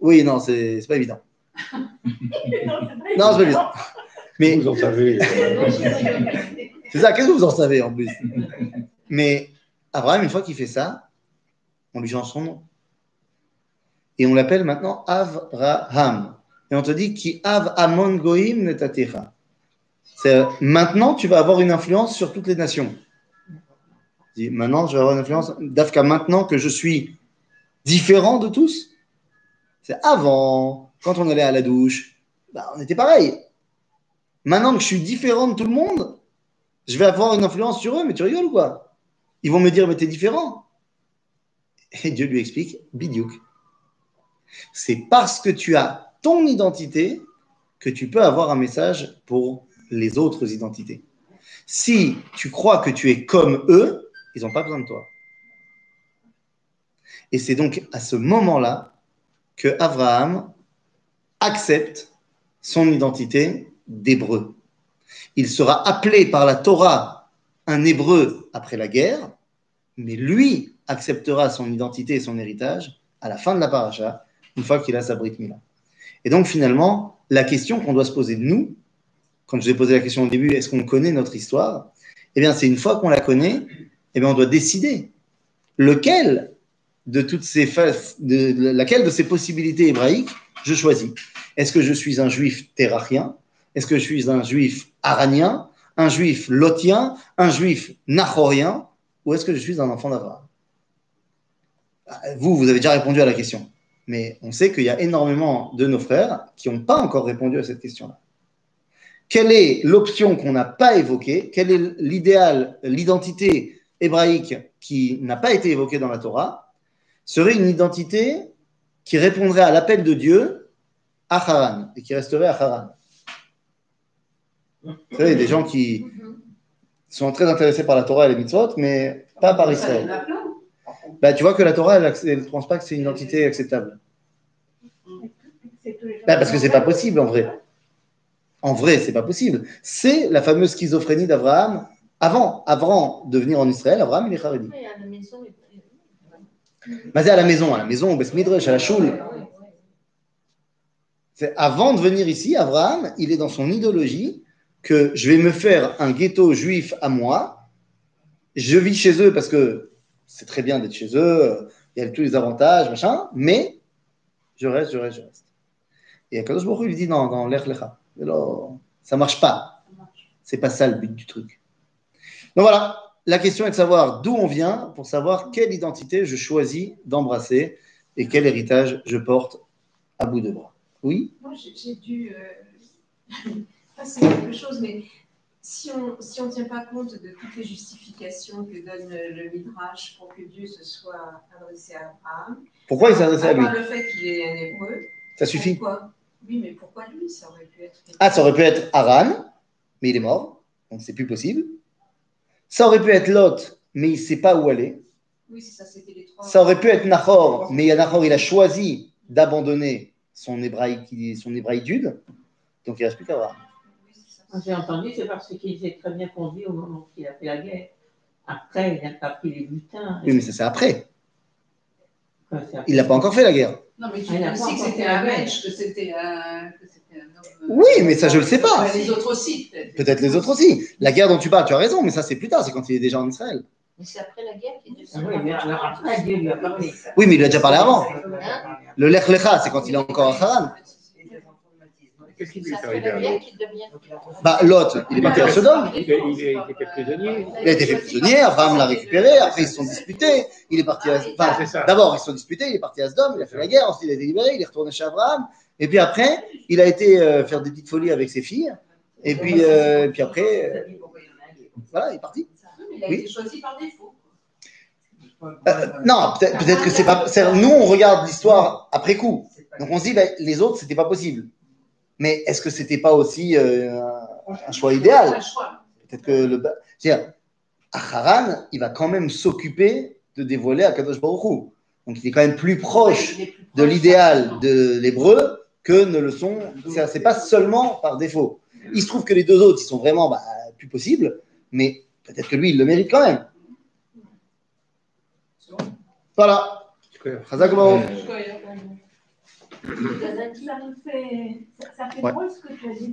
Oui, 0.00 0.24
non, 0.24 0.40
c'est 0.40 0.80
c'est 0.80 0.88
pas 0.88 0.96
évident. 0.96 1.20
Non, 3.18 3.26
c'est 3.32 3.36
pas 3.36 3.42
évident. 3.42 3.70
Mais 4.42 4.56
Vous 4.56 4.66
en 4.66 4.74
savez. 4.74 5.20
c'est 6.90 6.98
ça, 6.98 7.12
qu'est-ce 7.12 7.28
que 7.28 7.32
vous 7.32 7.44
en 7.44 7.50
savez, 7.50 7.80
en 7.80 7.94
plus? 7.94 8.08
Mais 9.08 9.50
Abraham, 9.92 10.24
une 10.24 10.30
fois 10.30 10.42
qu'il 10.42 10.56
fait 10.56 10.66
ça, 10.66 11.08
on 11.94 12.00
lui 12.00 12.08
change 12.08 12.32
son 12.32 12.40
nom. 12.40 12.62
Et 14.18 14.26
on 14.26 14.34
l'appelle 14.34 14.64
maintenant 14.64 15.04
Avraham. 15.06 16.34
Et 16.72 16.74
on 16.74 16.82
te 16.82 16.90
dit 16.90 17.14
qui 17.14 17.40
Av 17.44 17.72
Amon 17.76 18.16
Goim 18.16 18.56
Netatecha. 18.56 19.32
Maintenant 20.60 21.14
tu 21.14 21.28
vas 21.28 21.38
avoir 21.38 21.60
une 21.60 21.70
influence 21.70 22.16
sur 22.16 22.32
toutes 22.32 22.48
les 22.48 22.56
nations. 22.56 22.92
Dit, 24.34 24.50
Maintenant, 24.50 24.86
je 24.86 24.94
vais 24.94 25.00
avoir 25.00 25.14
une 25.14 25.20
influence. 25.20 25.52
Dafka, 25.60 26.02
maintenant 26.02 26.44
que 26.44 26.58
je 26.58 26.68
suis 26.68 27.16
différent 27.84 28.38
de 28.38 28.48
tous. 28.48 28.88
C'est 29.82 29.98
avant, 30.02 30.92
quand 31.04 31.18
on 31.18 31.28
allait 31.30 31.42
à 31.42 31.52
la 31.52 31.62
douche, 31.62 32.16
bah, 32.54 32.72
on 32.74 32.80
était 32.80 32.94
pareil. 32.94 33.34
Maintenant 34.44 34.74
que 34.74 34.80
je 34.80 34.86
suis 34.86 35.00
différent 35.00 35.48
de 35.48 35.54
tout 35.54 35.64
le 35.64 35.70
monde, 35.70 36.18
je 36.88 36.98
vais 36.98 37.04
avoir 37.04 37.34
une 37.34 37.44
influence 37.44 37.80
sur 37.80 37.98
eux, 37.98 38.04
mais 38.04 38.14
tu 38.14 38.22
rigoles 38.22 38.46
ou 38.46 38.50
quoi? 38.50 38.94
Ils 39.42 39.52
vont 39.52 39.60
me 39.60 39.70
dire, 39.70 39.86
mais 39.86 39.96
t'es 39.96 40.06
différent. 40.06 40.66
Et 42.04 42.10
Dieu 42.10 42.26
lui 42.26 42.40
explique, 42.40 42.78
bidiouk. 42.92 43.32
C'est 44.72 45.06
parce 45.10 45.40
que 45.40 45.50
tu 45.50 45.76
as 45.76 46.12
ton 46.22 46.46
identité 46.46 47.20
que 47.78 47.90
tu 47.90 48.08
peux 48.08 48.22
avoir 48.22 48.50
un 48.50 48.56
message 48.56 49.20
pour 49.26 49.66
les 49.90 50.18
autres 50.18 50.52
identités. 50.52 51.04
Si 51.66 52.16
tu 52.34 52.50
crois 52.50 52.78
que 52.78 52.90
tu 52.90 53.10
es 53.10 53.24
comme 53.24 53.64
eux, 53.68 54.10
ils 54.34 54.42
n'ont 54.42 54.52
pas 54.52 54.62
besoin 54.62 54.80
de 54.80 54.86
toi. 54.86 55.04
Et 57.30 57.38
c'est 57.38 57.54
donc 57.54 57.82
à 57.92 58.00
ce 58.00 58.16
moment-là 58.16 58.94
que 59.56 59.76
Abraham 59.80 60.52
accepte 61.40 62.12
son 62.60 62.88
identité 62.88 63.71
d'hébreu. 63.86 64.54
Il 65.36 65.48
sera 65.48 65.86
appelé 65.88 66.26
par 66.26 66.46
la 66.46 66.54
Torah 66.54 67.30
un 67.66 67.84
hébreu 67.84 68.50
après 68.52 68.76
la 68.76 68.88
guerre, 68.88 69.30
mais 69.96 70.16
lui 70.16 70.74
acceptera 70.88 71.50
son 71.50 71.72
identité 71.72 72.14
et 72.16 72.20
son 72.20 72.38
héritage 72.38 73.00
à 73.20 73.28
la 73.28 73.36
fin 73.36 73.54
de 73.54 73.60
la 73.60 73.68
paracha, 73.68 74.24
une 74.56 74.64
fois 74.64 74.80
qu'il 74.80 74.96
a 74.96 75.02
sa 75.02 75.14
Brit 75.14 75.36
Mila. 75.38 75.56
Et 76.24 76.30
donc 76.30 76.46
finalement, 76.46 77.20
la 77.30 77.44
question 77.44 77.80
qu'on 77.80 77.92
doit 77.92 78.04
se 78.04 78.12
poser 78.12 78.36
de 78.36 78.42
nous, 78.42 78.74
quand 79.46 79.60
je 79.60 79.64
vous 79.64 79.70
ai 79.70 79.74
posé 79.74 79.94
la 79.94 80.00
question 80.00 80.24
au 80.24 80.28
début, 80.28 80.52
est-ce 80.52 80.68
qu'on 80.68 80.84
connaît 80.84 81.12
notre 81.12 81.36
histoire? 81.36 81.92
Eh 82.34 82.40
bien, 82.40 82.52
c'est 82.52 82.66
une 82.66 82.76
fois 82.76 83.00
qu'on 83.00 83.10
la 83.10 83.20
connaît, 83.20 83.66
eh 84.14 84.20
bien, 84.20 84.30
on 84.30 84.34
doit 84.34 84.46
décider 84.46 85.10
lequel 85.76 86.52
de 87.06 87.22
toutes 87.22 87.42
ces 87.42 87.66
faces, 87.66 88.16
de, 88.20 88.54
laquelle 88.72 89.04
de 89.04 89.10
ces 89.10 89.24
possibilités 89.24 89.88
hébraïques 89.88 90.30
je 90.64 90.74
choisis. 90.74 91.10
Est-ce 91.56 91.72
que 91.72 91.82
je 91.82 91.92
suis 91.92 92.20
un 92.20 92.28
juif 92.28 92.72
terrachien 92.74 93.36
Est-ce 93.74 93.86
que 93.86 93.96
je 93.96 94.02
suis 94.02 94.30
un 94.30 94.42
juif 94.42 94.88
aranien 95.02 95.68
Un 95.96 96.08
juif 96.08 96.48
lotien 96.48 97.16
Un 97.38 97.50
juif 97.50 97.92
nachorien 98.06 98.88
Ou 99.24 99.34
est-ce 99.34 99.44
que 99.44 99.54
je 99.54 99.60
suis 99.60 99.80
un 99.80 99.88
enfant 99.88 100.10
d'Abraham? 100.10 100.42
Vous, 102.38 102.56
vous 102.56 102.68
avez 102.68 102.78
déjà 102.78 102.92
répondu 102.92 103.20
à 103.20 103.24
la 103.24 103.32
question. 103.32 103.70
Mais 104.06 104.38
on 104.42 104.52
sait 104.52 104.72
qu'il 104.72 104.84
y 104.84 104.90
a 104.90 105.00
énormément 105.00 105.72
de 105.74 105.86
nos 105.86 105.98
frères 105.98 106.46
qui 106.56 106.68
n'ont 106.68 106.80
pas 106.80 106.98
encore 106.98 107.24
répondu 107.24 107.58
à 107.58 107.64
cette 107.64 107.80
question-là. 107.80 108.18
Quelle 109.28 109.52
est 109.52 109.80
l'option 109.84 110.36
qu'on 110.36 110.52
n'a 110.52 110.64
pas 110.64 110.96
évoquée? 110.96 111.50
Quel 111.54 111.70
est 111.70 111.94
l'idéal, 111.98 112.78
l'identité 112.82 113.80
hébraïque 114.00 114.54
qui 114.80 115.18
n'a 115.22 115.36
pas 115.36 115.54
été 115.54 115.70
évoquée 115.70 115.98
dans 115.98 116.08
la 116.08 116.18
Torah? 116.18 116.72
Serait 117.24 117.54
une 117.54 117.68
identité 117.68 118.42
qui 119.04 119.16
répondrait 119.18 119.62
à 119.62 119.70
l'appel 119.70 120.04
de 120.04 120.12
Dieu 120.12 120.70
à 121.30 121.36
Haran 121.36 121.88
et 121.96 122.02
qui 122.02 122.14
resterait 122.14 122.46
à 122.46 122.62
Haran. 122.62 122.88
Vous 124.84 125.16
savez, 125.16 125.30
il 125.30 125.32
y 125.32 125.36
a 125.36 125.38
des 125.38 125.46
gens 125.46 125.64
qui 125.64 126.04
sont 127.08 127.30
très 127.32 127.48
intéressés 127.48 127.84
par 127.84 127.96
la 127.96 128.02
Torah 128.02 128.26
et 128.26 128.28
les 128.30 128.36
mitzvot, 128.36 128.70
mais 128.76 129.26
pas 129.40 129.54
par 129.54 129.70
Israël. 129.70 130.24
Bah, 131.20 131.32
tu 131.32 131.42
vois 131.42 131.54
que 131.54 131.62
la 131.62 131.72
Torah, 131.72 131.96
elle 131.96 132.38
ne 132.38 132.44
pense 132.44 132.66
pas 132.66 132.78
que 132.78 132.84
c'est 132.84 132.94
une 132.94 133.02
identité 133.02 133.44
acceptable. 133.44 133.98
Bah, 136.26 136.36
parce 136.36 136.50
que 136.50 136.58
c'est 136.58 136.70
pas 136.70 136.80
possible 136.80 137.20
en 137.20 137.26
vrai. 137.26 137.60
En 138.62 138.74
vrai, 138.74 138.98
c'est 138.98 139.12
pas 139.12 139.22
possible. 139.22 139.66
C'est 139.82 140.28
la 140.30 140.42
fameuse 140.42 140.72
schizophrénie 140.72 141.26
d'Abraham. 141.26 141.86
Avant, 142.20 142.62
avant 142.66 143.24
de 143.26 143.38
venir 143.38 143.58
en 143.58 143.68
Israël, 143.68 144.00
Abraham, 144.00 144.28
il 144.28 144.34
est 144.34 144.44
Haredi. 144.44 144.70
Mais 147.14 147.22
c'est 147.22 147.30
à 147.30 147.36
la 147.36 147.44
maison, 147.44 147.74
à 147.74 147.78
la 147.78 147.84
maison, 147.84 148.12
au 148.12 148.16
Beth 148.16 148.32
Midrash, 148.34 148.68
à 148.68 148.72
la 148.72 148.78
choule. 148.78 149.12
C'est 151.34 151.54
avant 151.56 151.94
de 151.94 152.00
venir 152.00 152.28
ici, 152.28 152.56
Abraham, 152.56 153.12
il 153.18 153.32
est 153.32 153.36
dans 153.36 153.48
son 153.48 153.68
idéologie 153.70 154.44
que 154.82 155.12
je 155.14 155.30
vais 155.30 155.38
me 155.38 155.52
faire 155.52 156.00
un 156.00 156.10
ghetto 156.10 156.52
juif 156.54 156.94
à 157.00 157.08
moi. 157.08 157.68
Je 158.56 158.78
vis 158.78 158.94
chez 158.94 159.22
eux 159.22 159.32
parce 159.32 159.48
que 159.48 159.92
c'est 160.26 160.46
très 160.46 160.62
bien 160.62 160.78
d'être 160.78 160.92
chez 160.94 161.16
eux, 161.16 161.68
il 161.96 162.02
y 162.02 162.06
a 162.06 162.10
tous 162.10 162.22
les 162.22 162.34
avantages, 162.34 162.88
machin, 162.88 163.28
mais 163.34 163.78
je 164.56 164.66
reste, 164.66 164.92
je 164.92 164.98
reste, 164.98 165.16
je 165.18 165.22
reste. 165.22 165.46
Et 166.30 166.38
Akadosh 166.38 166.64
Baruch 166.64 166.86
Hu, 166.86 166.90
il 166.90 166.96
dit 166.96 167.08
non, 167.08 167.26
dans 167.28 167.46
l'Ech 167.46 167.66
Lecha. 167.66 167.98
Ça 169.02 169.16
marche 169.16 169.40
pas. 169.40 169.84
C'est 170.42 170.58
pas 170.58 170.70
ça 170.70 170.86
le 170.86 170.96
but 170.96 171.14
du 171.14 171.26
truc. 171.26 171.60
Donc 172.56 172.64
voilà, 172.64 172.98
la 173.26 173.38
question 173.38 173.66
est 173.66 173.70
de 173.70 173.74
savoir 173.74 174.22
d'où 174.22 174.34
on 174.34 174.46
vient 174.46 174.92
pour 174.94 175.06
savoir 175.06 175.50
quelle 175.50 175.72
identité 175.72 176.24
je 176.24 176.36
choisis 176.36 176.92
d'embrasser 177.04 177.78
et 178.16 178.28
quel 178.28 178.46
héritage 178.46 179.02
je 179.06 179.16
porte 179.16 179.60
à 180.18 180.26
bout 180.26 180.40
de 180.40 180.50
bras. 180.50 180.74
Oui? 181.02 181.34
Moi, 181.40 181.52
j'ai 181.54 181.94
dû 181.96 182.34
euh, 182.34 183.50
passer 184.02 184.20
quelque 184.20 184.52
chose, 184.52 184.80
mais 184.80 185.04
si 185.60 185.90
on 185.92 186.20
si 186.20 186.40
on 186.40 186.48
tient 186.48 186.64
pas 186.64 186.84
compte 186.86 187.12
de 187.22 187.30
toutes 187.40 187.56
les 187.56 187.62
justifications 187.62 188.64
que 188.64 188.78
donne 188.84 189.08
le 189.08 189.50
Midrash 189.56 190.16
pour 190.18 190.34
que 190.34 190.42
Dieu 190.42 190.66
se 190.66 190.82
soit 190.84 191.40
adressé 191.56 191.94
à 191.94 192.10
Abraham, 192.10 192.64
Pourquoi 192.88 193.10
il 193.10 193.16
s'est 193.16 193.22
adressé 193.22 193.46
à 193.46 193.52
lui 193.52 193.64
le 193.64 193.84
fait 193.84 194.08
qu'il 194.10 194.26
est 194.26 194.50
un 194.50 194.56
hébreu, 194.56 195.00
Ça 195.38 195.46
suffit. 195.46 195.76
pourquoi? 195.76 196.12
Oui, 196.48 196.58
mais 196.60 196.72
pourquoi 196.72 197.06
lui? 197.06 197.30
Ça 197.30 197.48
aurait 197.48 197.66
pu 197.66 197.82
être. 197.84 198.02
Ah, 198.18 198.30
ça 198.30 198.40
aurait 198.40 198.54
pu 198.54 198.62
être 198.62 198.90
Aran, 198.92 199.44
mais 200.00 200.10
il 200.10 200.16
est 200.16 200.20
mort, 200.20 200.64
donc 200.90 201.00
c'est 201.00 201.12
plus 201.12 201.28
possible. 201.28 201.64
Ça 202.68 202.88
aurait 202.88 203.00
pu 203.00 203.10
être 203.10 203.28
Lot, 203.28 203.78
mais 203.94 204.08
il 204.08 204.18
ne 204.20 204.26
sait 204.26 204.38
pas 204.38 204.56
où 204.56 204.68
aller. 204.68 205.00
Oui, 205.48 205.62
c'est 205.62 205.76
ça, 205.76 205.84
c'était 205.84 206.12
les 206.12 206.24
trois. 206.24 206.44
Ça 206.44 206.60
aurait 206.62 206.80
pu 206.80 206.88
être 206.88 207.04
Nahor, 207.04 207.70
mais 207.70 207.94
Nahor, 207.94 208.24
il 208.24 208.32
a 208.32 208.38
choisi 208.38 209.12
d'abandonner 209.28 210.12
son 210.34 210.60
hébraïque, 210.60 211.38
son 211.38 211.54
hébraïdude, 211.54 212.18
donc 212.84 212.98
il 212.98 213.02
ne 213.02 213.06
reste 213.06 213.18
plus 213.18 213.26
qu'Abraham. 213.26 213.54
J'ai 214.64 214.74
entendu, 214.74 215.12
c'est 215.16 215.26
parce 215.26 215.48
qu'il 215.48 215.80
s'est 215.80 215.98
très 216.02 216.12
bien 216.12 216.28
conduit 216.28 216.66
au 216.66 216.72
moment 216.72 217.08
qu'il 217.14 217.26
a 217.26 217.32
fait 217.34 217.46
la 217.46 217.56
guerre. 217.58 217.88
Après, 218.46 218.98
il 219.02 219.08
n'a 219.08 219.14
pas 219.14 219.30
pris 219.30 219.50
les 219.54 219.66
butins. 219.66 220.20
Oui, 220.26 220.34
mais 220.34 220.40
ça 220.40 220.52
c'est 220.52 220.62
après. 220.62 221.06
Quoi, 222.50 222.58
c'est 222.70 222.76
après. 222.78 222.84
Il 222.92 222.96
n'a 222.96 223.04
pas 223.04 223.14
encore 223.14 223.34
fait 223.34 223.42
la 223.44 223.52
guerre. 223.52 223.78
Non, 223.98 224.08
mais 224.12 224.22
tu 224.22 224.32
Ah, 224.44 224.50
que 224.52 224.58
c'était 224.58 225.06
un 225.06 225.22
match, 225.24 225.62
que 225.62 225.70
c'était 225.70 226.12
un, 226.12 226.70
que 226.72 226.86
c'était 226.86 227.20
un 227.20 227.26
homme. 227.26 227.70
euh, 227.70 227.74
Oui, 227.82 228.02
mais 228.04 228.14
ça, 228.14 228.28
je 228.28 228.38
le 228.38 228.44
sais 228.44 228.58
pas. 228.58 228.88
Les 228.94 229.08
autres 229.10 229.30
aussi, 229.30 229.70
peut-être. 229.70 229.94
Peut-être 229.96 230.20
les 230.20 230.34
autres 230.36 230.50
aussi. 230.50 230.86
La 231.00 231.12
guerre 231.12 231.28
dont 231.28 231.38
tu 231.38 231.48
parles, 231.48 231.66
tu 231.66 231.72
as 231.74 231.78
raison, 231.78 232.02
mais 232.02 232.10
ça 232.10 232.22
c'est 232.22 232.36
plus 232.36 232.48
tard, 232.48 232.64
c'est 232.64 232.72
quand 232.72 232.88
il 232.88 232.96
est 232.96 233.00
déjà 233.00 233.20
en 233.20 233.28
Israël. 233.28 233.62
Mais 233.98 234.04
c'est 234.04 234.18
après 234.18 234.42
la 234.44 234.54
guerre 234.58 234.72
qu'il 234.84 235.00
est 235.00 235.06
Ah 235.14 235.18
oui, 235.26 235.34
mais 235.44 235.52
alors 235.52 235.84
après, 235.84 236.20
Dieu 236.22 236.36
lui 236.36 236.50
a 236.50 236.56
parlé. 236.56 236.92
Oui, 237.16 237.26
mais 237.26 237.36
il 237.36 237.44
a 237.44 237.46
déjà 237.46 237.60
parlé 237.60 237.78
avant. 237.78 238.02
Hein 238.02 238.76
Le 238.96 239.08
Lech 239.08 239.28
Lecha, 239.28 239.60
c'est 239.60 239.70
quand 239.70 239.86
il 239.88 239.94
est 239.94 239.98
encore 239.98 240.34
à 240.34 240.44
Haran. 240.44 240.72
Qu'est-ce 242.42 242.52
qui 242.52 242.60
lui 242.60 242.72
est 242.72 242.84
arrivé. 242.84 243.40
Bah, 244.42 244.58
Lot, 244.62 244.96
il 245.10 245.18
est 245.18 245.22
parti 245.22 245.40
à 245.42 245.48
Sodome. 245.48 245.90
il, 245.94 246.12
a- 246.12 246.16
il 246.16 246.58
a 246.58 246.64
été 246.64 246.74
fait 246.74 246.86
prisonnier. 246.86 247.46
Il 247.62 247.68
a 247.68 247.72
été 247.72 247.86
fait 247.86 247.96
prisonnier, 247.98 248.36
Abraham 248.40 248.78
l'a 248.78 248.86
récupéré, 248.86 249.38
après 249.38 249.62
ils 249.62 249.68
se 249.68 249.74
sont 249.74 249.84
disputés, 249.84 250.46
il 250.70 250.80
est 250.80 250.84
parti 250.84 251.08
à... 251.10 251.20
Enfin, 251.38 251.54
c'est 251.58 251.66
ça. 251.66 251.84
d'abord 251.86 252.14
ils 252.16 252.18
se 252.18 252.24
sont 252.26 252.32
disputés, 252.32 252.66
il 252.68 252.74
est 252.76 252.80
parti 252.80 253.00
à 253.02 253.08
Sodome, 253.10 253.34
il 253.36 253.42
a 253.42 253.46
fait 253.46 253.58
la 253.58 253.66
guerre, 253.68 253.88
ensuite 253.88 254.08
il 254.08 254.12
a 254.12 254.14
été 254.14 254.24
libéré, 254.26 254.50
il 254.56 254.62
est 254.62 254.64
retourné 254.66 254.90
chez 254.90 255.04
Abraham, 255.04 255.46
et 255.78 255.86
puis 255.86 255.98
après, 256.00 256.44
il 256.68 256.80
a 256.80 256.86
été 256.86 257.20
euh, 257.20 257.44
faire 257.46 257.60
des 257.62 257.70
petites 257.70 257.88
folies 257.88 258.10
avec 258.10 258.28
ses 258.28 258.42
filles, 258.42 258.74
et 259.22 259.36
puis, 259.36 259.62
euh, 259.62 260.06
et 260.06 260.08
puis 260.08 260.22
après, 260.22 260.72
euh, 260.90 260.92
voilà, 261.92 262.12
il 262.12 262.16
est 262.16 262.20
parti. 262.20 262.48
Il 262.96 263.04
a 263.04 263.08
Oui. 263.08 263.14
été 263.20 263.28
choisi 263.28 263.60
par 263.60 263.78
défaut. 263.78 264.14
Euh, 265.44 265.86
non, 266.04 266.34
peut-être 266.38 266.58
peut-être 266.58 266.84
que 266.84 266.90
c'est 266.90 267.04
pas... 267.04 267.24
Nous, 267.54 267.68
on 267.70 267.86
regarde 267.86 268.26
l'histoire 268.26 268.88
après 268.92 269.16
coup, 269.16 269.48
donc 269.80 269.88
on 269.90 269.98
se 269.98 270.04
dit, 270.04 270.12
bah, 270.14 270.22
les 270.38 270.60
autres, 270.60 270.76
c'était 270.78 270.94
pas 270.94 271.04
possible. 271.06 271.46
Mais 272.22 272.44
est-ce 272.46 272.62
que 272.62 272.70
c'était 272.70 272.98
pas 272.98 273.14
aussi 273.14 273.56
euh, 273.56 274.00
un, 274.68 274.70
choix 274.70 274.94
idéal? 274.94 275.40
Peut-être 276.08 276.22
que 276.22 276.44
le. 276.44 276.62
C'est-à-dire, 276.96 277.32
il 278.70 278.78
va 278.78 278.90
quand 278.90 279.08
même 279.08 279.28
s'occuper 279.28 280.18
de 280.36 280.44
dévoiler 280.44 280.84
Akadosh 280.84 281.20
Baruch 281.20 281.42
Hu. 281.42 281.72
Donc 282.06 282.22
il 282.22 282.28
est 282.28 282.30
quand 282.30 282.46
même 282.46 282.54
plus 282.54 282.78
proche, 282.78 283.38
de 283.74 283.82
l'idéal 283.82 284.60
de 284.60 285.00
l'hébreu 285.00 285.64
que 285.82 286.04
ne 286.04 286.20
le 286.20 286.30
sont. 286.30 286.60
C'est 287.08 287.24
pas 287.24 287.34
seulement 287.34 287.96
par 287.96 288.18
défaut. 288.18 288.60
Il 288.94 289.02
se 289.02 289.08
trouve 289.08 289.24
que 289.24 289.34
les 289.34 289.42
deux 289.42 289.60
autres, 289.60 289.80
ils 289.82 289.88
sont 289.88 289.98
vraiment 289.98 290.30
bah, 290.30 290.42
plus 290.78 290.86
possibles, 290.86 291.40
mais 291.72 292.04
peut-être 292.22 292.48
que 292.48 292.54
lui, 292.54 292.70
il 292.70 292.78
le 292.78 292.84
mérite 292.84 293.10
quand 293.10 293.26
même. 293.26 293.44
Voilà. 296.36 296.84
Ça 299.84 300.78
fait, 301.04 301.66
ça 301.96 302.10
fait 302.10 302.22
drôle 302.22 302.50
ce 302.50 302.60
que 302.60 302.72
tu 302.74 302.88
as 302.88 302.94
dit 302.94 303.08